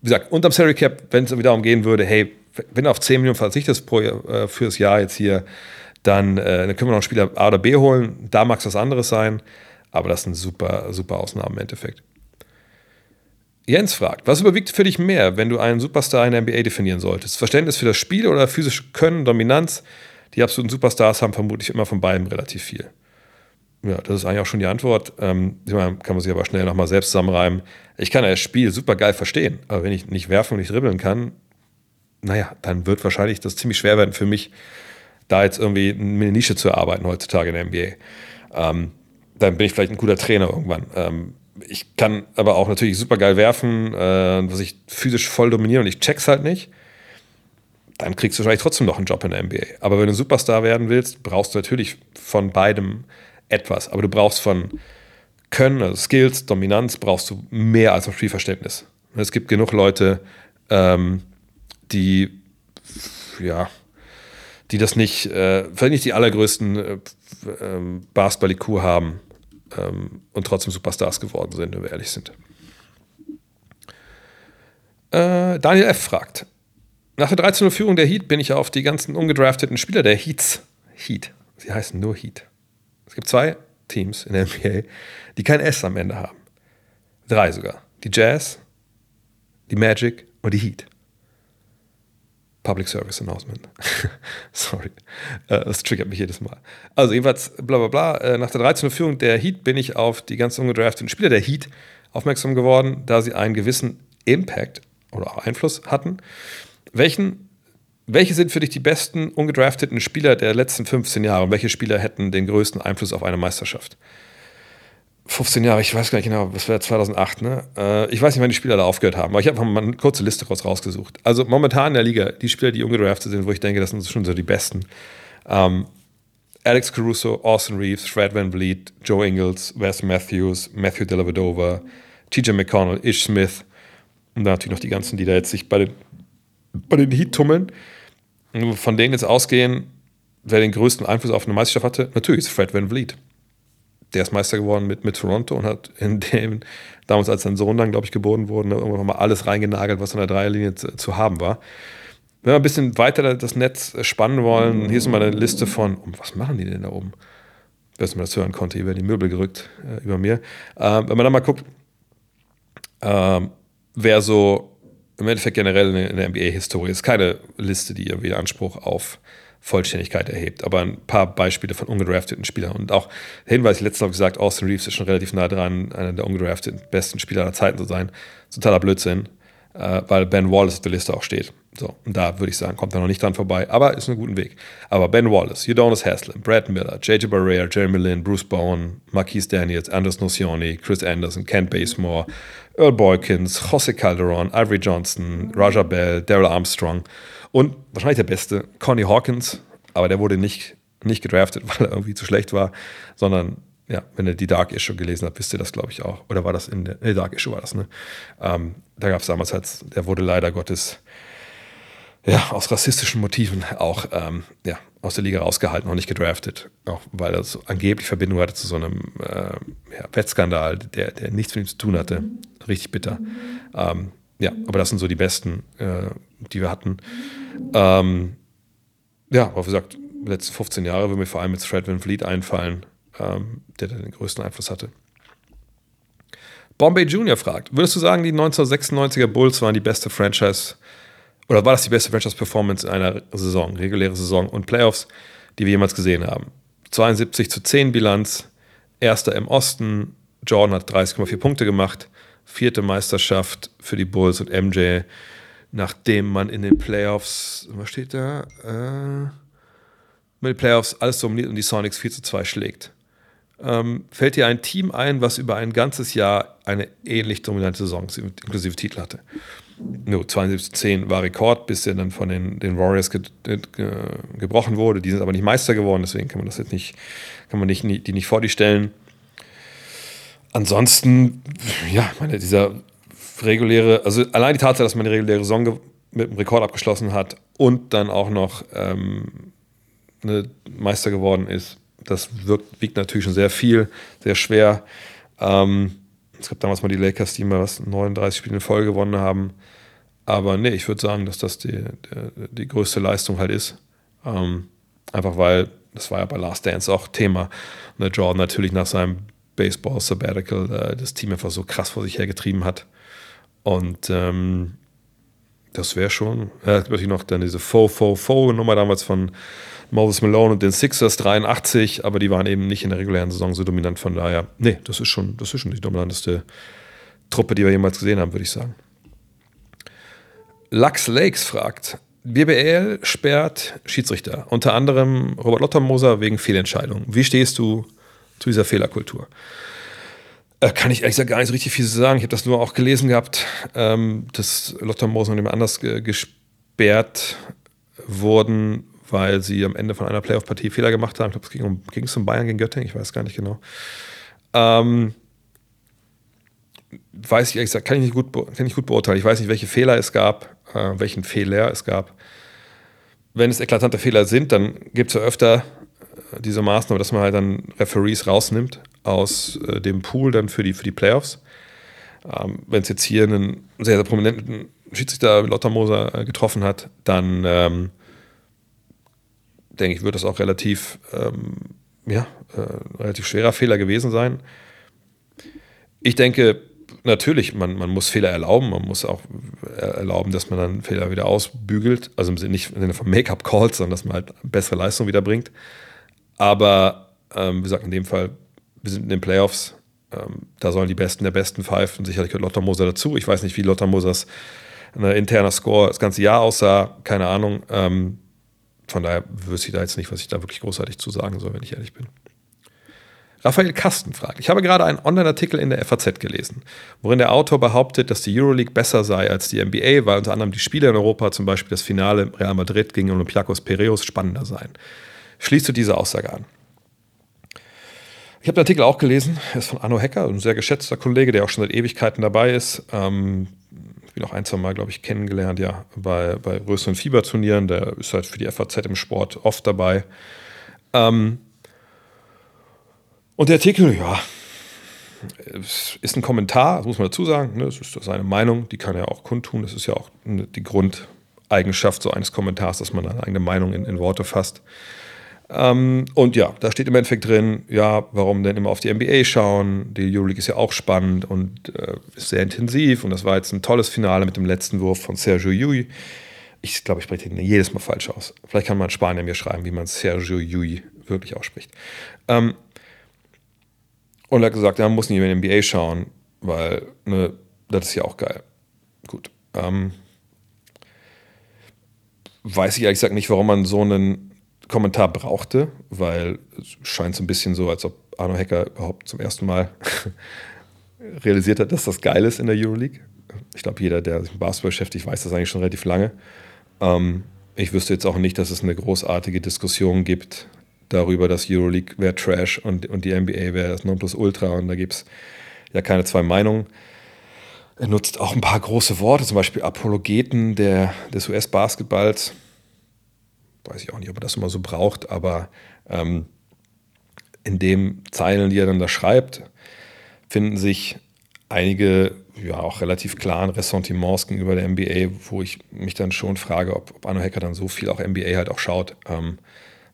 [0.00, 2.32] wie gesagt, unterm Salary Cap, wenn es darum gehen würde, hey,
[2.72, 5.44] wenn du auf 10 Millionen verzichtest pro, äh, fürs Jahr jetzt hier,
[6.04, 8.28] dann, äh, dann können wir noch einen Spieler A oder B holen.
[8.30, 9.42] Da mag es was anderes sein,
[9.90, 12.02] aber das sind super, super Ausnahmen im Endeffekt.
[13.68, 17.00] Jens fragt, was überwiegt für dich mehr, wenn du einen Superstar in der NBA definieren
[17.00, 17.36] solltest?
[17.36, 19.82] Verständnis für das Spiel oder physische Können, Dominanz?
[20.34, 22.90] Die absoluten Superstars haben vermutlich immer von beiden relativ viel.
[23.82, 25.14] Ja, das ist eigentlich auch schon die Antwort.
[25.18, 27.62] Ähm, kann man sich aber schnell nochmal selbst zusammenreimen.
[27.98, 30.98] Ich kann das Spiel super geil verstehen, aber wenn ich nicht werfen und nicht dribbeln
[30.98, 31.32] kann,
[32.22, 34.50] naja, dann wird wahrscheinlich das ziemlich schwer werden für mich,
[35.28, 37.96] da jetzt irgendwie eine Nische zu erarbeiten heutzutage in der NBA.
[38.54, 38.92] Ähm,
[39.38, 40.86] dann bin ich vielleicht ein guter Trainer irgendwann.
[40.94, 41.34] Ähm,
[41.68, 45.86] ich kann aber auch natürlich super geil werfen, äh, was ich physisch voll dominiere und
[45.86, 46.70] ich check's halt nicht.
[47.98, 49.64] Dann kriegst du wahrscheinlich trotzdem noch einen Job in der NBA.
[49.80, 53.04] Aber wenn du Superstar werden willst, brauchst du natürlich von beidem
[53.48, 53.88] etwas.
[53.88, 54.80] Aber du brauchst von
[55.50, 58.84] Können, also Skills, Dominanz, brauchst du mehr als ein Spielverständnis.
[59.14, 60.20] Es gibt genug Leute,
[60.68, 61.22] ähm,
[61.90, 62.30] die,
[63.40, 63.70] ja,
[64.70, 66.98] die das nicht, äh, vielleicht nicht die allergrößten äh, äh,
[68.12, 69.20] Basketball-IQ haben
[69.76, 72.32] ähm, und trotzdem Superstars geworden sind, wenn wir ehrlich sind.
[75.10, 76.02] Äh, Daniel F.
[76.02, 76.46] fragt:
[77.16, 77.70] Nach der 13.
[77.70, 80.62] Führung der Heat bin ich auf die ganzen ungedrafteten Spieler der Heats,
[80.94, 82.46] Heat, sie heißen nur Heat.
[83.06, 83.56] Es gibt zwei
[83.88, 84.88] Teams in der NBA,
[85.36, 86.36] die kein S am Ende haben.
[87.28, 87.82] Drei sogar.
[88.04, 88.58] Die Jazz,
[89.70, 90.86] die Magic und die Heat.
[92.66, 93.60] Public Service Announcement.
[94.52, 94.90] Sorry.
[95.46, 96.56] Äh, das triggert mich jedes Mal.
[96.96, 98.16] Also, jedenfalls, bla bla bla.
[98.16, 98.90] Äh, nach der 13.
[98.90, 101.68] Führung der Heat bin ich auf die ganz ungedrafteten Spieler der Heat
[102.10, 104.80] aufmerksam geworden, da sie einen gewissen Impact
[105.12, 106.16] oder auch Einfluss hatten.
[106.92, 107.48] Welchen,
[108.08, 112.00] welche sind für dich die besten ungedrafteten Spieler der letzten 15 Jahre und welche Spieler
[112.00, 113.96] hätten den größten Einfluss auf eine Meisterschaft?
[115.26, 117.64] 15 Jahre, ich weiß gar nicht genau, das wäre 2008, ne?
[117.76, 119.96] Äh, ich weiß nicht, wann die Spieler da aufgehört haben, aber ich habe mal eine
[119.96, 121.18] kurze Liste kurz rausgesucht.
[121.24, 124.06] Also momentan in der Liga, die Spieler, die ungedraftet sind, wo ich denke, das sind
[124.06, 124.84] schon so die besten.
[125.48, 125.86] Ähm,
[126.64, 131.80] Alex Caruso, Austin Reeves, Fred Van Vliet, Joe Ingles, Wes Matthews, Matthew Dellavedova,
[132.30, 133.64] TJ McConnell, Ish Smith
[134.34, 135.90] und dann natürlich noch die ganzen, die da jetzt sich bei den,
[136.72, 137.72] bei den Heat tummeln.
[138.74, 139.86] Von denen jetzt ausgehen,
[140.44, 143.16] wer den größten Einfluss auf eine Meisterschaft hatte, natürlich ist Fred Van Vliet
[144.14, 146.60] der ist Meister geworden mit, mit Toronto und hat in dem,
[147.06, 150.18] damals als sein Sohn dann, glaube ich, geboren wurde, irgendwann mal alles reingenagelt, was in
[150.18, 151.58] der Dreierlinie zu, zu, haben war.
[152.42, 155.98] Wenn wir ein bisschen weiter das Netz spannen wollen, hier ist mal eine Liste von,
[156.18, 157.12] was machen die denn da oben?
[157.98, 160.40] Dass man das hören konnte, hier werden die Möbel gerückt äh, über mir.
[160.76, 161.64] Ähm, wenn man dann mal guckt,
[163.02, 163.50] ähm,
[163.94, 164.76] wer so
[165.18, 169.18] im Endeffekt generell in der NBA-Historie ist, keine Liste, die irgendwie Anspruch auf
[169.66, 170.62] Vollständigkeit erhebt.
[170.62, 172.76] Aber ein paar Beispiele von ungedrafteten Spielern.
[172.76, 173.08] Und auch
[173.46, 177.18] Hinweis, letztes Mal gesagt, Austin Reeves ist schon relativ nah dran, einer der ungedrafteten besten
[177.18, 178.12] Spieler aller Zeiten zu sein.
[178.54, 179.28] Totaler Blödsinn,
[179.74, 181.52] äh, weil Ben Wallace auf der Liste auch steht.
[181.76, 184.14] So, und da würde ich sagen, kommt er noch nicht dran vorbei, aber ist ein
[184.14, 184.54] guter Weg.
[184.88, 189.88] Aber Ben Wallace, Udonis Haslem, Brad Miller, JJ Barrea, Jeremy Lin, Bruce Bowen, Marquise Daniels,
[189.88, 192.26] Anders Nocioni, Chris Anderson, Kent Basemore,
[192.78, 197.02] Earl Boykins, Jose Calderon, Ivory Johnson, Raja Bell, Daryl Armstrong–
[197.52, 199.60] und wahrscheinlich der beste, Connie Hawkins,
[199.94, 202.72] aber der wurde nicht, nicht gedraftet, weil er irgendwie zu schlecht war,
[203.14, 203.56] sondern
[203.88, 206.24] ja, wenn ihr die Dark Issue gelesen habt, wisst ihr das, glaube ich, auch.
[206.28, 207.86] Oder war das in der, nee, Dark Issue war das, ne?
[208.40, 210.98] Ähm, da gab es damals halt, der wurde leider Gottes,
[212.24, 216.68] ja, aus rassistischen Motiven auch, ähm, ja, aus der Liga rausgehalten und nicht gedraftet.
[216.84, 219.52] Auch weil er so angeblich Verbindung hatte zu so einem äh,
[219.94, 222.24] ja, Wettskandal, der, der nichts mit ihm zu tun hatte.
[222.66, 223.20] Richtig bitter.
[223.72, 226.98] Ähm, ja, aber das sind so die besten, äh, die wir hatten.
[227.74, 228.36] Ähm,
[229.30, 232.00] ja, aber wie gesagt, die letzten 15 Jahre würde mir vor allem jetzt Fred Van
[232.00, 232.86] Fleet einfallen,
[233.18, 234.90] ähm, der den größten Einfluss hatte.
[236.78, 237.36] Bombay Jr.
[237.36, 240.74] fragt, würdest du sagen, die 1996er Bulls waren die beste Franchise
[241.48, 245.08] oder war das die beste Franchise-Performance in einer Saison, reguläre Saison und Playoffs,
[245.58, 246.46] die wir jemals gesehen haben.
[246.90, 248.48] 72 zu 10 Bilanz,
[249.00, 250.14] erster im Osten,
[250.46, 252.08] Jordan hat 30,4 Punkte gemacht,
[252.44, 255.00] vierte Meisterschaft für die Bulls und MJ,
[255.76, 258.46] nachdem man in den Playoffs, was steht da?
[258.64, 259.30] Äh,
[260.40, 262.92] mit den Playoffs alles dominiert und die Sonics 4 zu 2 schlägt.
[263.62, 268.06] Ähm, fällt dir ein Team ein, was über ein ganzes Jahr eine ähnlich dominante Saison
[268.16, 269.20] inklusive Titel hatte?
[269.78, 273.60] No, 72-10 war Rekord, bis er dann von den, den Warriors ge, ge,
[274.38, 275.02] gebrochen wurde.
[275.02, 276.94] Die sind aber nicht Meister geworden, deswegen kann man das jetzt nicht,
[277.50, 278.92] kann man nicht, die nicht vor die stellen.
[280.52, 281.42] Ansonsten,
[281.92, 282.74] ja, meine, dieser
[283.42, 285.80] reguläre, also allein die Tatsache, dass man die reguläre Saison
[286.10, 289.52] mit einem Rekord abgeschlossen hat und dann auch noch ähm,
[290.22, 293.88] eine Meister geworden ist, das wirkt, wiegt natürlich schon sehr viel,
[294.22, 294.84] sehr schwer.
[295.40, 295.96] Ähm,
[296.38, 299.52] es gab damals mal die Lakers, die mal was 39 Spiele in Folge gewonnen haben.
[300.24, 303.78] Aber nee, ich würde sagen, dass das die, die, die, größte Leistung halt ist.
[304.24, 304.68] Ähm,
[305.12, 307.48] einfach weil, das war ja bei Last Dance auch Thema,
[307.98, 309.18] ne, Jordan natürlich nach seinem
[309.54, 312.86] Baseball Sabbatical äh, das Team einfach so krass vor sich hergetrieben hat.
[313.66, 314.74] Und ähm,
[315.72, 319.32] das wäre schon, ja, natürlich noch dann diese Faux-Faux-Faux-Nummer damals von
[319.90, 323.56] Moses Malone und den Sixers 83, aber die waren eben nicht in der regulären Saison
[323.56, 323.98] so dominant.
[323.98, 326.44] Von daher, nee, das ist schon, das ist schon die dominanteste
[327.28, 328.76] Truppe, die wir jemals gesehen haben, würde ich sagen.
[330.70, 337.06] Lux Lakes fragt, BBL sperrt Schiedsrichter, unter anderem Robert Lottermoser wegen Fehlentscheidungen.
[337.08, 337.84] Wie stehst du
[338.38, 339.26] zu dieser Fehlerkultur?
[340.66, 342.18] Äh, kann ich ehrlich gesagt gar nicht so richtig viel sagen.
[342.18, 347.36] Ich habe das nur auch gelesen gehabt, ähm, dass Lottermoser und jemand anders gesperrt
[348.06, 351.26] wurden, weil sie am Ende von einer Playoff-Partie Fehler gemacht haben.
[351.26, 353.36] Ich glaube, es ging um, ging es um Bayern gegen Göttingen, ich weiß gar nicht
[353.36, 353.60] genau.
[354.54, 355.14] Ähm,
[357.12, 359.18] weiß ich ehrlich gesagt, kann ich, nicht gut, kann ich gut beurteilen.
[359.18, 362.14] Ich weiß nicht, welche Fehler es gab, äh, welchen Fehler es gab.
[363.34, 365.64] Wenn es eklatante Fehler sind, dann gibt es ja öfter
[366.40, 370.72] diese Maßnahme, dass man halt dann Referees rausnimmt aus äh, dem Pool dann für die,
[370.72, 371.42] für die Playoffs.
[372.24, 377.44] Ähm, Wenn es jetzt hier einen sehr, sehr prominenten Schiedsrichter Lottermoser äh, getroffen hat, dann
[377.46, 377.90] ähm,
[379.70, 381.56] denke ich, wird das auch relativ, ähm,
[382.06, 384.40] ja, äh, relativ schwerer Fehler gewesen sein.
[386.00, 386.62] Ich denke,
[387.04, 389.22] natürlich, man, man muss Fehler erlauben, man muss auch
[389.76, 394.04] erlauben, dass man dann Fehler wieder ausbügelt, also nicht im Sinne von Make-up-Calls, sondern dass
[394.04, 395.50] man halt bessere Leistung wieder bringt.
[396.38, 398.30] Aber ähm, wie gesagt, in dem Fall,
[398.82, 399.74] wir sind in den Playoffs,
[400.12, 403.16] ähm, da sollen die Besten der Besten pfeifen, sicherlich gehört Lothar Moser dazu.
[403.16, 404.26] Ich weiß nicht, wie Lothar Mosers
[404.98, 407.62] äh, interner Score das ganze Jahr aussah, keine Ahnung.
[407.70, 408.18] Ähm,
[408.88, 411.52] von daher wüsste ich da jetzt nicht, was ich da wirklich großartig zu sagen soll,
[411.54, 412.06] wenn ich ehrlich bin.
[413.44, 416.62] Raphael Kasten fragt, ich habe gerade einen Online-Artikel in der FAZ gelesen,
[417.02, 420.50] worin der Autor behauptet, dass die Euroleague besser sei als die NBA, weil unter anderem
[420.50, 424.70] die Spiele in Europa, zum Beispiel das Finale Real Madrid gegen Olympiakos Piraeus, spannender seien.
[425.38, 426.44] Schließt du diese Aussage an?
[428.40, 431.32] Ich habe den Artikel auch gelesen, er ist von Arno Hecker, ein sehr geschätzter Kollege,
[431.32, 432.84] der auch schon seit Ewigkeiten dabei ist.
[432.92, 433.48] Ähm,
[434.16, 437.68] ihn auch ein, zwei Mal, glaube ich, kennengelernt, ja, bei, bei größeren Fieberturnieren.
[437.68, 440.04] Der ist halt für die FAZ im Sport oft dabei.
[440.92, 441.38] Ähm,
[443.36, 444.18] und der Artikel, ja,
[446.00, 447.56] ist ein Kommentar, das muss man dazu sagen.
[447.56, 447.64] Ne?
[447.64, 449.62] Das ist seine Meinung, die kann er auch kundtun.
[449.62, 453.84] Das ist ja auch die Grundeigenschaft so eines Kommentars, dass man eine eigene Meinung in,
[453.84, 454.62] in Worte fasst.
[455.48, 459.24] Ähm, und ja, da steht im Endeffekt drin, ja, warum denn immer auf die NBA
[459.24, 459.94] schauen?
[459.94, 463.52] Die Euroleague ist ja auch spannend und äh, ist sehr intensiv und das war jetzt
[463.52, 465.86] ein tolles Finale mit dem letzten Wurf von Sergio Yui.
[466.62, 468.34] Ich glaube, ich spreche den jedes Mal falsch aus.
[468.48, 471.70] Vielleicht kann man Spanier mir schreiben, wie man Sergio Yui wirklich ausspricht.
[472.26, 472.54] Ähm,
[474.28, 476.06] und er hat gesagt, ja, man muss nicht in die NBA schauen,
[476.40, 477.34] weil ne,
[477.68, 478.42] das ist ja auch geil.
[479.06, 479.30] Gut.
[479.54, 479.92] Ähm,
[482.42, 484.35] weiß ich ehrlich gesagt nicht, warum man so einen
[484.68, 489.20] Kommentar brauchte, weil es scheint so ein bisschen so, als ob Arno Hecker überhaupt zum
[489.20, 489.70] ersten Mal
[491.24, 493.00] realisiert hat, dass das geil ist in der Euroleague.
[493.54, 496.12] Ich glaube, jeder, der sich mit Basketball beschäftigt, weiß das eigentlich schon relativ lange.
[496.80, 500.48] Ähm, ich wüsste jetzt auch nicht, dass es eine großartige Diskussion gibt
[500.88, 504.92] darüber, dass Euroleague wäre Trash und, und die NBA wäre das Nonplusultra und da gibt
[504.92, 505.04] es
[505.72, 506.66] ja keine zwei Meinungen.
[507.78, 512.32] Er nutzt auch ein paar große Worte, zum Beispiel Apologeten der, des US-Basketballs
[513.68, 515.48] weiß ich auch nicht, ob er das immer so braucht, aber
[515.88, 516.26] ähm,
[517.44, 519.42] in den Zeilen, die er dann da schreibt,
[520.28, 520.98] finden sich
[521.48, 526.74] einige ja auch relativ klaren Ressentiments gegenüber der NBA, wo ich mich dann schon frage,
[526.74, 528.96] ob, ob Arno Hacker dann so viel auch NBA halt auch schaut.
[529.08, 529.38] Ähm,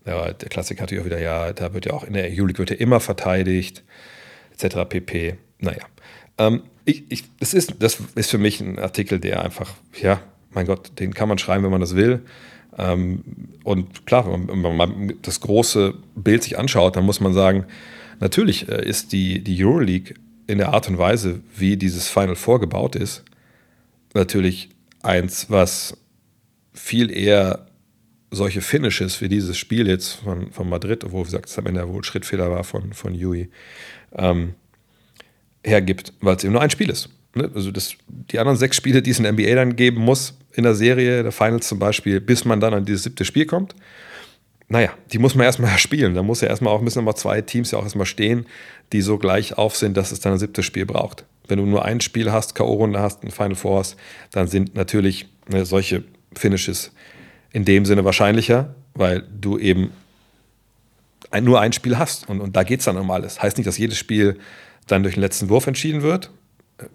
[0.06, 2.70] ja, der Klassiker hatte ja wieder, ja, da wird ja auch in der EU-League wird
[2.70, 3.84] ja immer verteidigt,
[4.58, 4.88] etc.
[4.88, 5.36] pp.
[5.60, 5.84] Naja.
[6.38, 10.20] Ähm, ich, ich, das, ist, das ist für mich ein Artikel, der einfach, ja,
[10.50, 12.22] mein Gott, den kann man schreiben, wenn man das will.
[12.78, 13.22] Ähm,
[13.64, 17.66] und klar, wenn man, das große Bild sich anschaut, dann muss man sagen,
[18.20, 20.14] natürlich äh, ist die, die Euroleague
[20.46, 23.24] in der Art und Weise, wie dieses Final vorgebaut ist,
[24.14, 24.70] natürlich
[25.02, 25.96] eins, was
[26.72, 27.66] viel eher
[28.30, 31.86] solche Finishes wie dieses Spiel jetzt von, von Madrid, wo, wie gesagt, es am Ende
[31.88, 33.50] wohl Schrittfehler war von, von Yui,
[34.14, 34.54] ähm,
[35.62, 37.10] hergibt, weil es eben nur ein Spiel ist.
[37.34, 37.50] Ne?
[37.54, 40.64] Also das, die anderen sechs Spiele, die es in der NBA dann geben muss, in
[40.64, 43.74] der Serie, der Finals zum Beispiel, bis man dann an dieses siebte Spiel kommt,
[44.68, 46.14] naja, die muss man erstmal spielen.
[46.14, 48.46] Da muss ja erstmal auch müssen immer zwei Teams ja auch erstmal stehen,
[48.92, 51.24] die so gleich auf sind, dass es dann ein siebtes Spiel braucht.
[51.46, 53.96] Wenn du nur ein Spiel hast, K.O.-Runde hast, ein Final Four hast,
[54.30, 56.92] dann sind natürlich ne, solche Finishes
[57.53, 59.90] in dem Sinne wahrscheinlicher, weil du eben
[61.30, 63.42] ein, nur ein Spiel hast und, und da geht es dann um alles.
[63.42, 64.38] Heißt nicht, dass jedes Spiel
[64.86, 66.30] dann durch den letzten Wurf entschieden wird.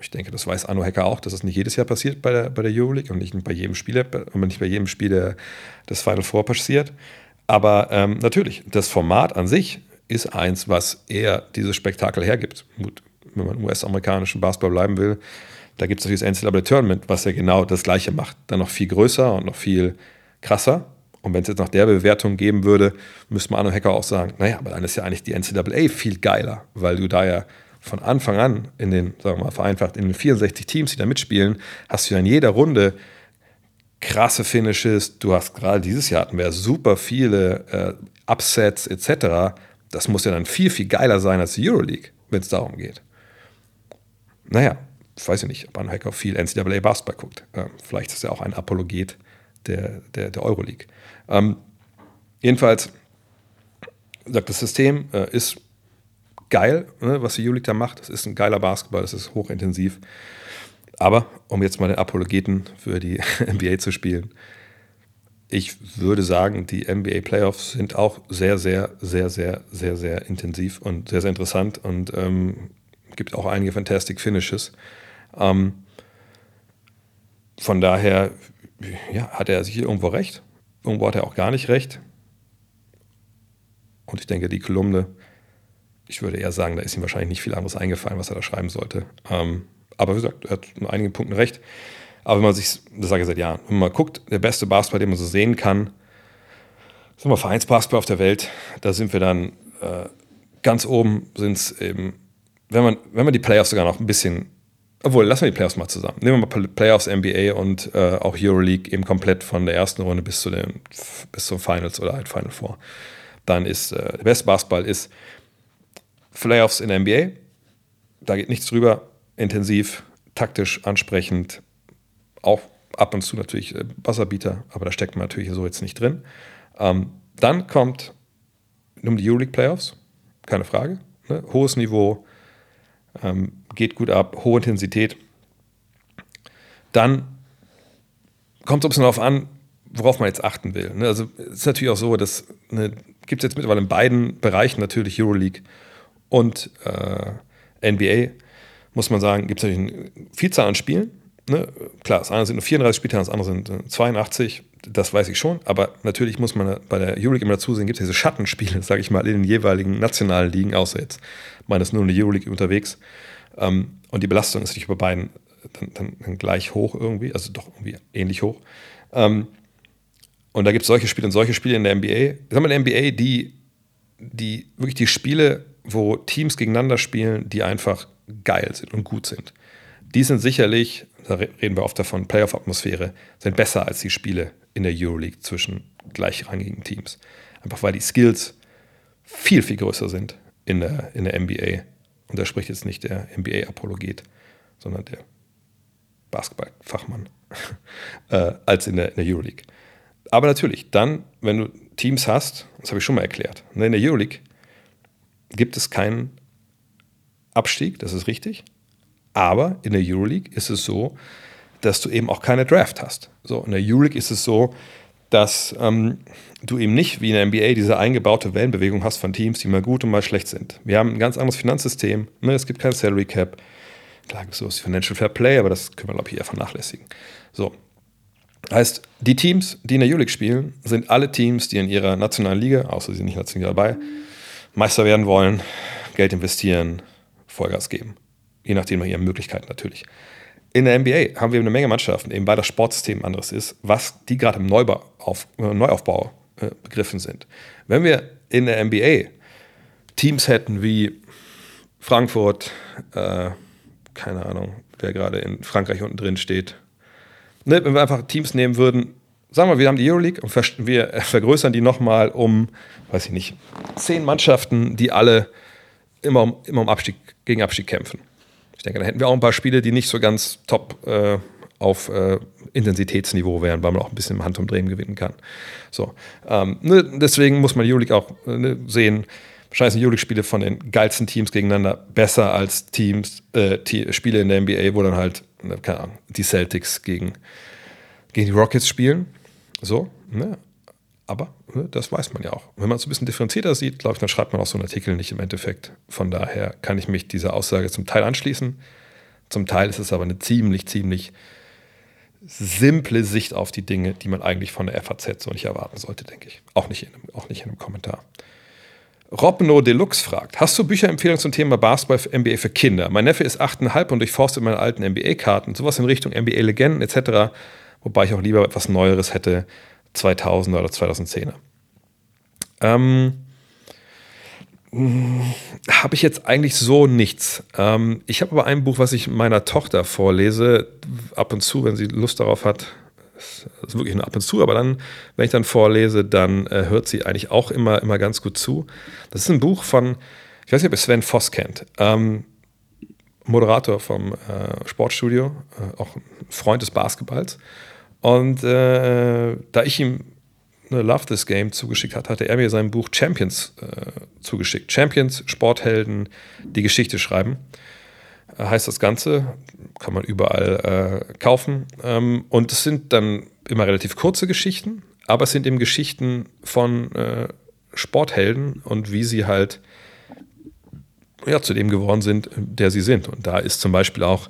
[0.01, 2.49] Ich denke, das weiß Arno Hecker auch, dass das nicht jedes Jahr passiert bei der,
[2.49, 5.35] bei der Euroleague und nicht bei jedem Spiel, und nicht bei jedem Spiel der,
[5.89, 6.91] des Final Four passiert.
[7.47, 12.65] Aber ähm, natürlich, das Format an sich ist eins, was eher dieses Spektakel hergibt.
[12.81, 13.01] Gut,
[13.35, 15.19] wenn man US-amerikanischen Basketball bleiben will,
[15.77, 18.35] da gibt es natürlich das NCAA Tournament, was ja genau das Gleiche macht.
[18.47, 19.95] Dann noch viel größer und noch viel
[20.41, 20.85] krasser.
[21.21, 22.93] Und wenn es jetzt nach der Bewertung geben würde,
[23.29, 26.19] müsste man Arno Hacker auch sagen, naja, aber dann ist ja eigentlich die NCAA viel
[26.19, 27.45] geiler, weil du da ja
[27.87, 31.05] von Anfang an in den, sagen wir mal vereinfacht, in den 64 Teams, die da
[31.05, 32.93] mitspielen, hast du ja in jeder Runde
[33.99, 35.19] krasse Finishes.
[35.19, 39.55] Du hast gerade dieses Jahr hatten wir super viele äh, Upsets etc.
[39.91, 43.01] Das muss ja dann viel, viel geiler sein als die Euroleague, wenn es darum geht.
[44.45, 44.77] Naja,
[45.17, 47.43] ich weiß ja nicht, ob ein Hacker viel NCAA Basketball guckt.
[47.53, 49.17] Äh, vielleicht ist er auch ein Apologet
[49.65, 50.87] der, der, der Euroleague.
[51.27, 51.57] Ähm,
[52.41, 52.89] jedenfalls
[54.25, 55.57] sagt das System äh, ist
[56.49, 57.99] geil, ne, was die Euroleague da macht.
[57.99, 59.99] Das ist ein geiler Basketball, das ist hochintensiv.
[60.99, 64.33] Aber um jetzt mal den Apologeten für die NBA zu spielen,
[65.49, 70.81] ich würde sagen, die NBA Playoffs sind auch sehr, sehr, sehr, sehr, sehr, sehr intensiv
[70.81, 72.71] und sehr, sehr interessant und ähm,
[73.15, 74.73] gibt auch einige Fantastic Finishes.
[75.37, 75.83] Ähm,
[77.59, 78.31] von daher
[79.11, 80.43] ja, hat er sicher irgendwo recht.
[80.83, 81.99] Irgendwo hat er auch gar nicht recht.
[84.05, 85.07] Und ich denke, die Kolumne,
[86.07, 88.41] ich würde eher sagen, da ist ihm wahrscheinlich nicht viel anderes eingefallen, was er da
[88.41, 89.05] schreiben sollte.
[89.29, 91.59] Ähm, aber wie gesagt, er hat in einigen Punkten recht.
[92.23, 94.99] Aber wenn man sich, das sage ich seit Jahren, wenn man guckt, der beste Basketball,
[94.99, 95.91] den man so sehen kann,
[97.17, 98.49] sind wir Vereinsbasketball auf der Welt,
[98.81, 100.09] da sind wir dann äh,
[100.61, 102.13] ganz oben, sind es eben,
[102.69, 104.49] wenn man, wenn man die Playoffs sogar noch ein bisschen
[105.03, 106.17] obwohl, lassen wir die Playoffs mal zusammen.
[106.21, 110.23] Nehmen wir mal Playoffs, NBA und äh, auch Euroleague eben komplett von der ersten Runde
[110.23, 110.81] bis zu den
[111.31, 112.77] bis zum Finals oder halt Final Four.
[113.45, 115.11] Dann ist äh, der beste Basketball ist
[116.39, 117.31] Playoffs in der NBA.
[118.21, 119.09] Da geht nichts drüber.
[119.35, 120.03] Intensiv,
[120.35, 121.61] taktisch, ansprechend.
[122.41, 122.61] Auch
[122.97, 126.23] ab und zu natürlich äh, Wasserbieter, aber da steckt man natürlich so jetzt nicht drin.
[126.79, 128.13] Ähm, dann kommt
[129.03, 129.95] um die Euroleague Playoffs,
[130.45, 130.99] keine Frage.
[131.29, 131.43] Ne?
[131.53, 132.25] Hohes Niveau,
[133.23, 135.17] ähm, geht gut ab, hohe Intensität.
[136.91, 137.27] Dann
[138.65, 139.47] kommt es ein bisschen darauf an,
[139.85, 140.91] worauf man jetzt achten will.
[140.93, 141.07] Ne?
[141.07, 142.91] Also es ist natürlich auch so, dass ne,
[143.25, 145.61] gibt es jetzt mittlerweile in beiden Bereichen natürlich Euroleague
[146.29, 148.31] und äh, NBA,
[148.93, 151.11] muss man sagen, gibt es natürlich eine Vielzahl an Spielen.
[151.49, 151.67] Ne?
[152.03, 155.59] Klar, das eine sind nur 34 Spieltage, das andere sind 82, das weiß ich schon,
[155.65, 159.01] aber natürlich muss man bei der Euroleague immer dazu sehen, gibt es diese Schattenspiele, sage
[159.01, 161.21] ich mal, in den jeweiligen nationalen Ligen, außer jetzt
[161.67, 162.97] meines nur in der Euroleague unterwegs.
[163.57, 165.29] Ähm, und die Belastung ist natürlich bei beiden
[165.73, 168.59] dann, dann, dann, gleich hoch irgendwie, also doch irgendwie ähnlich hoch.
[169.11, 169.47] Ähm,
[170.53, 172.07] und da gibt es solche Spiele und solche Spiele in der NBA.
[172.07, 173.53] Ich sag mal, in der NBA, die,
[174.19, 178.07] die wirklich die Spiele, wo Teams gegeneinander spielen, die einfach
[178.43, 179.53] geil sind und gut sind.
[180.01, 184.83] Die sind sicherlich, da reden wir oft davon, Playoff-Atmosphäre, sind besser als die Spiele in
[184.83, 185.83] der Euroleague zwischen
[186.13, 187.19] gleichrangigen Teams.
[187.61, 188.57] Einfach weil die Skills
[189.23, 191.83] viel, viel größer sind in der, in der NBA.
[192.27, 194.23] Und da spricht jetzt nicht der NBA-Apologet,
[194.79, 195.19] sondern der
[196.31, 197.29] Basketball-Fachmann
[198.29, 199.63] äh, als in der, in der Euroleague.
[200.31, 203.93] Aber natürlich, dann, wenn du Teams hast, das habe ich schon mal erklärt, ne, in
[203.93, 204.39] der Euroleague
[205.49, 206.37] gibt es keinen
[207.53, 208.63] Abstieg, das ist richtig.
[209.33, 211.15] Aber in der Euroleague ist es so,
[211.81, 213.29] dass du eben auch keine Draft hast.
[213.43, 214.73] So, in der Euroleague ist es so,
[215.29, 216.19] dass ähm,
[216.63, 219.81] du eben nicht wie in der NBA diese eingebaute Wellenbewegung hast von Teams, die mal
[219.81, 220.79] gut und mal schlecht sind.
[220.83, 222.27] Wir haben ein ganz anderes Finanzsystem.
[222.41, 222.53] Ne?
[222.53, 223.57] Es gibt kein Salary Cap.
[224.27, 226.45] Klar gibt es sowas wie Financial Fair Play, aber das können wir, glaube ich, eher
[226.45, 227.05] vernachlässigen.
[227.53, 227.73] So.
[228.71, 232.59] Heißt, die Teams, die in der Euroleague spielen, sind alle Teams, die in ihrer nationalen
[232.59, 233.95] Liga, außer sie sind nicht national dabei,
[234.77, 235.63] Meister werden wollen,
[236.15, 237.01] Geld investieren,
[237.47, 238.15] Vollgas geben.
[238.63, 240.05] Je nachdem nach ihren Möglichkeiten natürlich.
[240.71, 244.23] in der NBA haben wir eine Menge Mannschaften, eben weil das Sportsystem anderes ist, was
[244.25, 247.47] die gerade im Neubau auf, äh, Neuaufbau äh, begriffen sind.
[247.87, 249.31] Wenn wir in der NBA
[250.15, 251.21] Teams hätten wie
[251.99, 252.71] Frankfurt,
[253.15, 253.49] äh,
[254.13, 256.75] keine Ahnung, wer gerade in Frankreich unten drin steht,
[257.65, 259.15] ne, wenn wir einfach Teams nehmen würden,
[259.57, 262.69] sagen wir, wir haben die Euroleague und wir vergrößern die nochmal um,
[263.11, 263.55] weiß ich nicht,
[263.95, 265.49] zehn Mannschaften, die alle
[266.21, 268.19] immer um, immer um Abstieg, gegen Abstieg kämpfen.
[268.77, 271.39] Ich denke, da hätten wir auch ein paar Spiele, die nicht so ganz top äh,
[271.79, 272.37] auf äh,
[272.73, 275.33] Intensitätsniveau wären, weil man auch ein bisschen im Handumdrehen gewinnen kann.
[275.91, 276.13] So,
[276.47, 279.25] ähm, ne, deswegen muss man die Euroleague auch äh, ne, sehen.
[279.69, 283.79] Wahrscheinlich sind Euroleague-Spiele von den geilsten Teams gegeneinander besser als Teams, äh,
[284.13, 287.33] Spiele in der NBA, wo dann halt, ne, keine Ahnung, die Celtics gegen,
[288.33, 289.25] gegen die Rockets spielen.
[289.81, 290.57] So, ne?
[291.27, 292.63] Aber ne, das weiß man ja auch.
[292.77, 294.85] Wenn man es ein bisschen differenzierter sieht, glaube ich, dann schreibt man auch so einen
[294.85, 295.91] Artikel nicht im Endeffekt.
[296.07, 298.79] Von daher kann ich mich dieser Aussage zum Teil anschließen.
[299.49, 301.33] Zum Teil ist es aber eine ziemlich, ziemlich
[302.45, 306.23] simple Sicht auf die Dinge, die man eigentlich von der FAZ so nicht erwarten sollte,
[306.23, 306.61] denke ich.
[306.73, 308.23] Auch nicht in einem, auch nicht in einem Kommentar.
[309.31, 313.09] Robno Deluxe fragt: Hast du Bücherempfehlungen zum Thema Basketball NBA für Kinder?
[313.09, 315.75] Mein Neffe ist 8,5 und durchforstet meine alten NBA-Karten.
[315.75, 317.53] Sowas in Richtung NBA-Legenden etc.
[318.07, 319.67] Wobei ich auch lieber etwas Neueres hätte
[320.15, 321.55] 2000er oder 2010er.
[322.79, 323.33] Ähm,
[324.93, 327.63] habe ich jetzt eigentlich so nichts.
[327.77, 330.87] Ähm, ich habe aber ein Buch, was ich meiner Tochter vorlese,
[331.35, 332.93] ab und zu, wenn sie Lust darauf hat.
[333.35, 335.01] Das ist wirklich nur ab und zu, aber dann,
[335.35, 338.87] wenn ich dann vorlese, dann äh, hört sie eigentlich auch immer, immer ganz gut zu.
[339.31, 340.15] Das ist ein Buch von,
[340.65, 342.45] ich weiß nicht, ob ihr Sven Voss kennt, ähm,
[343.43, 346.15] Moderator vom äh, Sportstudio, äh, auch
[346.49, 347.57] Freund des Basketballs.
[348.27, 350.19] Und äh, da ich ihm
[350.91, 354.91] eine Love This Game zugeschickt hat, hatte er mir sein Buch Champions äh, zugeschickt.
[354.91, 356.27] Champions, Sporthelden,
[356.61, 357.55] die Geschichte schreiben.
[358.57, 359.55] Äh, heißt das Ganze,
[359.97, 361.85] kann man überall äh, kaufen.
[362.03, 367.15] Ähm, und es sind dann immer relativ kurze Geschichten, aber es sind eben Geschichten von
[367.15, 367.47] äh,
[367.93, 369.79] Sporthelden und wie sie halt
[371.45, 373.29] ja, zu dem geworden sind, der sie sind.
[373.29, 374.49] Und da ist zum Beispiel auch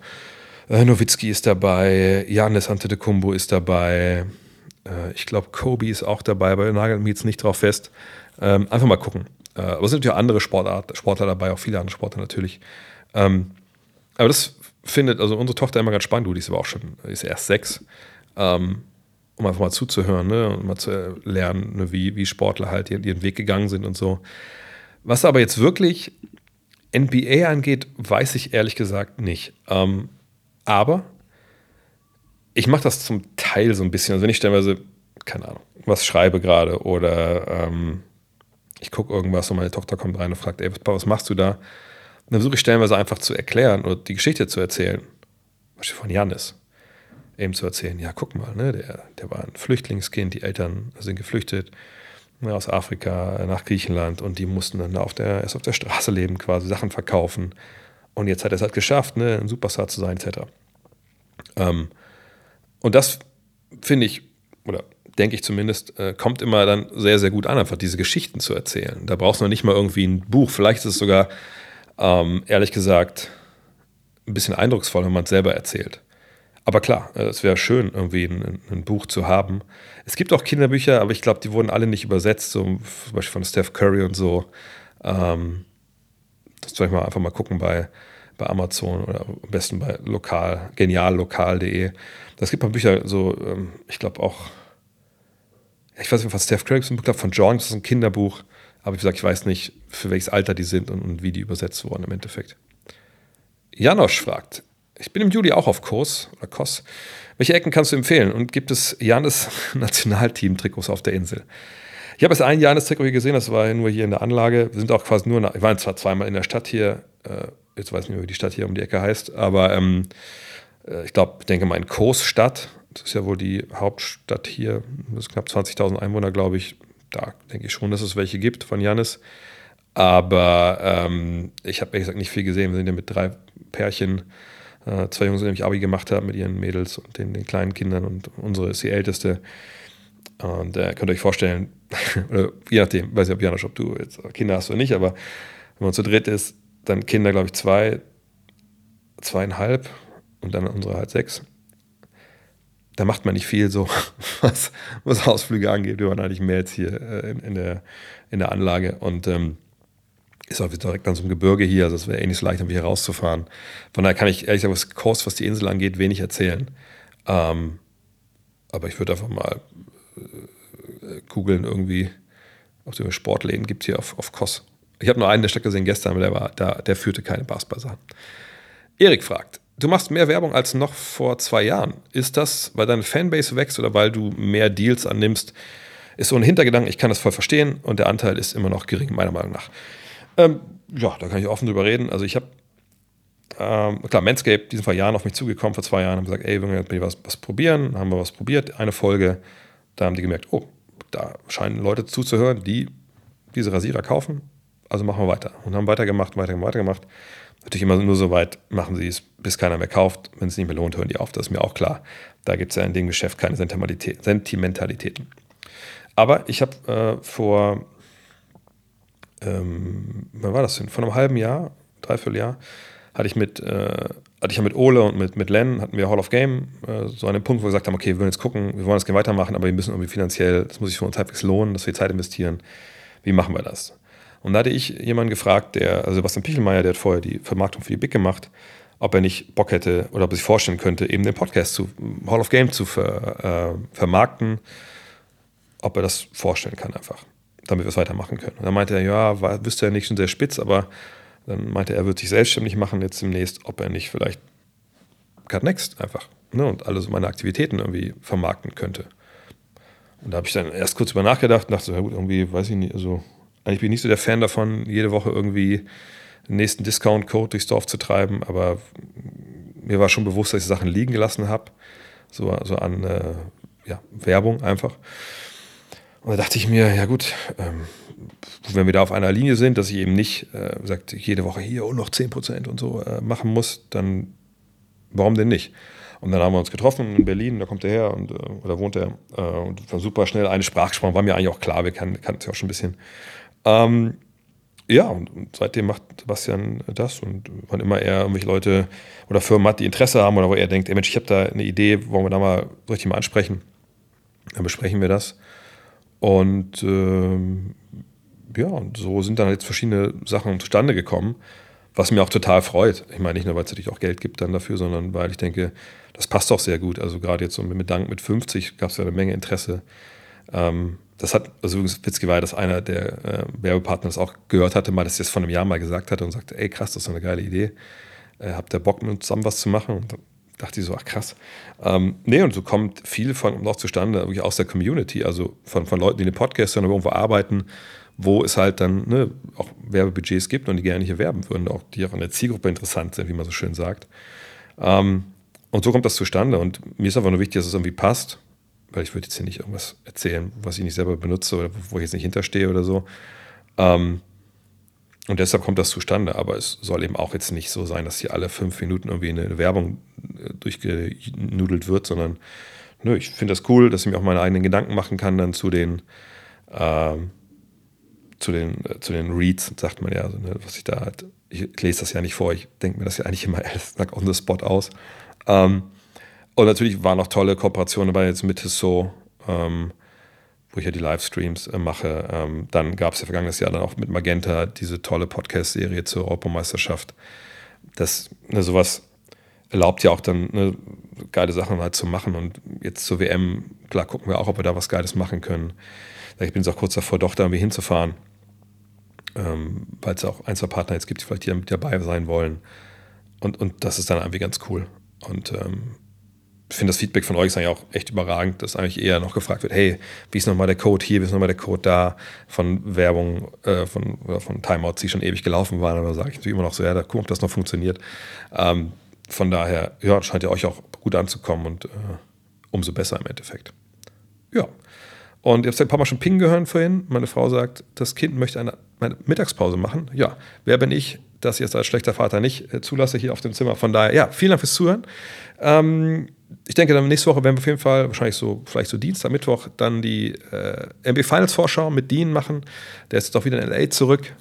[0.69, 4.25] Nowitzki ist dabei, Janis Antetokounmpo ist dabei.
[4.83, 7.91] Äh, ich glaube, Kobe ist auch dabei, aber nagelt mich jetzt nicht drauf fest.
[8.41, 9.25] Ähm, einfach mal gucken.
[9.55, 12.59] Äh, aber es sind ja andere Sportart, Sportler dabei, auch viele andere Sportler natürlich.
[13.13, 13.51] Ähm,
[14.17, 16.27] aber das findet also unsere Tochter immer ganz spannend.
[16.27, 17.83] Du, die ist aber auch schon, ist erst sechs.
[18.35, 18.83] Ähm,
[19.37, 20.49] um einfach mal zuzuhören ne?
[20.49, 21.91] und mal zu lernen, ne?
[21.91, 24.19] wie, wie Sportler halt ihren, ihren Weg gegangen sind und so.
[25.03, 26.11] Was aber jetzt wirklich
[26.95, 29.53] NBA angeht, weiß ich ehrlich gesagt nicht.
[29.67, 30.09] Ähm,
[30.67, 31.05] aber
[32.53, 34.13] ich mache das zum Teil so ein bisschen.
[34.13, 34.77] Also wenn ich stellenweise,
[35.25, 38.03] keine Ahnung, was schreibe gerade oder ähm,
[38.79, 41.51] ich gucke irgendwas und meine Tochter kommt rein und fragt, ey, was machst du da?
[41.51, 41.59] Und
[42.31, 45.01] dann versuche ich stellenweise einfach zu erklären oder die Geschichte zu erzählen.
[45.77, 46.55] Beispiel von Janis.
[47.37, 51.15] Eben zu erzählen, ja, guck mal, ne, der, der war ein Flüchtlingskind, die Eltern sind
[51.15, 51.71] geflüchtet
[52.41, 56.11] ne, aus Afrika nach Griechenland und die mussten dann auf der, erst auf der Straße
[56.11, 57.53] leben, quasi Sachen verkaufen.
[58.17, 60.39] Und jetzt hat er es halt geschafft, ne, ein Superstar zu sein, etc.
[61.55, 61.89] Ähm,
[62.81, 63.19] und das
[63.83, 64.23] finde ich,
[64.65, 64.85] oder
[65.19, 68.55] denke ich zumindest, äh, kommt immer dann sehr, sehr gut an, einfach diese Geschichten zu
[68.55, 69.05] erzählen.
[69.05, 70.49] Da brauchst du noch nicht mal irgendwie ein Buch.
[70.49, 71.29] Vielleicht ist es sogar,
[71.99, 73.29] ähm, ehrlich gesagt,
[74.27, 76.01] ein bisschen eindrucksvoll, wenn man es selber erzählt.
[76.65, 79.61] Aber klar, äh, es wäre schön, irgendwie ein, ein, Buch zu haben.
[80.05, 82.81] Es gibt auch Kinderbücher, aber ich glaube, die wurden alle nicht übersetzt, so zum
[83.13, 84.45] Beispiel von Steph Curry und so.
[85.03, 85.65] Ähm,
[86.75, 87.89] soll ich mal einfach mal gucken bei,
[88.37, 91.91] bei Amazon oder am besten bei lokal, geniallokal.de.
[92.37, 94.47] Das gibt mal Bücher, so, ähm, ich glaube auch,
[95.99, 98.43] ich weiß nicht, was Steph Curry ist ein Buch von John, das ist ein Kinderbuch,
[98.83, 101.39] aber wie gesagt, ich weiß nicht, für welches Alter die sind und, und wie die
[101.39, 102.55] übersetzt wurden im Endeffekt.
[103.75, 104.63] Janosch fragt,
[104.97, 106.83] ich bin im Juli auch auf Kurs oder Kos.
[107.37, 108.31] Welche Ecken kannst du empfehlen?
[108.31, 111.43] Und gibt es Janis Nationalteam-Trikots auf der Insel?
[112.17, 114.69] Ich habe es ein Jahr in das gesehen, das war nur hier in der Anlage.
[114.71, 117.47] Wir sind auch quasi nur, nach, ich war zwar zweimal in der Stadt hier, äh,
[117.77, 120.03] jetzt weiß ich nicht mehr, wie die Stadt hier um die Ecke heißt, aber ähm,
[120.87, 125.25] äh, ich glaube, denke mal in Coesstadt, das ist ja wohl die Hauptstadt hier, das
[125.25, 126.75] ist knapp 20.000 Einwohner, glaube ich.
[127.11, 129.19] Da denke ich schon, dass es welche gibt von Janis.
[129.93, 132.71] Aber ähm, ich habe ehrlich gesagt nicht viel gesehen.
[132.71, 133.31] Wir sind ja mit drei
[133.71, 134.23] Pärchen,
[134.85, 137.73] äh, zwei Jungs, die nämlich Abi gemacht haben mit ihren Mädels und den, den kleinen
[137.73, 139.39] Kindern und unsere ist die älteste.
[140.41, 141.71] Und äh, könnt ihr euch vorstellen,
[142.69, 145.13] je nachdem, weiß ich, ob Janosch, ob du jetzt Kinder hast oder nicht, aber
[145.77, 146.55] wenn man zu dritt ist,
[146.85, 148.01] dann Kinder, glaube ich, zwei,
[149.21, 149.89] zweieinhalb
[150.41, 151.43] und dann unsere halt sechs.
[152.95, 153.87] Da macht man nicht viel so,
[154.41, 154.71] was,
[155.03, 155.99] was Ausflüge angeht.
[155.99, 157.83] Wir waren eigentlich mehr jetzt hier äh, in, in, der,
[158.31, 158.97] in der Anlage.
[158.99, 159.57] Und ähm,
[160.47, 162.69] ist auch direkt an so Gebirge hier, also es wäre eh nicht so leicht, um
[162.69, 163.45] hier rauszufahren.
[163.93, 166.71] Von daher kann ich ehrlich gesagt, was Kurs, was die Insel angeht, wenig erzählen.
[167.27, 167.79] Ähm,
[168.71, 169.61] aber ich würde einfach mal
[171.29, 172.09] googeln irgendwie,
[172.85, 174.65] ob es Sportläden gibt hier auf, auf Kos.
[174.99, 177.43] Ich habe nur einen der Stadt gesehen gestern, aber der, war, der, der führte keine
[177.43, 177.97] Basketball-Sachen.
[178.97, 181.93] Erik fragt, du machst mehr Werbung als noch vor zwei Jahren.
[182.13, 185.53] Ist das, weil deine Fanbase wächst oder weil du mehr Deals annimmst?
[186.17, 188.87] Ist so ein Hintergedanke, ich kann das voll verstehen und der Anteil ist immer noch
[188.87, 189.69] gering, meiner Meinung nach.
[190.37, 190.61] Ähm,
[190.95, 192.09] ja, da kann ich offen drüber reden.
[192.09, 192.47] Also ich habe,
[193.59, 196.43] ähm, klar, Manscape, die sind vor Jahren auf mich zugekommen, vor zwei Jahren, haben gesagt,
[196.43, 199.37] ey, wir wir was, was probieren, haben wir was probiert, eine Folge,
[199.95, 200.67] da haben die gemerkt, oh,
[201.17, 202.87] da scheinen Leute zuzuhören, die
[203.55, 204.41] diese Rasierer kaufen,
[204.89, 205.51] also machen wir weiter.
[205.65, 207.01] Und haben weitergemacht, weitergemacht, weitergemacht.
[207.63, 210.31] Natürlich immer nur so weit machen sie es, bis keiner mehr kauft.
[210.39, 211.31] Wenn es nicht mehr lohnt, hören die auf.
[211.31, 212.03] Das ist mir auch klar.
[212.45, 215.27] Da gibt es ja in dem Geschäft keine Sentimentalitäten.
[216.15, 217.85] Aber ich habe äh, vor,
[219.41, 220.87] ähm, wann war das denn?
[220.87, 221.71] Vor einem halben Jahr,
[222.01, 222.57] dreiviertel Jahr,
[223.17, 224.09] hatte ich mit, äh,
[224.41, 227.07] hatte ich ja mit Ole und mit, mit Len, hatten wir Hall of Game, äh,
[227.07, 229.05] so einen Punkt, wo wir gesagt haben, okay, wir wollen jetzt gucken, wir wollen das
[229.05, 231.87] gerne weitermachen, aber wir müssen irgendwie finanziell, das muss sich für uns halbwegs lohnen, dass
[231.87, 232.61] wir Zeit investieren.
[233.23, 233.97] Wie machen wir das?
[234.43, 237.81] Und da hatte ich jemanden gefragt, der, also Sebastian Pichelmeier, der hat vorher die Vermarktung
[237.81, 238.51] für die Big gemacht,
[238.99, 241.89] ob er nicht Bock hätte oder ob er sich vorstellen könnte, eben den Podcast zu
[242.27, 244.59] Hall of Game zu ver, äh, vermarkten,
[245.81, 247.17] ob er das vorstellen kann einfach,
[247.65, 248.57] damit wir es weitermachen können.
[248.59, 250.87] Und dann meinte er, ja, war, wüsste er nicht schon sehr spitz, aber
[251.47, 254.39] dann meinte er, er wird sich selbstständig machen jetzt demnächst, ob er nicht vielleicht
[255.47, 259.05] Cut Next einfach ne, und alle so meine Aktivitäten irgendwie vermarkten könnte.
[260.21, 262.51] Und da habe ich dann erst kurz über nachgedacht und dachte so, ja gut, irgendwie
[262.51, 263.23] weiß ich nicht, also
[263.63, 265.85] eigentlich bin ich nicht so der Fan davon, jede Woche irgendwie
[266.47, 268.79] den nächsten Discount-Code durchs Dorf zu treiben, aber
[269.81, 271.71] mir war schon bewusst, dass ich Sachen liegen gelassen habe,
[272.31, 273.35] so, so an äh,
[273.85, 274.95] ja, Werbung einfach.
[276.21, 277.81] Und da dachte ich mir, ja gut, ähm,
[278.73, 281.61] wenn wir da auf einer Linie sind, dass ich eben nicht äh, sagt, jede Woche
[281.61, 284.33] hier und noch 10% und so äh, machen muss, dann
[285.11, 285.73] warum denn nicht?
[286.19, 288.79] Und dann haben wir uns getroffen in Berlin, da kommt er her und, äh, oder
[288.79, 291.91] wohnt er äh, und war super schnell eine Sprache war mir eigentlich auch klar, wir
[291.91, 292.97] kannten es ja auch schon ein bisschen.
[293.65, 294.15] Ähm,
[294.89, 298.87] ja, und, und, seitdem macht Sebastian das und wann immer er irgendwelche Leute
[299.29, 301.43] oder Firmen hat, die Interesse haben oder wo er denkt, ey Mensch, ich habe da
[301.43, 303.61] eine Idee, wollen wir da mal richtig mal ansprechen,
[304.53, 305.37] dann besprechen wir das.
[306.19, 307.75] Und ähm,
[308.55, 311.35] ja, und so sind dann jetzt verschiedene Sachen zustande gekommen,
[311.95, 313.05] was mir auch total freut.
[313.11, 315.37] Ich meine, nicht nur, weil es natürlich auch Geld gibt dann dafür, sondern weil ich
[315.37, 315.71] denke,
[316.13, 316.99] das passt auch sehr gut.
[316.99, 319.81] Also gerade jetzt so mit Dank mit 50 gab es ja eine Menge Interesse.
[320.51, 324.91] Ähm, das hat, also witzig war, dass einer der äh, Werbepartner das auch gehört hatte,
[324.91, 327.21] mal, das vor einem Jahr mal gesagt hatte und sagte, ey krass, das ist eine
[327.21, 327.71] geile Idee.
[328.39, 329.97] Äh, habt ihr Bock mit uns zusammen was zu machen?
[329.97, 330.17] Und da
[330.57, 331.35] dachte ich so, ach krass.
[331.81, 335.85] Ähm, nee, und so kommt viel von auch zustande, wirklich aus der Community, also von,
[335.85, 337.65] von Leuten, die den Podcast hören irgendwo arbeiten,
[338.17, 341.83] wo es halt dann ne, auch Werbebudgets gibt und die gerne hier werben würden, auch
[341.93, 344.07] die auch in der Zielgruppe interessant sind, wie man so schön sagt.
[344.79, 345.25] Ähm,
[345.69, 346.57] und so kommt das zustande.
[346.57, 348.39] Und mir ist einfach nur wichtig, dass es irgendwie passt
[348.91, 351.97] weil ich würde jetzt hier nicht irgendwas erzählen, was ich nicht selber benutze oder wo
[351.97, 353.05] ich jetzt nicht hinterstehe oder so.
[353.77, 354.21] Ähm,
[355.27, 356.35] und deshalb kommt das zustande.
[356.35, 359.29] Aber es soll eben auch jetzt nicht so sein, dass hier alle fünf Minuten irgendwie
[359.29, 359.97] eine Werbung
[360.39, 362.37] äh, durchgenudelt wird, sondern
[363.03, 365.53] nö, ich finde das cool, dass ich mir auch meine eigenen Gedanken machen kann dann
[365.53, 366.01] zu den,
[366.71, 367.31] ähm,
[368.39, 371.25] zu den, äh, zu den Reads, sagt man ja, also, ne, was ich da halt,
[371.49, 374.25] ich lese das ja nicht vor, ich denke mir das ja eigentlich immer erst on
[374.25, 374.89] the spot aus.
[375.47, 375.83] Ähm,
[376.55, 379.11] und natürlich waren auch tolle Kooperationen dabei, jetzt mit Tissot,
[379.47, 379.91] ähm,
[380.71, 382.27] wo ich ja die Livestreams äh, mache.
[382.31, 386.25] Ähm, dann gab es ja vergangenes Jahr dann auch mit Magenta diese tolle Podcast-Serie zur
[386.25, 387.13] Europameisterschaft.
[387.95, 389.03] Das, ne, sowas
[389.69, 390.75] erlaubt ja auch dann ne,
[391.31, 392.35] geile Sachen halt zu machen.
[392.35, 395.73] Und jetzt zur WM, klar, gucken wir auch, ob wir da was Geiles machen können.
[396.39, 398.13] Ich bin jetzt auch kurz davor, doch da irgendwie hinzufahren,
[399.37, 402.27] ähm, weil es auch ein, zwei Partner jetzt gibt, die vielleicht hier mit dabei sein
[402.27, 402.59] wollen.
[403.39, 404.87] Und, und das ist dann irgendwie ganz cool.
[405.27, 405.95] Und ähm,
[406.69, 409.33] ich finde das Feedback von euch ist eigentlich auch echt überragend, dass eigentlich eher noch
[409.33, 409.99] gefragt wird, hey,
[410.31, 413.85] wie ist nochmal der Code hier, wie ist nochmal der Code da, von Werbung, äh,
[413.85, 416.73] von, oder von Timeouts, die schon ewig gelaufen waren, aber sage ich natürlich immer noch
[416.73, 417.99] so, ja, da gucken, ob das noch funktioniert.
[418.51, 418.91] Ähm,
[419.29, 421.89] von daher, ja, scheint ja euch auch gut anzukommen und äh,
[422.71, 423.73] umso besser im Endeffekt.
[424.53, 424.67] Ja.
[425.41, 427.05] Und ihr habt ein paar Mal schon Ping gehört vorhin.
[427.09, 430.09] Meine Frau sagt, das Kind möchte eine, eine Mittagspause machen.
[430.13, 433.41] Ja, wer bin ich, dass ich jetzt als schlechter Vater nicht äh, zulasse hier auf
[433.41, 433.75] dem Zimmer?
[433.75, 435.03] Von daher, ja, vielen Dank fürs Zuhören.
[435.59, 436.27] Ähm,
[436.67, 439.31] ich denke, dann nächste Woche werden wir auf jeden Fall, wahrscheinlich so, vielleicht so Dienstag,
[439.31, 442.61] Mittwoch, dann die äh, NBA Finals Vorschau mit Dean machen.
[443.11, 444.33] Der ist jetzt auch wieder in LA zurück.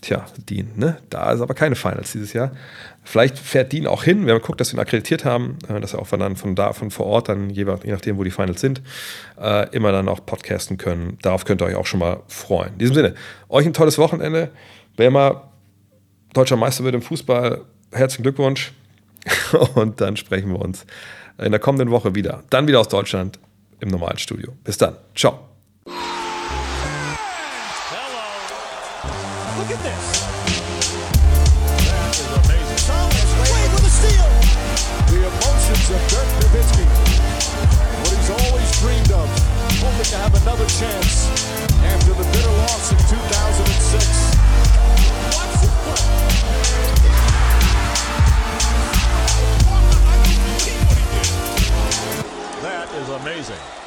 [0.00, 0.96] Tja, Dean, ne?
[1.10, 2.52] Da ist aber keine Finals dieses Jahr.
[3.04, 5.92] Vielleicht fährt Dean auch hin, wenn man guckt, dass wir ihn akkreditiert haben, äh, dass
[5.92, 8.60] er auch von, dann von da, von vor Ort, dann je, nachdem, wo die Finals
[8.60, 8.80] sind,
[9.38, 11.18] äh, immer dann auch podcasten können.
[11.20, 12.72] Darauf könnt ihr euch auch schon mal freuen.
[12.74, 13.14] In diesem Sinne,
[13.48, 14.50] euch ein tolles Wochenende.
[14.96, 15.42] Wer mal
[16.32, 17.62] deutscher Meister wird im Fußball.
[17.92, 18.72] Herzlichen Glückwunsch.
[19.74, 20.86] Und dann sprechen wir uns
[21.38, 22.42] in der kommenden Woche wieder.
[22.50, 23.38] Dann wieder aus Deutschland
[23.80, 24.52] im normalen Studio.
[24.64, 24.96] Bis dann.
[25.14, 25.49] Ciao.
[53.40, 53.79] Amazing.